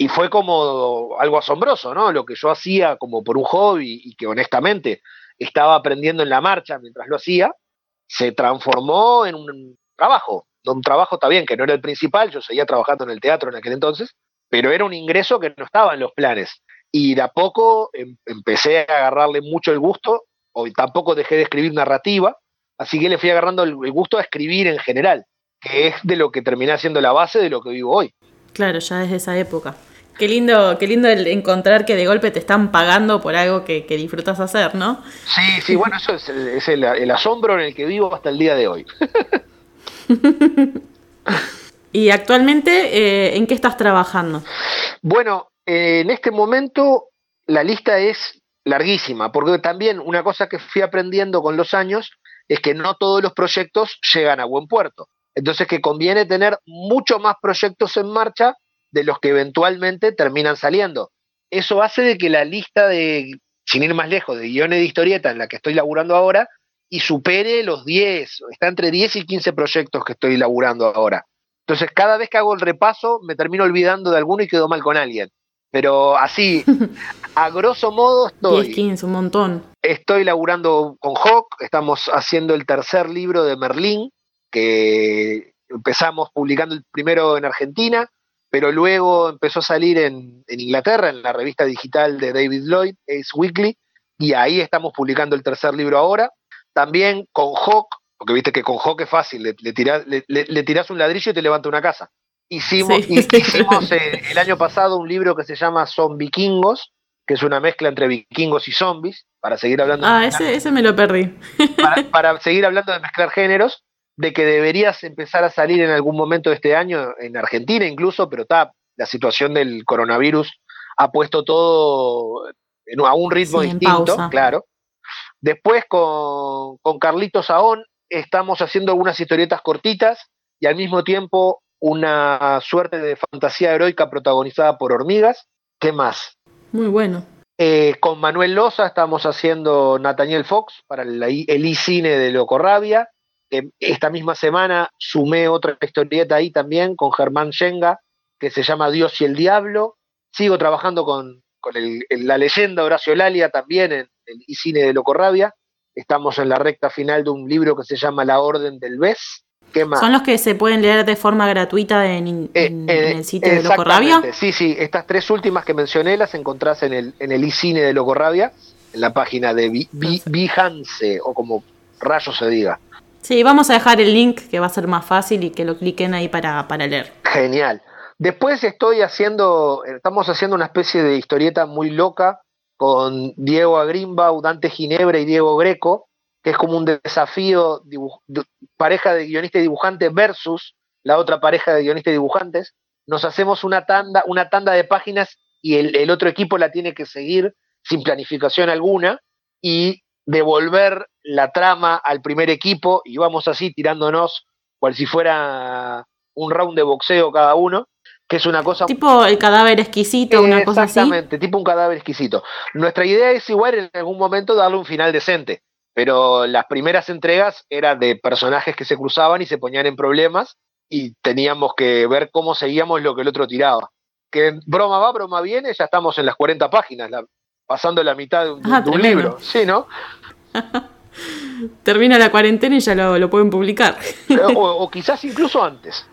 Y 0.00 0.08
fue 0.08 0.30
como 0.30 1.16
algo 1.18 1.38
asombroso, 1.38 1.92
¿no? 1.92 2.12
Lo 2.12 2.24
que 2.24 2.34
yo 2.36 2.50
hacía 2.50 2.96
como 2.96 3.24
por 3.24 3.36
un 3.36 3.44
hobby 3.44 4.00
y 4.04 4.14
que 4.14 4.28
honestamente 4.28 5.02
estaba 5.38 5.74
aprendiendo 5.74 6.22
en 6.22 6.28
la 6.28 6.40
marcha 6.40 6.78
mientras 6.78 7.08
lo 7.08 7.16
hacía, 7.16 7.50
se 8.06 8.32
transformó 8.32 9.26
en 9.26 9.34
un 9.34 9.76
trabajo. 9.96 10.46
Un 10.64 10.82
trabajo 10.82 11.18
también 11.18 11.46
que 11.46 11.56
no 11.56 11.64
era 11.64 11.74
el 11.74 11.80
principal, 11.80 12.30
yo 12.30 12.40
seguía 12.40 12.66
trabajando 12.66 13.04
en 13.04 13.10
el 13.10 13.20
teatro 13.20 13.50
en 13.50 13.56
aquel 13.56 13.72
entonces, 13.72 14.14
pero 14.48 14.70
era 14.70 14.84
un 14.84 14.94
ingreso 14.94 15.38
que 15.40 15.52
no 15.56 15.64
estaba 15.64 15.94
en 15.94 16.00
los 16.00 16.12
planes. 16.12 16.62
Y 16.90 17.14
de 17.14 17.22
a 17.22 17.28
poco 17.28 17.90
em, 17.92 18.16
empecé 18.26 18.80
a 18.80 18.82
agarrarle 18.82 19.40
mucho 19.40 19.72
el 19.72 19.78
gusto, 19.78 20.24
o 20.52 20.66
tampoco 20.72 21.14
dejé 21.14 21.36
de 21.36 21.42
escribir 21.42 21.72
narrativa, 21.72 22.36
así 22.78 22.98
que 22.98 23.08
le 23.08 23.18
fui 23.18 23.30
agarrando 23.30 23.62
el, 23.62 23.74
gusto 23.74 24.18
a 24.18 24.22
escribir 24.22 24.66
en 24.66 24.78
general, 24.78 25.24
que 25.60 25.88
es 25.88 25.94
de 26.02 26.16
lo 26.16 26.30
que 26.30 26.42
terminé 26.42 26.76
siendo 26.78 27.00
la 27.00 27.12
base 27.12 27.38
de 27.38 27.50
lo 27.50 27.60
que 27.60 27.70
vivo 27.70 27.94
hoy. 27.94 28.12
Claro, 28.52 28.78
ya 28.78 28.98
desde 28.98 29.16
esa 29.16 29.38
época. 29.38 29.74
Qué 30.18 30.26
lindo, 30.26 30.76
qué 30.78 30.88
lindo 30.88 31.08
el 31.08 31.28
encontrar 31.28 31.84
que 31.84 31.94
de 31.94 32.06
golpe 32.06 32.32
te 32.32 32.40
están 32.40 32.72
pagando 32.72 33.20
por 33.20 33.36
algo 33.36 33.64
que, 33.64 33.84
disfrutas 33.88 34.40
hacer, 34.40 34.74
¿no? 34.74 35.00
Sí, 35.26 35.60
sí, 35.62 35.76
bueno, 35.76 35.96
eso 35.96 36.14
es, 36.14 36.68
el 36.68 37.10
asombro 37.10 37.54
en 37.54 37.60
el 37.66 37.74
que 37.74 37.84
vivo 37.84 38.12
hasta 38.12 38.30
el 38.30 38.38
día 38.38 38.56
de 38.56 38.66
hoy. 38.66 38.86
¿Y 41.92 42.10
actualmente 42.10 42.96
eh, 42.96 43.36
en 43.36 43.46
qué 43.46 43.54
estás 43.54 43.76
trabajando? 43.76 44.42
Bueno, 45.02 45.50
eh, 45.64 46.00
en 46.00 46.10
este 46.10 46.32
momento 46.32 47.10
la 47.46 47.62
lista 47.62 47.98
es 47.98 48.42
larguísima, 48.64 49.30
porque 49.30 49.58
también 49.58 50.00
una 50.00 50.24
cosa 50.24 50.48
que 50.48 50.58
fui 50.58 50.82
aprendiendo 50.82 51.42
con 51.42 51.56
los 51.56 51.74
años 51.74 52.10
es 52.48 52.58
que 52.60 52.74
no 52.74 52.94
todos 52.94 53.22
los 53.22 53.34
proyectos 53.34 53.98
llegan 54.12 54.40
a 54.40 54.46
buen 54.46 54.66
puerto. 54.66 55.08
Entonces 55.34 55.68
que 55.68 55.80
conviene 55.80 56.26
tener 56.26 56.58
mucho 56.66 57.20
más 57.20 57.36
proyectos 57.40 57.96
en 57.96 58.08
marcha 58.10 58.54
de 58.90 59.04
los 59.04 59.18
que 59.18 59.30
eventualmente 59.30 60.12
terminan 60.12 60.56
saliendo. 60.56 61.10
Eso 61.50 61.82
hace 61.82 62.02
de 62.02 62.18
que 62.18 62.30
la 62.30 62.44
lista 62.44 62.88
de, 62.88 63.38
sin 63.64 63.82
ir 63.82 63.94
más 63.94 64.08
lejos, 64.08 64.38
de 64.38 64.48
guiones 64.48 64.78
de 64.78 64.84
historieta 64.84 65.30
en 65.30 65.38
la 65.38 65.48
que 65.48 65.56
estoy 65.56 65.74
laburando 65.74 66.16
ahora, 66.16 66.48
y 66.90 67.00
supere 67.00 67.62
los 67.62 67.84
10, 67.84 68.40
está 68.50 68.68
entre 68.68 68.90
10 68.90 69.16
y 69.16 69.26
15 69.26 69.52
proyectos 69.52 70.04
que 70.04 70.12
estoy 70.12 70.36
laburando 70.36 70.86
ahora. 70.86 71.24
Entonces, 71.66 71.90
cada 71.94 72.16
vez 72.16 72.30
que 72.30 72.38
hago 72.38 72.54
el 72.54 72.60
repaso, 72.60 73.20
me 73.22 73.36
termino 73.36 73.64
olvidando 73.64 74.10
de 74.10 74.16
alguno 74.16 74.42
y 74.42 74.48
quedo 74.48 74.68
mal 74.68 74.82
con 74.82 74.96
alguien. 74.96 75.28
Pero 75.70 76.16
así, 76.16 76.64
a 77.34 77.50
grosso 77.50 77.92
modo, 77.92 78.28
estoy. 78.28 78.66
10, 78.68 78.74
15, 78.74 79.06
un 79.06 79.12
montón. 79.12 79.62
Estoy 79.82 80.24
laburando 80.24 80.96
con 80.98 81.14
Hawk, 81.14 81.48
estamos 81.60 82.08
haciendo 82.12 82.54
el 82.54 82.64
tercer 82.64 83.10
libro 83.10 83.44
de 83.44 83.56
Merlín, 83.56 84.10
que 84.50 85.52
empezamos 85.68 86.30
publicando 86.32 86.74
el 86.74 86.84
primero 86.90 87.36
en 87.36 87.44
Argentina, 87.44 88.10
pero 88.50 88.72
luego 88.72 89.30
empezó 89.30 89.60
a 89.60 89.62
salir 89.62 89.98
en, 89.98 90.44
Inglaterra, 90.48 91.10
en 91.10 91.22
la 91.22 91.32
revista 91.32 91.64
digital 91.64 92.18
de 92.18 92.32
David 92.32 92.62
Lloyd, 92.64 92.94
Ace 93.06 93.30
Weekly, 93.34 93.76
y 94.18 94.32
ahí 94.32 94.60
estamos 94.60 94.92
publicando 94.96 95.36
el 95.36 95.42
tercer 95.42 95.74
libro 95.74 95.98
ahora. 95.98 96.30
También 96.72 97.26
con 97.32 97.54
Hawk, 97.54 97.88
porque 98.16 98.32
viste 98.32 98.52
que 98.52 98.62
con 98.62 98.78
Hawk 98.78 99.02
es 99.02 99.08
fácil, 99.08 99.42
le, 99.42 99.54
le, 99.58 100.62
tirás, 100.62 100.90
un 100.90 100.98
ladrillo 100.98 101.30
y 101.30 101.34
te 101.34 101.42
levanta 101.42 101.68
una 101.68 101.82
casa. 101.82 102.10
Hicimos, 102.50 103.08
hicimos 103.08 103.92
eh, 103.92 104.22
el 104.30 104.38
año 104.38 104.56
pasado 104.56 104.96
un 104.96 105.08
libro 105.08 105.36
que 105.36 105.44
se 105.44 105.54
llama 105.54 105.86
Son 105.86 106.16
Vikingos, 106.16 106.92
que 107.28 107.34
es 107.34 107.42
una 107.42 107.60
mezcla 107.60 107.90
entre 107.90 108.08
vikingos 108.08 108.66
y 108.68 108.72
zombies, 108.72 109.26
para 109.40 109.58
seguir 109.58 109.82
hablando. 109.82 110.06
Ah, 110.06 110.24
ese, 110.24 110.54
ese 110.54 110.72
me 110.72 110.80
lo 110.82 110.96
perdí. 110.96 111.30
para, 112.10 112.40
seguir 112.40 112.64
hablando 112.64 112.90
de 112.90 113.00
mezclar 113.00 113.30
géneros, 113.30 113.84
de 114.18 114.32
que 114.32 114.44
deberías 114.44 115.04
empezar 115.04 115.44
a 115.44 115.50
salir 115.50 115.80
en 115.80 115.90
algún 115.90 116.16
momento 116.16 116.50
de 116.50 116.56
este 116.56 116.74
año, 116.74 117.14
en 117.20 117.36
Argentina 117.36 117.86
incluso, 117.86 118.28
pero 118.28 118.42
está, 118.42 118.72
la 118.96 119.06
situación 119.06 119.54
del 119.54 119.84
coronavirus 119.84 120.60
ha 120.96 121.12
puesto 121.12 121.44
todo 121.44 122.42
a 123.06 123.14
un 123.14 123.30
ritmo 123.30 123.62
distinto, 123.62 124.16
claro. 124.28 124.64
Después 125.40 125.84
con, 125.88 126.78
con 126.78 126.98
Carlitos 126.98 127.46
Saón 127.46 127.84
estamos 128.10 128.60
haciendo 128.60 128.90
algunas 128.90 129.20
historietas 129.20 129.62
cortitas 129.62 130.18
y 130.58 130.66
al 130.66 130.74
mismo 130.74 131.04
tiempo 131.04 131.62
una 131.80 132.60
suerte 132.60 132.98
de 132.98 133.14
fantasía 133.14 133.72
heroica 133.72 134.10
protagonizada 134.10 134.78
por 134.78 134.92
hormigas. 134.92 135.46
¿Qué 135.78 135.92
más? 135.92 136.36
Muy 136.72 136.88
bueno. 136.88 137.24
Eh, 137.56 137.94
con 138.00 138.18
Manuel 138.18 138.56
Loza 138.56 138.84
estamos 138.84 139.26
haciendo 139.26 139.96
Nathaniel 140.00 140.44
Fox 140.44 140.82
para 140.88 141.04
el, 141.04 141.22
el 141.22 141.64
e-cine 141.64 142.18
de 142.18 142.32
Locorrabia. 142.32 143.10
Eh, 143.50 143.70
esta 143.80 144.10
misma 144.10 144.34
semana 144.34 144.90
sumé 144.98 145.48
otra 145.48 145.78
historieta 145.80 146.36
ahí 146.36 146.50
también 146.50 146.96
con 146.96 147.12
Germán 147.12 147.52
Schenga 147.52 148.00
que 148.38 148.50
se 148.50 148.62
llama 148.62 148.90
Dios 148.90 149.20
y 149.20 149.24
el 149.24 149.34
Diablo. 149.34 149.96
Sigo 150.32 150.58
trabajando 150.58 151.04
con, 151.04 151.42
la 152.10 152.38
leyenda 152.38 152.84
Horacio 152.84 153.14
Lalia 153.14 153.50
también 153.50 153.92
en 153.92 154.08
el 154.26 154.44
e-cine 154.46 154.80
de 154.80 154.92
Locorrabia. 154.92 155.54
Estamos 155.94 156.38
en 156.38 156.48
la 156.48 156.56
recta 156.56 156.90
final 156.90 157.24
de 157.24 157.30
un 157.30 157.48
libro 157.48 157.76
que 157.76 157.82
se 157.82 157.96
llama 157.96 158.24
La 158.24 158.40
Orden 158.40 158.78
del 158.78 158.98
Bes 158.98 159.44
¿Son 159.72 160.12
los 160.12 160.22
que 160.22 160.38
se 160.38 160.54
pueden 160.54 160.82
leer 160.82 161.04
de 161.04 161.16
forma 161.16 161.46
gratuita 161.46 162.06
en, 162.06 162.50
eh, 162.54 162.72
eh, 162.88 163.12
el 163.16 163.24
sitio 163.24 163.52
de 163.52 163.62
Locorrabia? 163.62 164.22
Sí, 164.32 164.52
sí, 164.52 164.74
estas 164.78 165.06
tres 165.06 165.30
últimas 165.30 165.64
que 165.64 165.74
mencioné 165.74 166.16
las 166.16 166.34
encontrás 166.34 166.82
en 166.82 166.92
el 166.92 167.14
en 167.18 167.32
el 167.32 167.44
e-cine 167.44 167.80
de 167.80 167.92
Locorrabia, 167.92 168.52
en 168.92 169.00
la 169.00 169.12
página 169.12 169.52
de 169.54 169.86
Behance, 169.92 171.20
o 171.22 171.34
como 171.34 171.62
rayo 172.00 172.32
se 172.32 172.48
diga. 172.48 172.80
Sí, 173.28 173.42
vamos 173.42 173.68
a 173.68 173.74
dejar 173.74 174.00
el 174.00 174.14
link 174.14 174.40
que 174.50 174.58
va 174.58 174.64
a 174.64 174.70
ser 174.70 174.86
más 174.86 175.04
fácil 175.04 175.44
y 175.44 175.50
que 175.50 175.66
lo 175.66 175.76
cliquen 175.76 176.14
ahí 176.14 176.28
para, 176.28 176.66
para 176.66 176.86
leer. 176.86 177.12
Genial. 177.24 177.82
Después 178.16 178.64
estoy 178.64 179.02
haciendo, 179.02 179.84
estamos 179.84 180.30
haciendo 180.30 180.56
una 180.56 180.64
especie 180.64 181.02
de 181.02 181.18
historieta 181.18 181.66
muy 181.66 181.90
loca 181.90 182.40
con 182.78 183.34
Diego 183.36 183.76
Agrimba, 183.76 184.32
Dante 184.42 184.70
Ginebra 184.70 185.18
y 185.18 185.26
Diego 185.26 185.58
Greco, 185.58 186.08
que 186.42 186.52
es 186.52 186.56
como 186.56 186.78
un 186.78 186.86
desafío, 186.86 187.82
pareja 188.78 189.12
de 189.12 189.26
guionista 189.26 189.58
y 189.58 189.62
dibujante 189.62 190.08
versus 190.08 190.74
la 191.02 191.18
otra 191.18 191.38
pareja 191.38 191.74
de 191.74 191.82
guionistas 191.82 192.12
y 192.12 192.14
dibujantes. 192.14 192.76
Nos 193.06 193.26
hacemos 193.26 193.62
una 193.62 193.84
tanda, 193.84 194.24
una 194.26 194.48
tanda 194.48 194.72
de 194.72 194.84
páginas 194.84 195.36
y 195.60 195.74
el, 195.74 196.10
otro 196.10 196.30
equipo 196.30 196.56
la 196.56 196.72
tiene 196.72 196.94
que 196.94 197.04
seguir 197.04 197.54
sin 197.82 198.02
planificación 198.02 198.70
alguna 198.70 199.20
y 199.60 200.00
devolver 200.24 201.08
la 201.28 201.50
trama 201.52 201.96
al 201.96 202.20
primer 202.22 202.50
equipo 202.50 203.02
y 203.04 203.16
vamos 203.16 203.48
así 203.48 203.72
tirándonos 203.72 204.46
cual 204.78 204.94
si 204.94 205.06
fuera 205.06 206.06
un 206.34 206.50
round 206.50 206.76
de 206.76 206.82
boxeo 206.82 207.32
cada 207.32 207.54
uno, 207.54 207.88
que 208.28 208.36
es 208.36 208.46
una 208.46 208.62
cosa... 208.62 208.86
Tipo 208.86 209.24
el 209.24 209.38
cadáver 209.38 209.80
exquisito, 209.80 210.40
una 210.40 210.64
cosa 210.64 210.82
así. 210.82 211.00
Exactamente, 211.00 211.38
tipo 211.38 211.58
un 211.58 211.64
cadáver 211.64 211.96
exquisito. 211.96 212.44
Nuestra 212.74 213.04
idea 213.04 213.32
es 213.32 213.48
igual 213.50 213.74
en 213.74 213.90
algún 213.92 214.18
momento 214.18 214.54
darle 214.54 214.78
un 214.78 214.84
final 214.84 215.12
decente 215.12 215.62
pero 215.98 216.46
las 216.46 216.66
primeras 216.66 217.08
entregas 217.08 217.66
eran 217.68 217.98
de 217.98 218.14
personajes 218.14 218.76
que 218.76 218.84
se 218.84 218.96
cruzaban 218.96 219.42
y 219.42 219.46
se 219.46 219.58
ponían 219.58 219.84
en 219.84 219.96
problemas 219.96 220.56
y 220.88 221.14
teníamos 221.22 221.72
que 221.76 222.06
ver 222.06 222.30
cómo 222.30 222.54
seguíamos 222.54 223.02
lo 223.02 223.16
que 223.16 223.22
el 223.22 223.28
otro 223.28 223.48
tiraba. 223.48 223.90
Que 224.30 224.60
broma 224.64 225.00
va, 225.00 225.10
broma 225.10 225.40
viene, 225.40 225.74
ya 225.76 225.86
estamos 225.86 226.16
en 226.18 226.26
las 226.26 226.36
40 226.36 226.70
páginas, 226.70 227.10
pasando 227.66 228.00
la 228.04 228.14
mitad 228.14 228.44
de 228.44 228.52
un, 228.52 228.72
ah, 228.72 228.84
libro, 228.96 229.38
¿sí, 229.40 229.66
no? 229.66 229.88
Termina 231.82 232.18
la 232.18 232.30
cuarentena 232.30 232.76
y 232.76 232.80
ya 232.80 232.94
lo, 232.94 233.30
pueden 233.30 233.50
publicar. 233.50 233.98
o, 234.56 234.90
quizás 234.90 235.24
incluso 235.24 235.62
antes. 235.62 236.06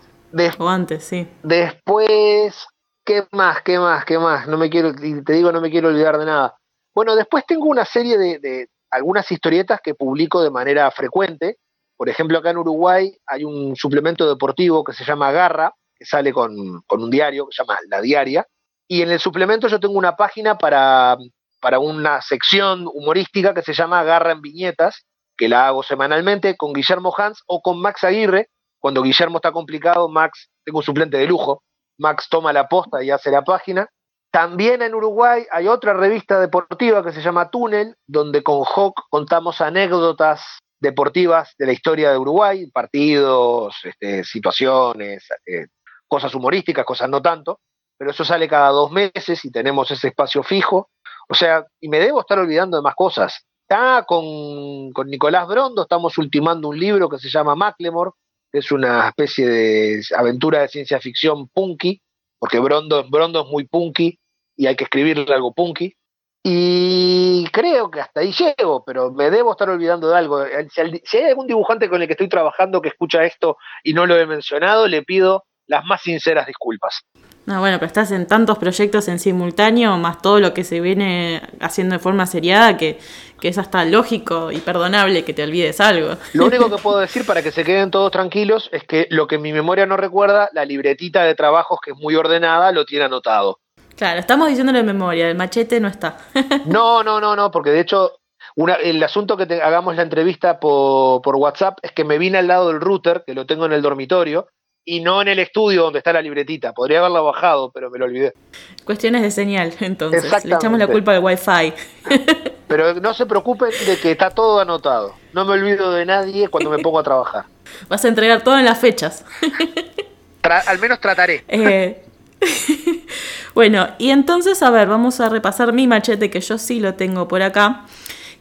o 0.58 0.68
antes, 0.68 1.04
sí. 1.04 1.28
Después, 1.44 2.68
¿qué 3.06 3.28
más? 3.32 3.62
¿Qué 3.62 3.80
más? 3.80 4.06
¿Qué 4.06 4.18
más? 4.18 4.48
No 4.48 4.58
me 4.58 4.70
quiero, 4.70 4.94
te 4.94 5.34
digo, 5.34 5.52
no 5.52 5.62
me 5.62 5.70
quiero 5.70 5.90
olvidar 5.90 6.18
de 6.18 6.26
nada. 6.26 6.56
Bueno, 6.94 7.16
después 7.16 7.46
tengo 7.46 7.66
una 7.66 7.86
serie 7.86 8.18
de, 8.18 8.70
algunas 8.90 9.30
historietas 9.30 9.82
que 9.84 9.94
publico 9.94 10.42
de 10.42 10.50
manera 10.50 10.90
frecuente. 10.92 11.58
Por 11.98 12.10
ejemplo, 12.10 12.38
acá 12.38 12.52
en 12.52 12.58
Uruguay 12.58 13.18
hay 13.26 13.44
un 13.44 13.76
suplemento 13.76 14.28
deportivo 14.28 14.84
que 14.84 14.94
se 14.94 15.04
llama 15.04 15.32
Garra, 15.32 15.74
que 15.94 16.06
sale 16.06 16.32
con, 16.32 16.56
un 16.58 17.10
diario 17.10 17.48
que 17.48 17.56
se 17.56 17.64
llama 17.64 17.78
La 17.90 18.02
Diaria. 18.02 18.48
Y 18.88 19.02
en 19.02 19.12
el 19.12 19.20
suplemento 19.20 19.68
yo 19.68 19.80
tengo 19.80 19.98
una 19.98 20.16
página 20.16 20.58
para, 20.58 21.18
para 21.66 21.80
una 21.80 22.22
sección 22.22 22.88
humorística 22.94 23.56
que 23.56 23.64
se 23.64 23.74
llama 23.74 24.04
Garra 24.04 24.34
en 24.34 24.42
Viñetas, 24.42 25.04
que 25.36 25.50
la 25.50 25.66
hago 25.66 25.82
semanalmente 25.82 26.56
con 26.58 26.74
Guillermo 26.74 27.12
Hans 27.18 27.42
o 27.48 27.60
con 27.60 27.82
Max 27.82 28.04
Aguirre. 28.04 28.50
Cuando 28.78 29.02
Guillermo 29.02 29.40
está 29.40 29.52
complicado, 29.52 30.08
Max, 30.08 30.52
tengo 30.64 30.78
un 30.78 30.84
suplente 30.84 31.18
de 31.18 31.26
lujo, 31.26 31.64
Max 31.98 32.28
toma 32.30 32.54
la 32.54 32.68
posta 32.68 33.02
y 33.02 33.10
hace 33.10 33.32
la 33.32 33.44
página. 33.44 33.90
También 34.30 34.84
en 34.84 34.94
Uruguay 34.94 35.48
hay 35.52 35.68
otra 35.68 35.94
revista 35.94 36.40
deportiva 36.40 37.04
que 37.04 37.12
se 37.12 37.24
llama 37.24 37.50
Túnel, 37.50 37.96
donde 38.06 38.44
con 38.44 38.64
Hawk 38.64 39.02
contamos 39.10 39.60
anécdotas 39.60 40.46
deportivas 40.80 41.56
de 41.58 41.66
la 41.66 41.72
historia 41.72 42.12
de 42.12 42.20
Uruguay, 42.20 42.70
partidos, 42.70 43.76
este, 43.86 44.24
situaciones, 44.24 45.28
eh, 45.48 45.66
cosas 46.08 46.36
humorísticas, 46.36 46.86
cosas 46.86 47.10
no 47.10 47.24
tanto, 47.24 47.60
pero 47.98 48.12
eso 48.12 48.24
sale 48.24 48.48
cada 48.48 48.70
dos 48.70 48.92
meses 48.92 49.44
y 49.46 49.52
tenemos 49.52 49.90
ese 49.90 50.10
espacio 50.10 50.44
fijo. 50.44 50.90
O 51.30 51.34
sea, 51.34 51.66
y 51.80 51.90
me 51.90 52.00
debo 52.00 52.22
estar 52.22 52.40
olvidando 52.40 52.78
de 52.78 52.84
más 52.84 52.96
cosas. 52.96 53.46
Está 53.68 54.06
con, 54.08 54.92
con 54.92 55.08
Nicolás 55.08 55.48
Brondo, 55.48 55.84
estamos 55.84 56.18
ultimando 56.18 56.70
un 56.70 56.80
libro 56.80 57.10
que 57.10 57.18
se 57.18 57.30
llama 57.30 57.56
Macklemore, 57.56 58.12
que 58.52 58.60
es 58.60 58.72
una 58.72 59.08
especie 59.08 59.48
de 59.48 60.04
aventura 60.16 60.62
de 60.62 60.68
ciencia 60.68 61.00
ficción 61.00 61.48
punky, 61.48 62.02
porque 62.38 62.60
Brondo, 62.60 63.04
Brondo 63.10 63.42
es 63.42 63.48
muy 63.48 63.68
punky 63.68 64.20
y 64.56 64.68
hay 64.68 64.76
que 64.76 64.84
escribirle 64.84 65.34
algo 65.34 65.54
punky. 65.54 65.96
Y 66.48 67.48
creo 67.52 67.90
que 67.90 68.02
hasta 68.02 68.20
ahí 68.20 68.32
llego, 68.32 68.84
pero 68.86 69.12
me 69.12 69.32
debo 69.32 69.52
estar 69.52 69.68
olvidando 69.68 70.10
de 70.10 70.18
algo. 70.18 70.46
Si 71.04 71.18
hay 71.18 71.24
algún 71.24 71.48
dibujante 71.48 71.90
con 71.90 72.04
el 72.04 72.08
que 72.08 72.14
estoy 72.14 72.30
trabajando 72.30 72.84
que 72.84 72.90
escucha 72.90 73.24
esto 73.24 73.58
y 73.84 73.94
no 73.94 74.06
lo 74.06 74.16
he 74.16 74.28
mencionado, 74.28 74.88
le 74.88 75.02
pido 75.02 75.46
las 75.68 75.84
más 75.86 76.02
sinceras 76.02 76.48
disculpas. 76.48 77.02
No, 77.46 77.60
bueno, 77.60 77.78
pero 77.78 77.88
estás 77.88 78.12
en 78.12 78.26
tantos 78.26 78.58
proyectos 78.58 79.08
en 79.08 79.20
simultáneo, 79.20 79.98
más 79.98 80.20
todo 80.20 80.40
lo 80.40 80.54
que 80.54 80.64
se 80.64 80.82
viene 80.82 81.44
haciendo 81.60 81.94
de 81.94 82.00
forma 82.00 82.26
seriada, 82.26 82.76
que, 82.76 82.98
que 83.40 83.50
es 83.50 83.60
hasta 83.60 83.86
lógico 83.86 84.52
y 84.52 84.58
perdonable 84.58 85.24
que 85.24 85.34
te 85.34 85.44
olvides 85.44 85.80
algo. 85.80 86.16
Lo 86.34 86.46
único 86.48 86.72
que 86.72 86.82
puedo 86.82 86.98
decir 86.98 87.24
para 87.24 87.44
que 87.44 87.52
se 87.52 87.64
queden 87.64 87.92
todos 87.92 88.12
tranquilos 88.12 88.70
es 88.72 88.84
que 88.84 89.08
lo 89.12 89.28
que 89.28 89.38
mi 89.38 89.54
memoria 89.54 89.86
no 89.86 89.96
recuerda, 89.96 90.50
la 90.54 90.66
libretita 90.66 91.24
de 91.24 91.36
trabajos 91.36 91.80
que 91.84 91.92
es 91.92 91.98
muy 91.98 92.16
ordenada, 92.16 92.72
lo 92.72 92.84
tiene 92.84 93.06
anotado. 93.06 93.60
Claro, 93.96 94.20
estamos 94.20 94.50
diciéndolo 94.50 94.80
de 94.80 94.84
memoria, 94.84 95.30
el 95.30 95.38
machete 95.38 95.80
no 95.80 95.88
está. 95.88 96.18
no, 96.66 97.04
no, 97.04 97.22
no, 97.22 97.36
no, 97.36 97.52
porque 97.52 97.70
de 97.70 97.82
hecho 97.82 98.14
el 98.84 99.04
asunto 99.04 99.38
que 99.38 99.62
hagamos 99.62 99.96
la 99.96 100.02
entrevista 100.02 100.60
por, 100.60 101.22
por, 101.22 101.36
WhatsApp 101.36 101.78
es 101.82 101.92
que 101.92 102.04
me 102.04 102.18
vine 102.18 102.40
al 102.40 102.48
lado 102.48 102.70
del 102.70 102.82
router, 102.82 103.24
que 103.26 103.34
lo 103.34 103.46
tengo 103.46 103.66
en 103.66 103.74
el 103.74 103.82
dormitorio, 103.82 104.48
y 104.86 105.00
no 105.00 105.22
en 105.22 105.28
el 105.28 105.40
estudio 105.40 105.82
donde 105.82 106.00
está 106.00 106.14
la 106.14 106.22
libretita. 106.22 106.72
Podría 106.72 107.00
haberla 107.00 107.20
bajado, 107.20 107.72
pero 107.72 107.90
me 107.90 107.98
lo 107.98 108.06
olvidé. 108.06 108.34
Cuestiones 108.86 109.24
de 109.24 109.32
señal, 109.32 109.74
entonces. 109.80 110.46
Le 110.46 110.56
echamos 110.56 110.80
la 110.80 110.88
culpa 110.88 111.16
al 111.16 111.24
Wi-Fi. 111.24 111.74
pero 112.68 112.94
no 112.94 113.14
se 113.14 113.26
preocupen 113.26 113.72
de 113.86 113.98
que 113.98 114.12
está 114.12 114.30
todo 114.30 114.60
anotado. 114.60 115.16
No 115.34 115.44
me 115.44 115.54
olvido 115.54 115.92
de 115.92 116.06
nadie 116.06 116.48
cuando 116.48 116.70
me 116.70 116.78
pongo 116.80 117.00
a 117.00 117.04
trabajar. 117.04 117.46
Vas 117.90 118.06
a 118.06 118.08
entregar 118.08 118.44
todo 118.44 118.58
en 118.60 118.66
las 118.66 118.80
fechas. 118.80 119.26
al 120.44 120.80
menos 120.80 121.00
trataré. 121.00 121.44
Eh, 121.48 122.04
bueno, 123.56 123.88
y 123.98 124.12
entonces, 124.12 124.62
a 124.62 124.70
ver, 124.70 124.88
vamos 124.88 125.20
a 125.20 125.30
repasar 125.30 125.74
mi 125.74 125.88
machete, 125.88 126.30
que 126.30 126.42
yo 126.42 126.60
sí 126.60 126.80
lo 126.80 126.94
tengo 126.94 127.28
por 127.28 127.42
acá. 127.42 127.86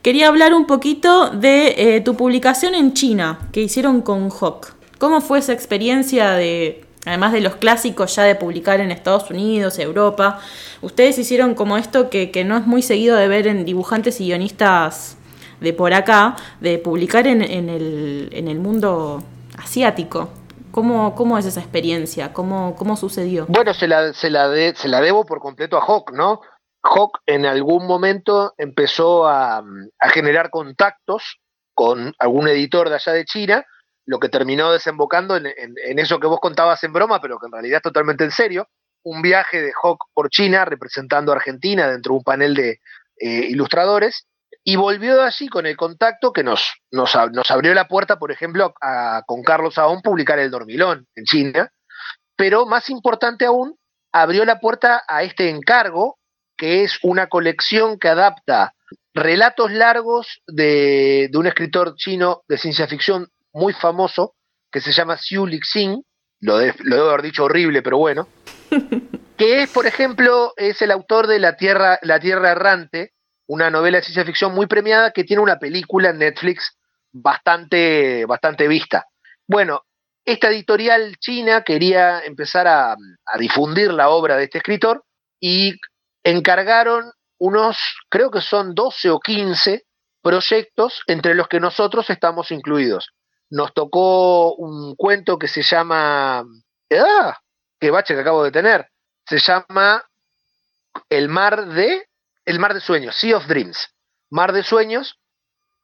Quería 0.03 0.29
hablar 0.29 0.53
un 0.53 0.67
poquito 0.67 1.31
de 1.31 1.97
eh, 1.97 2.01
tu 2.03 2.15
publicación 2.15 2.75
en 2.75 2.93
China, 2.93 3.49
que 3.53 3.63
hicieron 3.63 4.03
con 4.03 4.29
Hawk. 4.31 4.74
¿Cómo 4.99 5.21
fue 5.21 5.39
esa 5.39 5.53
experiencia 5.53 6.33
de, 6.33 6.85
además 7.05 7.33
de 7.33 7.41
los 7.41 7.57
clásicos 7.57 8.15
ya 8.15 8.23
de 8.23 8.35
publicar 8.35 8.81
en 8.81 8.91
Estados 8.91 9.31
Unidos, 9.31 9.79
Europa? 9.79 10.41
Ustedes 10.83 11.19
hicieron 11.19 11.55
como 11.55 11.77
esto 11.77 12.11
que, 12.11 12.45
no 12.45 12.57
es 12.57 12.67
muy 12.67 12.83
seguido 12.83 13.17
de 13.17 13.29
ver 13.29 13.47
en 13.47 13.65
dibujantes 13.65 14.21
y 14.21 14.27
guionistas 14.27 15.17
de 15.61 15.73
por 15.73 15.95
acá, 15.95 16.37
de 16.61 16.79
publicar 16.79 17.27
en, 17.27 17.43
el, 17.43 18.29
en 18.33 18.49
el 18.49 18.59
mundo 18.59 19.23
asiático. 19.59 20.31
¿Cómo, 20.71 21.15
cómo 21.15 21.39
es 21.39 21.47
esa 21.47 21.61
experiencia? 21.61 22.33
¿Cómo, 22.33 22.75
cómo 22.77 22.97
sucedió? 22.97 23.47
Bueno, 23.49 23.73
se 23.75 23.87
la, 23.87 24.13
se, 24.13 24.29
la 24.29 24.51
se 24.75 24.89
la 24.89 25.01
debo 25.01 25.25
por 25.25 25.39
completo 25.39 25.77
a 25.77 25.85
Hawk, 25.87 26.13
¿no? 26.13 26.41
Hawk 26.83 27.21
en 27.27 27.47
algún 27.47 27.87
momento 27.87 28.55
empezó 28.59 29.27
a, 29.27 29.59
a 29.59 30.09
generar 30.11 30.51
contactos 30.51 31.39
con 31.75 32.13
algún 32.19 32.49
editor 32.49 32.89
de 32.89 32.97
allá 32.97 33.13
de 33.13 33.25
China, 33.25 33.65
lo 34.07 34.19
que 34.19 34.29
terminó 34.29 34.73
desembocando 34.73 35.37
en, 35.37 35.47
en, 35.47 35.99
eso 35.99 36.21
que 36.21 36.27
vos 36.27 36.41
contabas 36.41 36.83
en 36.85 36.93
broma, 36.93 37.21
pero 37.21 37.39
que 37.39 37.47
en 37.47 37.53
realidad 37.53 37.79
es 37.79 37.83
totalmente 37.83 38.25
en 38.25 38.31
serio, 38.31 38.69
un 39.03 39.23
viaje 39.23 39.63
de 39.63 39.73
Hawk 39.83 40.07
por 40.13 40.31
China 40.31 40.65
representando 40.65 41.33
a 41.33 41.37
Argentina 41.37 41.89
dentro 41.89 42.13
de 42.13 42.19
un 42.19 42.25
panel 42.25 42.55
de 42.55 42.81
eh, 43.19 43.47
ilustradores, 43.49 44.27
y 44.63 44.77
volvió 44.77 45.17
de 45.17 45.25
allí 45.25 45.49
con 45.49 45.67
el 45.67 45.77
contacto 45.77 46.33
que 46.33 46.43
nos, 46.43 46.73
nos, 46.91 47.15
abrió 47.51 47.75
la 47.75 47.87
puerta, 47.87 48.19
por 48.19 48.33
ejemplo, 48.33 48.73
a, 48.81 49.23
con 49.27 49.43
Carlos 49.43 49.77
Aón 49.77 50.01
publicar 50.01 50.39
El 50.39 50.51
Dormilón 50.51 51.07
en 51.15 51.25
China, 51.25 51.71
pero 52.37 52.65
más 52.65 52.89
importante 52.89 53.45
aún, 53.45 53.77
abrió 54.11 54.45
la 54.45 54.61
puerta 54.61 55.03
a 55.07 55.23
este 55.23 55.51
encargo, 55.51 56.19
que 56.57 56.85
es 56.85 56.99
una 57.03 57.27
colección 57.27 57.99
que 57.99 58.09
adapta 58.09 58.75
relatos 59.13 59.71
largos 59.71 60.43
de 60.47 61.31
un 61.35 61.47
escritor 61.47 61.95
chino 61.97 62.43
de 62.49 62.59
ciencia 62.59 62.87
ficción 62.87 63.29
muy 63.55 63.73
famoso, 63.73 64.35
que 64.71 64.81
se 64.81 64.93
llama 64.93 65.17
Xiu 65.17 65.47
Lixing, 65.47 66.03
lo, 66.41 66.59
lo 66.59 66.97
debo 66.97 67.09
haber 67.09 67.23
dicho 67.23 67.45
horrible, 67.45 67.81
pero 67.81 67.97
bueno, 67.97 68.29
que 69.39 69.63
es, 69.63 69.71
por 69.71 69.87
ejemplo, 69.87 70.53
es 70.57 70.83
el 70.83 70.91
autor 70.91 71.27
de 71.27 71.39
La 71.39 71.57
Tierra, 71.57 71.99
La 72.03 72.21
Tierra 72.21 72.51
Errante, 72.51 73.13
una 73.47 73.71
novela 73.71 73.99
de 73.99 74.05
ciencia 74.05 74.25
ficción 74.25 74.55
muy 74.55 74.67
premiada 74.67 75.13
que 75.13 75.25
tiene 75.25 75.43
una 75.43 75.59
película 75.59 76.11
en 76.11 76.19
Netflix 76.19 76.77
bastante, 77.13 78.27
bastante 78.27 78.69
vista. 78.69 79.07
Bueno, 79.47 79.83
esta 80.25 80.49
editorial 80.49 81.17
china 81.19 81.63
quería 81.63 82.21
empezar 82.21 82.67
a, 82.67 82.93
a 82.93 83.39
difundir 83.39 83.93
la 83.93 84.09
obra 84.09 84.37
de 84.37 84.45
este 84.45 84.59
escritor 84.59 85.05
y 85.41 85.75
encargaron 86.25 87.13
unos, 87.39 87.79
creo 88.09 88.31
que 88.31 88.41
son 88.41 88.75
12 88.75 89.11
o 89.11 89.21
15 89.21 89.85
proyectos 90.23 91.03
entre 91.07 91.35
los 91.35 91.49
que 91.49 91.61
nosotros 91.61 92.09
estamos 92.09 92.51
incluidos. 92.51 93.11
Nos 93.55 93.73
tocó 93.73 94.57
un 94.57 94.97
cuento 94.97 95.39
que 95.39 95.47
se 95.47 95.63
llama... 95.63 96.45
¡Ah! 96.91 97.39
¡Qué 97.79 97.93
bache 97.93 98.15
que 98.15 98.21
acabo 98.21 98.43
de 98.43 98.51
tener! 98.51 98.89
Se 99.29 99.39
llama 99.39 100.05
El 101.09 101.29
mar 101.29 101.69
de 101.69 102.09
el 102.45 102.59
Mar 102.59 102.75
de 102.75 102.81
Sueños, 102.81 103.15
Sea 103.15 103.37
of 103.37 103.47
Dreams, 103.47 103.95
Mar 104.29 104.53
de 104.53 104.65
Sueños, 104.65 105.21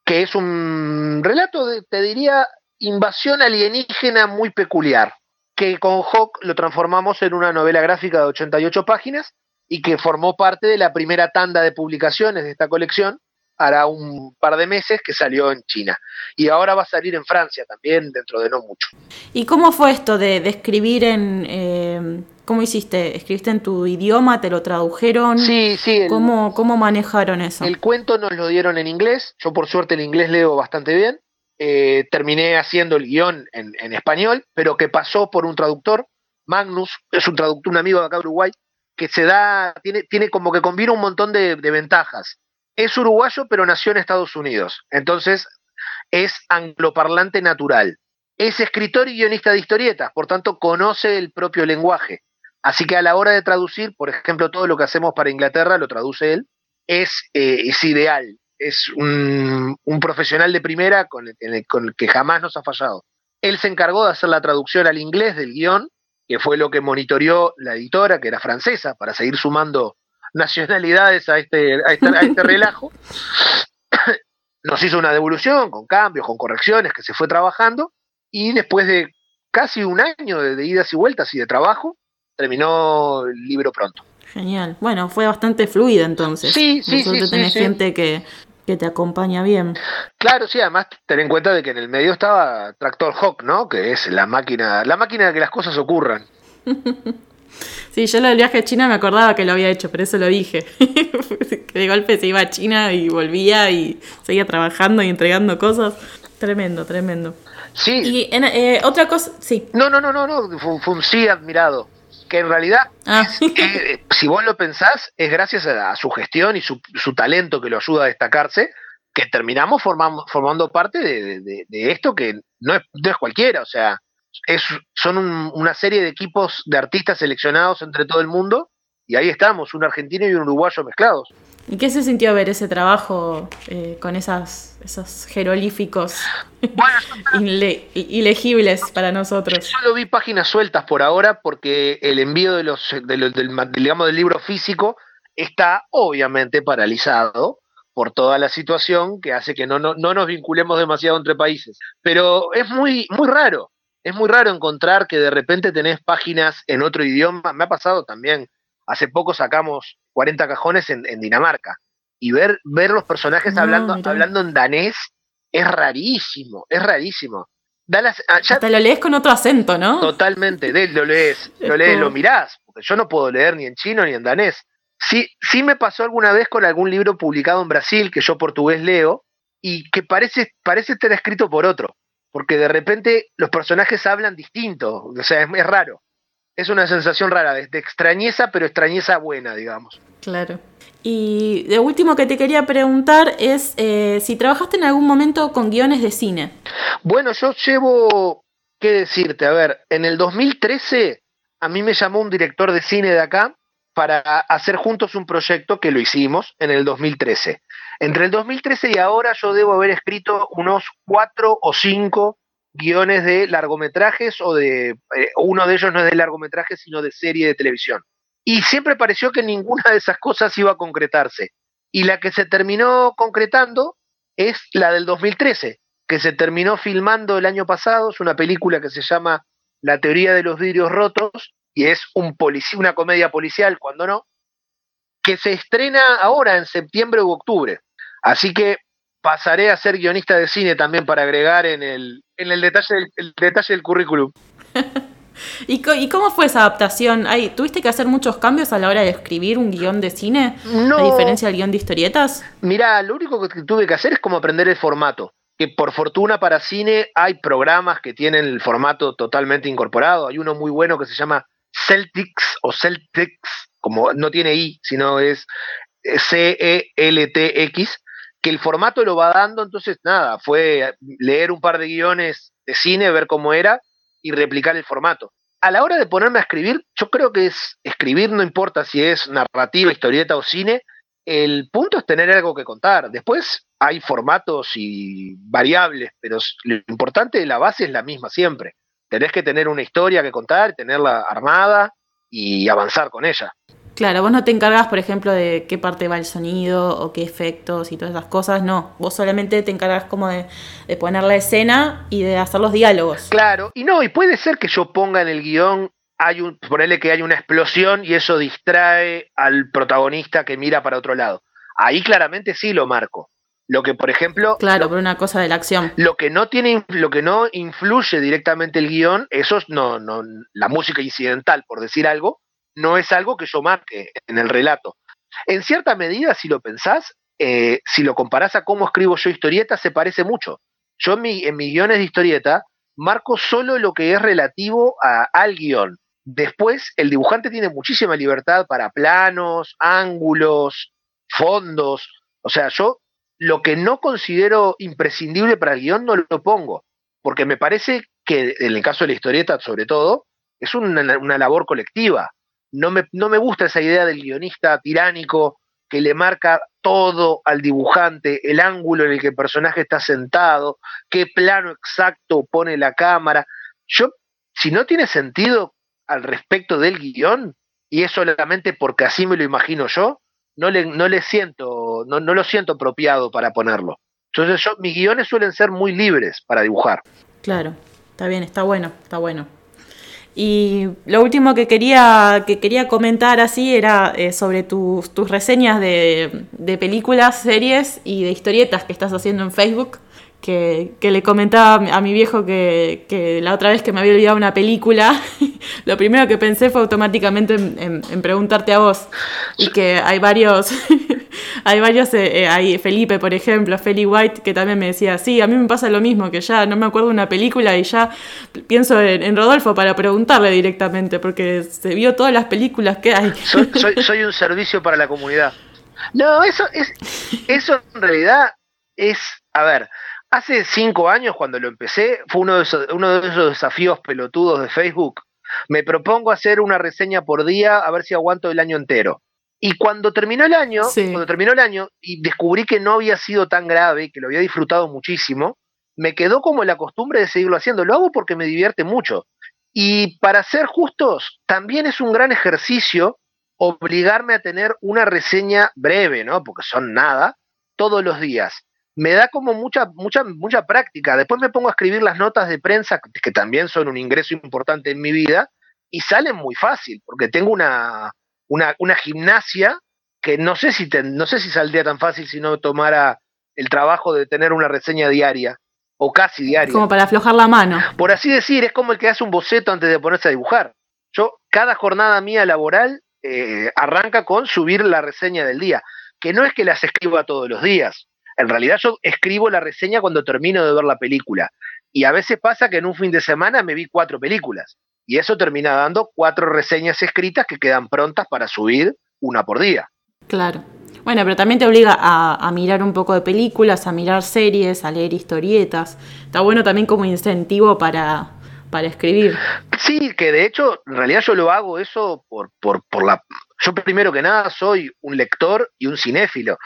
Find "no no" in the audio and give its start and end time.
109.72-110.00, 109.90-110.12, 110.00-110.26, 110.12-110.58, 149.66-149.94, 149.78-150.14, 319.68-320.22, 372.06-372.34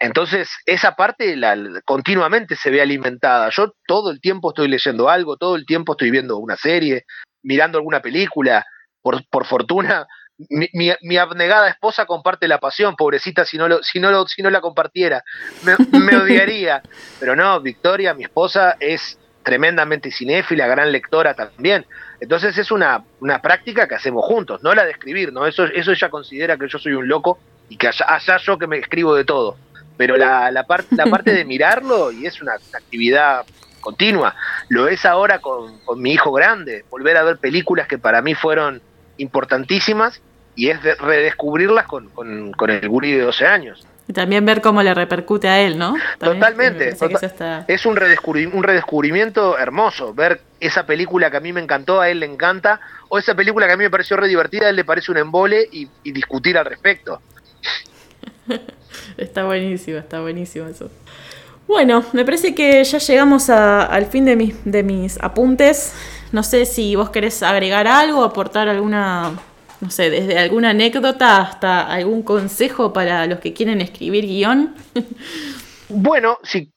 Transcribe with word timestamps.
Entonces, 0.00 0.50
esa 0.66 0.96
parte 0.96 1.36
la, 1.36 1.56
continuamente 1.84 2.56
se 2.56 2.70
ve 2.70 2.82
alimentada. 2.82 3.48
Yo 3.50 3.74
todo 3.86 4.10
el 4.10 4.20
tiempo 4.20 4.50
estoy 4.50 4.66
leyendo 4.66 5.08
algo, 5.08 5.36
todo 5.36 5.54
el 5.54 5.66
tiempo 5.66 5.92
estoy 5.92 6.10
viendo 6.10 6.38
una 6.38 6.56
serie, 6.56 7.04
mirando 7.42 7.78
alguna 7.78 8.00
película. 8.00 8.64
Por, 9.00 9.26
por 9.28 9.46
fortuna, 9.46 10.06
mi, 10.48 10.68
mi, 11.02 11.16
abnegada 11.16 11.68
esposa 11.68 12.06
comparte 12.06 12.46
la 12.46 12.58
pasión, 12.58 12.94
pobrecita, 12.94 13.44
si 13.44 13.58
no, 13.58 13.66
lo, 13.66 13.82
si 13.82 13.98
no, 13.98 14.12
lo, 14.12 14.28
si 14.28 14.42
no 14.42 14.50
la 14.50 14.60
compartiera, 14.60 15.24
me, 15.64 15.74
me 15.98 16.16
odiaría. 16.16 16.82
Pero 17.20 17.34
no, 17.34 17.60
Victoria, 17.60 18.14
mi 18.14 18.22
esposa, 18.22 18.76
es 18.78 19.18
tremendamente 19.42 20.12
cinéfila, 20.12 20.68
gran 20.68 20.92
lectora 20.92 21.34
también. 21.34 21.84
Entonces 22.20 22.56
es 22.58 22.70
una, 22.70 23.02
una 23.18 23.42
práctica 23.42 23.88
que 23.88 23.96
hacemos 23.96 24.24
juntos, 24.24 24.62
no 24.62 24.72
la 24.72 24.84
de 24.84 24.92
escribir, 24.92 25.32
¿no? 25.32 25.46
Eso, 25.46 25.64
eso 25.64 25.90
ella 25.90 26.08
considera 26.08 26.56
que 26.56 26.68
yo 26.68 26.78
soy 26.78 26.92
un 26.92 27.08
loco 27.08 27.40
y 27.68 27.76
que 27.76 27.88
allá 27.88 28.36
yo 28.36 28.56
que 28.56 28.68
me 28.68 28.78
escribo 28.78 29.16
de 29.16 29.24
todo 29.24 29.56
pero 29.96 30.16
la, 30.16 30.50
la, 30.50 30.66
la 30.90 31.06
parte 31.06 31.32
de 31.32 31.44
mirarlo, 31.44 32.12
y 32.12 32.26
es 32.26 32.40
una, 32.42 32.54
actividad 32.54 33.44
continua, 33.82 34.34
lo 34.70 34.88
es 34.88 35.04
ahora 35.04 35.40
con, 35.40 35.80
mi 35.96 36.12
hijo 36.12 36.32
grande, 36.32 36.86
volver 36.88 37.18
a 37.18 37.22
ver 37.22 37.36
películas 37.36 37.86
que 37.86 37.98
para 37.98 38.22
mí 38.22 38.34
fueron 38.34 38.80
importantísimas 39.18 40.22
y 40.56 40.70
es 40.70 40.82
redescubrirlas 40.98 41.86
con, 41.86 42.08
con, 42.08 42.70
el 42.70 42.88
guri 42.88 43.12
de 43.12 43.24
12 43.24 43.46
años. 43.46 43.86
Y 44.08 44.12
también 44.14 44.44
ver 44.46 44.60
cómo 44.62 44.82
le 44.82 44.94
repercute 44.94 45.48
a 45.48 45.60
él, 45.60 45.78
¿no? 45.78 45.94
Totalmente. 46.18 46.96
Es 47.68 47.86
un, 47.86 47.98
un 48.52 48.62
redescubrimiento 48.62 49.58
hermoso. 49.58 50.12
Ver 50.12 50.40
esa 50.58 50.86
película 50.86 51.30
que 51.30 51.36
a 51.36 51.40
mí 51.40 51.52
me 51.52 51.60
encantó, 51.60 52.00
a 52.00 52.08
él 52.08 52.20
le 52.20 52.26
encanta, 52.26 52.80
o 53.08 53.18
esa 53.18 53.34
película 53.34 53.66
que 53.66 53.74
a 53.74 53.76
mí 53.76 53.84
me 53.84 53.90
pareció 53.90 54.16
re 54.16 54.28
divertida, 54.28 54.66
a 54.66 54.70
él 54.70 54.76
le 54.76 54.84
parece 54.84 55.12
un 55.12 55.18
embole 55.18 55.68
y, 55.70 55.88
y 56.02 56.12
discutir 56.12 56.58
al 56.58 56.64
respecto. 56.64 57.20
está 59.16 59.44
buenísimo, 59.44 59.98
está 59.98 60.20
buenísimo 60.20 60.66
eso. 60.66 60.90
Bueno, 61.72 62.04
me 62.12 62.26
parece 62.26 62.54
que 62.54 62.84
ya 62.84 62.98
llegamos 62.98 63.48
al 63.48 64.04
fin 64.04 64.26
de 64.26 64.36
mis, 64.36 64.62
de 64.66 64.82
mis 64.82 65.18
apuntes. 65.22 65.94
No 66.30 66.42
sé 66.42 66.66
si 66.66 66.96
vos 66.96 67.08
querés 67.08 67.42
agregar 67.42 67.88
algo, 67.88 68.24
aportar 68.24 68.68
alguna, 68.68 69.38
no 69.80 69.90
sé, 69.90 70.10
desde 70.10 70.38
alguna 70.38 70.70
anécdota 70.70 71.40
hasta 71.40 71.90
algún 71.90 72.24
consejo 72.24 72.92
para 72.92 73.26
los 73.26 73.40
que 73.40 73.54
quieren 73.54 73.80
escribir 73.80 74.26
guion. 74.26 74.74
Bueno, 75.94 76.38
si, 76.42 76.72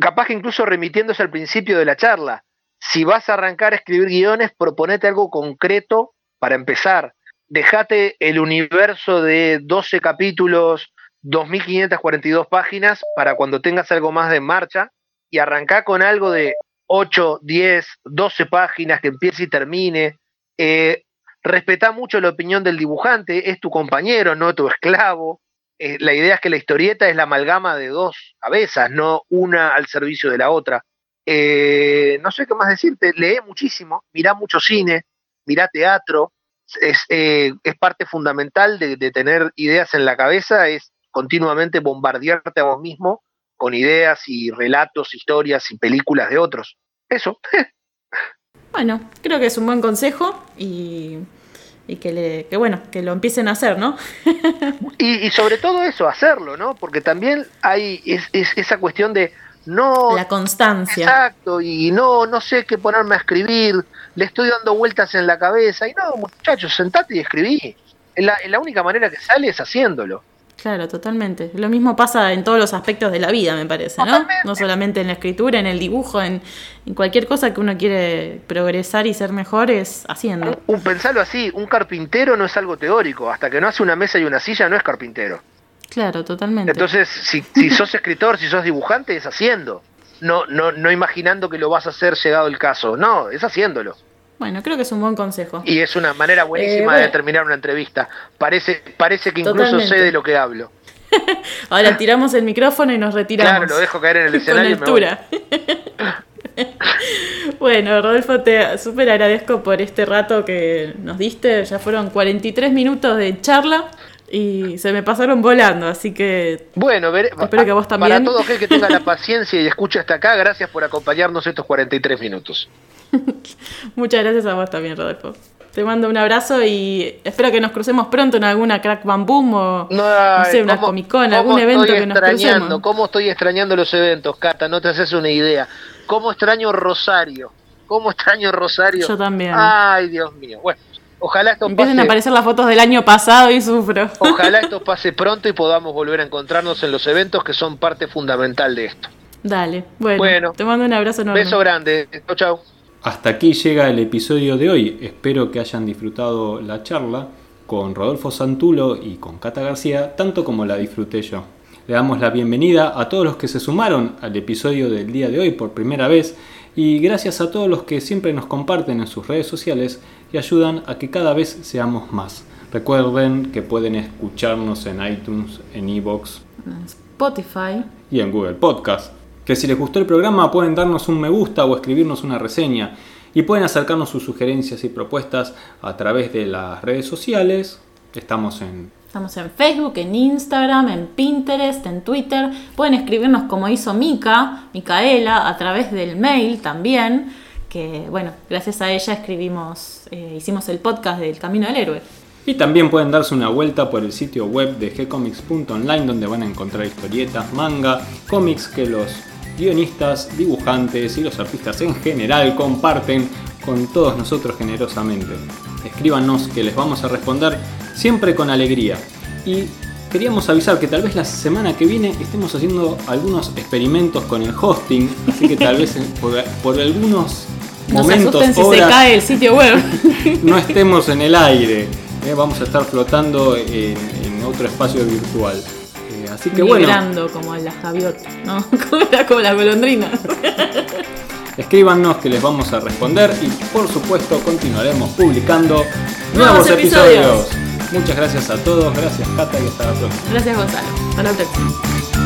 capaz 0.00 0.26
que 0.26 0.34
incluso 0.34 0.66
remitiéndose 0.66 1.22
al 1.22 1.30
principio 1.30 1.78
de 1.78 1.86
la 1.86 1.96
charla, 1.96 2.44
si 2.78 3.02
vas 3.04 3.28
a 3.30 3.34
arrancar 3.34 3.72
a 3.72 3.76
escribir 3.76 4.08
guiones, 4.08 4.52
proponete 4.56 5.06
algo 5.06 5.30
concreto 5.30 6.12
para 6.38 6.54
empezar. 6.54 7.14
Dejate 7.48 8.16
el 8.20 8.38
universo 8.38 9.22
de 9.22 9.60
12 9.62 10.00
capítulos 10.00 10.93
2.542 11.24 12.48
páginas 12.48 13.02
para 13.16 13.34
cuando 13.34 13.60
tengas 13.60 13.90
algo 13.90 14.12
más 14.12 14.30
de 14.30 14.40
marcha 14.40 14.90
y 15.30 15.38
arrancar 15.38 15.84
con 15.84 16.02
algo 16.02 16.30
de 16.30 16.54
8, 16.86 17.40
10, 17.42 17.86
12 18.04 18.46
páginas 18.46 19.00
que 19.00 19.08
empiece 19.08 19.44
y 19.44 19.48
termine. 19.48 20.18
Eh, 20.58 21.02
respetá 21.42 21.92
mucho 21.92 22.20
la 22.20 22.28
opinión 22.28 22.62
del 22.62 22.76
dibujante, 22.76 23.50
es 23.50 23.58
tu 23.58 23.70
compañero, 23.70 24.34
no 24.34 24.54
tu 24.54 24.68
esclavo. 24.68 25.40
Eh, 25.78 25.96
la 25.98 26.12
idea 26.12 26.36
es 26.36 26.40
que 26.40 26.50
la 26.50 26.56
historieta 26.56 27.08
es 27.08 27.16
la 27.16 27.24
amalgama 27.24 27.76
de 27.76 27.88
dos 27.88 28.36
cabezas, 28.38 28.90
no 28.90 29.22
una 29.28 29.74
al 29.74 29.86
servicio 29.86 30.30
de 30.30 30.38
la 30.38 30.50
otra. 30.50 30.84
Eh, 31.26 32.18
no 32.22 32.30
sé 32.30 32.46
qué 32.46 32.54
más 32.54 32.68
decirte, 32.68 33.12
lee 33.16 33.38
muchísimo, 33.46 34.04
mirá 34.12 34.34
mucho 34.34 34.60
cine, 34.60 35.04
mirá 35.46 35.68
teatro, 35.68 36.32
es, 36.80 37.04
es 37.08 37.78
parte 37.78 38.04
fundamental 38.04 38.78
de, 38.78 38.96
de, 38.96 39.10
tener 39.10 39.50
ideas 39.56 39.94
en 39.94 40.04
la 40.04 40.16
cabeza, 40.16 40.68
es 40.68 40.93
continuamente 41.14 41.78
bombardearte 41.78 42.60
a 42.60 42.64
vos 42.64 42.80
mismo 42.80 43.22
con 43.56 43.72
ideas 43.72 44.20
y 44.26 44.50
relatos, 44.50 45.14
historias 45.14 45.70
y 45.70 45.78
películas 45.78 46.28
de 46.28 46.38
otros. 46.38 46.76
Eso. 47.08 47.38
bueno, 48.72 49.00
creo 49.22 49.38
que 49.38 49.46
es 49.46 49.56
un 49.56 49.66
buen 49.66 49.80
consejo 49.80 50.44
y, 50.58 51.20
que, 52.00 52.12
le, 52.12 52.46
que 52.48 52.56
bueno, 52.56 52.82
que 52.90 53.00
lo 53.00 53.12
empiecen 53.12 53.46
a 53.46 53.52
hacer, 53.52 53.78
¿no? 53.78 53.96
y, 54.98 55.30
sobre 55.30 55.56
todo 55.58 55.84
eso, 55.84 56.08
hacerlo, 56.08 56.56
¿no? 56.56 56.74
Porque 56.74 57.00
también 57.00 57.46
hay 57.62 58.02
es, 58.04 58.28
esa 58.32 58.78
cuestión 58.78 59.12
de 59.12 59.32
no... 59.66 60.16
La 60.16 60.26
constancia. 60.26 61.04
Exacto, 61.04 61.60
y 61.60 61.92
no, 61.92 62.26
no 62.26 62.40
sé 62.40 62.66
qué 62.66 62.76
ponerme 62.76 63.14
a 63.14 63.18
escribir, 63.18 63.76
le 64.16 64.24
estoy 64.24 64.50
dando 64.50 64.74
vueltas 64.74 65.14
en 65.14 65.28
la 65.28 65.38
cabeza, 65.38 65.86
y 65.86 65.94
no, 65.94 66.16
muchachos, 66.16 66.74
sentate 66.74 67.16
y 67.16 67.20
escribí. 67.20 67.76
La, 68.16 68.36
la 68.48 68.58
única 68.58 68.82
manera 68.82 69.08
que 69.08 69.16
sale 69.16 69.48
es 69.48 69.60
haciéndolo. 69.60 70.22
Claro, 70.64 70.88
totalmente. 70.88 71.50
Lo 71.56 71.68
mismo 71.68 71.94
pasa 71.94 72.32
en 72.32 72.42
todos 72.42 72.58
los 72.58 72.72
aspectos 72.72 73.12
de 73.12 73.18
la 73.18 73.30
vida, 73.30 73.54
me 73.54 73.66
parece, 73.66 74.02
¿no? 74.02 74.26
No 74.44 74.56
solamente 74.56 75.02
en 75.02 75.08
la 75.08 75.12
escritura, 75.12 75.58
en 75.58 75.66
el 75.66 75.78
dibujo, 75.78 76.22
en, 76.22 76.40
cualquier 76.94 77.26
cosa 77.26 77.52
que 77.52 77.60
uno 77.60 77.76
quiere 77.76 78.40
progresar 78.46 79.06
y 79.06 79.12
ser 79.12 79.30
mejor 79.30 79.70
es 79.70 80.06
haciendo. 80.08 80.58
Un, 80.66 80.80
pensarlo 80.80 81.20
así, 81.20 81.50
un 81.52 81.66
carpintero 81.66 82.34
no 82.38 82.46
es 82.46 82.56
algo 82.56 82.78
teórico, 82.78 83.30
hasta 83.30 83.50
que 83.50 83.60
no 83.60 83.68
hace 83.68 83.82
una 83.82 83.94
mesa 83.94 84.18
y 84.18 84.24
una 84.24 84.40
silla 84.40 84.66
no 84.70 84.76
es 84.76 84.82
carpintero. 84.82 85.42
Claro, 85.90 86.24
totalmente. 86.24 86.72
Entonces, 86.72 87.10
si, 87.10 87.42
si 87.42 87.68
sos 87.68 87.94
escritor, 87.94 88.38
si 88.38 88.48
sos 88.48 88.64
dibujante, 88.64 89.14
es 89.14 89.26
haciendo. 89.26 89.82
No, 90.22 90.46
no, 90.46 90.72
no 90.72 90.90
imaginando 90.90 91.50
que 91.50 91.58
lo 91.58 91.68
vas 91.68 91.86
a 91.86 91.90
hacer 91.90 92.14
llegado 92.14 92.46
el 92.46 92.58
caso. 92.58 92.96
No, 92.96 93.28
es 93.28 93.44
haciéndolo. 93.44 93.98
Bueno, 94.44 94.62
creo 94.62 94.76
que 94.76 94.82
es 94.82 94.92
un 94.92 95.00
buen 95.00 95.16
consejo. 95.16 95.62
Y 95.64 95.80
es 95.80 95.96
una 95.96 96.12
manera 96.12 96.44
buenísima 96.44 96.98
eh, 96.98 97.04
de 97.04 97.08
terminar 97.08 97.46
una 97.46 97.54
entrevista. 97.54 98.10
Parece, 98.36 98.82
parece 98.98 99.32
que 99.32 99.40
incluso 99.40 99.80
sé 99.80 99.94
de 99.94 100.12
lo 100.12 100.22
que 100.22 100.36
hablo. 100.36 100.70
Ahora 101.70 101.96
tiramos 101.96 102.34
el 102.34 102.42
micrófono 102.42 102.92
y 102.92 102.98
nos 102.98 103.14
retiramos. 103.14 103.52
Claro, 103.52 103.66
lo 103.66 103.78
dejo 103.78 104.02
caer 104.02 104.18
en 104.18 104.26
el 104.26 104.34
escenario. 104.34 104.78
Con 104.78 104.86
altura. 104.86 105.24
bueno, 107.58 108.02
Rodolfo, 108.02 108.42
te 108.42 108.76
súper 108.76 109.08
agradezco 109.08 109.62
por 109.62 109.80
este 109.80 110.04
rato 110.04 110.44
que 110.44 110.92
nos 110.98 111.16
diste. 111.16 111.64
Ya 111.64 111.78
fueron 111.78 112.10
43 112.10 112.70
minutos 112.70 113.16
de 113.16 113.40
charla 113.40 113.86
y 114.34 114.78
se 114.78 114.92
me 114.92 115.04
pasaron 115.04 115.40
volando, 115.40 115.86
así 115.86 116.12
que. 116.12 116.68
Bueno, 116.74 117.16
espero 117.16 117.64
que 117.64 117.72
vos 117.72 117.86
también. 117.86 118.10
Para 118.10 118.24
todo 118.24 118.40
aquel 118.40 118.58
que 118.58 118.66
tenga 118.66 118.90
la 118.90 118.98
paciencia 119.00 119.60
y 119.60 119.66
escuche 119.68 120.00
hasta 120.00 120.14
acá, 120.14 120.34
gracias 120.34 120.68
por 120.70 120.82
acompañarnos 120.82 121.46
estos 121.46 121.64
43 121.64 122.20
minutos. 122.20 122.68
Muchas 123.94 124.24
gracias 124.24 124.46
a 124.46 124.54
vos 124.54 124.68
también, 124.68 124.96
Rodolfo. 124.96 125.34
Te 125.72 125.84
mando 125.84 126.08
un 126.08 126.16
abrazo 126.16 126.64
y 126.64 127.20
espero 127.22 127.52
que 127.52 127.60
nos 127.60 127.70
crucemos 127.70 128.08
pronto 128.08 128.36
en 128.36 128.44
alguna 128.44 128.80
Crack 128.80 129.04
Bam 129.04 129.24
Boom 129.24 129.54
o 129.54 129.88
no, 129.90 130.44
sé, 130.46 130.62
una 130.62 130.80
Comic 130.80 131.08
Con, 131.08 131.32
algún 131.32 131.58
evento 131.60 131.92
que 131.92 132.06
nos 132.06 132.18
crucemos. 132.18 132.80
¿Cómo 132.80 133.04
estoy 133.04 133.28
extrañando 133.28 133.76
los 133.76 133.94
eventos, 133.94 134.36
Cata? 134.36 134.68
No 134.68 134.80
te 134.80 134.88
haces 134.88 135.12
una 135.12 135.30
idea. 135.30 135.68
¿Cómo 136.06 136.32
extraño 136.32 136.72
Rosario? 136.72 137.52
¿Cómo 137.86 138.10
extraño 138.10 138.50
Rosario? 138.50 139.06
Yo 139.06 139.16
también. 139.16 139.52
Ay, 139.54 140.08
Dios 140.08 140.32
mío. 140.34 140.58
Bueno, 140.60 140.80
ojalá 141.24 141.52
esto 141.52 141.66
Empiecen 141.66 141.98
a 142.00 142.02
aparecer 142.02 142.32
las 142.32 142.44
fotos 142.44 142.66
del 142.66 142.78
año 142.78 143.04
pasado 143.04 143.50
y 143.50 143.60
sufro. 143.60 144.10
Ojalá 144.18 144.60
esto 144.60 144.84
pase 144.84 145.12
pronto 145.12 145.48
y 145.48 145.52
podamos 145.52 145.94
volver 145.94 146.20
a 146.20 146.24
encontrarnos 146.24 146.82
en 146.82 146.92
los 146.92 147.06
eventos 147.06 147.42
que 147.42 147.52
son 147.52 147.78
parte 147.78 148.06
fundamental 148.06 148.74
de 148.74 148.86
esto. 148.86 149.08
Dale, 149.42 149.84
bueno, 149.98 150.18
bueno 150.18 150.52
te 150.52 150.64
mando 150.64 150.84
un 150.84 150.92
abrazo 150.92 151.22
enorme. 151.22 151.44
Beso 151.44 151.58
grande. 151.58 152.08
Chau, 152.26 152.36
chau. 152.36 152.60
Hasta 153.02 153.30
aquí 153.30 153.52
llega 153.52 153.88
el 153.88 153.98
episodio 153.98 154.56
de 154.56 154.70
hoy. 154.70 154.98
Espero 155.00 155.50
que 155.50 155.60
hayan 155.60 155.84
disfrutado 155.86 156.60
la 156.60 156.82
charla 156.82 157.28
con 157.66 157.94
Rodolfo 157.94 158.30
Santulo 158.30 158.96
y 158.96 159.16
con 159.16 159.38
Cata 159.38 159.62
García, 159.62 160.16
tanto 160.16 160.44
como 160.44 160.64
la 160.64 160.76
disfruté 160.76 161.22
yo. 161.22 161.44
Le 161.86 161.94
damos 161.94 162.20
la 162.20 162.30
bienvenida 162.30 162.98
a 162.98 163.08
todos 163.08 163.24
los 163.24 163.36
que 163.36 163.48
se 163.48 163.60
sumaron 163.60 164.16
al 164.22 164.34
episodio 164.36 164.88
del 164.88 165.12
día 165.12 165.28
de 165.28 165.38
hoy 165.38 165.50
por 165.50 165.72
primera 165.72 166.08
vez 166.08 166.36
y 166.76 166.98
gracias 166.98 167.40
a 167.40 167.50
todos 167.50 167.68
los 167.68 167.82
que 167.82 168.00
siempre 168.00 168.32
nos 168.32 168.46
comparten 168.46 169.00
en 169.00 169.06
sus 169.06 169.26
redes 169.28 169.46
sociales 169.46 170.00
y 170.34 170.38
ayudan 170.38 170.82
a 170.86 170.98
que 170.98 171.10
cada 171.10 171.32
vez 171.32 171.60
seamos 171.62 172.12
más. 172.12 172.42
Recuerden 172.72 173.52
que 173.52 173.62
pueden 173.62 173.94
escucharnos 173.94 174.84
en 174.86 175.00
iTunes, 175.06 175.60
en 175.72 175.88
Evox, 175.88 176.42
Spotify 176.84 177.84
y 178.10 178.18
en 178.18 178.32
Google 178.32 178.54
Podcast 178.54 179.12
que 179.44 179.54
si 179.54 179.68
les 179.68 179.78
gustó 179.78 180.00
el 180.00 180.06
programa 180.06 180.50
pueden 180.50 180.74
darnos 180.74 181.08
un 181.08 181.20
me 181.20 181.28
gusta 181.28 181.64
o 181.64 181.76
escribirnos 181.76 182.24
una 182.24 182.38
reseña 182.38 182.96
y 183.32 183.42
pueden 183.42 183.64
acercarnos 183.64 184.08
sus 184.08 184.24
sugerencias 184.24 184.82
y 184.82 184.88
propuestas 184.88 185.54
a 185.80 185.96
través 185.96 186.32
de 186.32 186.46
las 186.46 186.82
redes 186.82 187.06
sociales. 187.06 187.78
Estamos 188.12 188.60
en 188.60 188.90
Estamos 189.06 189.36
en 189.36 189.48
Facebook, 189.52 189.92
en 189.94 190.12
Instagram, 190.12 190.88
en 190.88 191.06
Pinterest, 191.06 191.86
en 191.86 192.02
Twitter. 192.02 192.50
Pueden 192.74 192.94
escribirnos 192.94 193.44
como 193.44 193.68
hizo 193.68 193.94
Mica, 193.94 194.64
Micaela, 194.74 195.48
a 195.48 195.56
través 195.56 195.92
del 195.92 196.16
mail 196.16 196.60
también. 196.60 197.32
Que 197.74 198.06
bueno, 198.08 198.30
gracias 198.48 198.80
a 198.82 198.92
ella 198.92 199.14
escribimos, 199.14 200.02
eh, 200.12 200.34
hicimos 200.36 200.68
el 200.68 200.78
podcast 200.78 201.18
del 201.18 201.36
Camino 201.38 201.66
del 201.66 201.74
Héroe. 201.74 202.02
Y 202.46 202.54
también 202.54 202.88
pueden 202.88 203.10
darse 203.10 203.34
una 203.34 203.48
vuelta 203.48 203.90
por 203.90 204.04
el 204.04 204.12
sitio 204.12 204.46
web 204.46 204.78
de 204.78 204.90
gcomics.online 204.90 206.06
donde 206.06 206.28
van 206.28 206.44
a 206.44 206.46
encontrar 206.46 206.86
historietas, 206.86 207.52
manga, 207.52 208.00
cómics 208.30 208.68
que 208.68 208.86
los 208.86 209.10
guionistas, 209.58 210.38
dibujantes 210.38 211.18
y 211.18 211.22
los 211.22 211.36
artistas 211.40 211.80
en 211.80 211.96
general 211.96 212.54
comparten 212.54 213.28
con 213.64 213.92
todos 213.92 214.16
nosotros 214.16 214.56
generosamente. 214.56 215.34
Escríbanos 215.84 216.46
que 216.46 216.62
les 216.62 216.76
vamos 216.76 217.02
a 217.02 217.08
responder 217.08 217.58
siempre 217.92 218.36
con 218.36 218.50
alegría. 218.50 218.98
Y 219.44 219.64
queríamos 220.12 220.48
avisar 220.48 220.78
que 220.78 220.86
tal 220.86 221.02
vez 221.02 221.16
la 221.16 221.24
semana 221.24 221.76
que 221.76 221.86
viene 221.86 222.10
estemos 222.10 222.54
haciendo 222.54 222.96
algunos 223.08 223.48
experimentos 223.56 224.22
con 224.26 224.42
el 224.42 224.54
hosting, 224.54 225.10
así 225.26 225.48
que 225.48 225.56
tal 225.56 225.78
vez 225.78 225.98
por, 226.20 226.40
por 226.62 226.78
algunos 226.78 227.48
No 227.88 228.04
se 228.04 228.14
asusten 228.14 228.54
si 228.54 228.60
se 228.60 228.66
horas, 228.66 228.88
cae 228.90 229.14
el 229.14 229.22
sitio 229.22 229.54
web. 229.54 229.78
no 230.42 230.58
estemos 230.58 231.08
en 231.08 231.22
el 231.22 231.34
aire. 231.34 231.88
eh, 232.26 232.34
vamos 232.34 232.60
a 232.60 232.64
estar 232.64 232.84
flotando 232.84 233.56
en, 233.56 233.96
en 234.24 234.42
otro 234.44 234.66
espacio 234.66 235.04
virtual. 235.04 235.62
Eh, 236.12 236.26
así 236.32 236.50
que 236.50 236.62
bueno, 236.62 236.86
Migrando 236.86 237.28
como 237.32 237.54
las 237.56 237.80
gaviotas, 237.82 238.32
¿no? 238.44 238.64
Como 238.90 239.02
la, 239.10 239.26
como 239.26 239.40
la 239.40 239.52
golondrina. 239.54 240.10
escríbanos 241.56 242.16
que 242.16 242.28
les 242.28 242.42
vamos 242.42 242.72
a 242.72 242.80
responder 242.80 243.32
y 243.42 243.46
por 243.72 243.86
supuesto 243.88 244.40
continuaremos 244.40 245.10
publicando 245.10 245.84
Nuevos 246.34 246.66
nuevos 246.66 246.70
episodios. 246.70 247.46
episodios. 247.46 247.46
Muchas 247.92 248.16
gracias 248.16 248.50
a 248.50 248.56
todos, 248.56 248.92
gracias 248.96 249.28
Cata 249.36 249.58
y 249.60 249.66
hasta 249.68 249.84
la 249.86 249.92
próxima. 249.92 250.30
Gracias, 250.32 250.56
Gonzalo. 250.56 250.88
Hasta 251.10 251.22
la 251.22 251.30
próxima. 251.32 252.23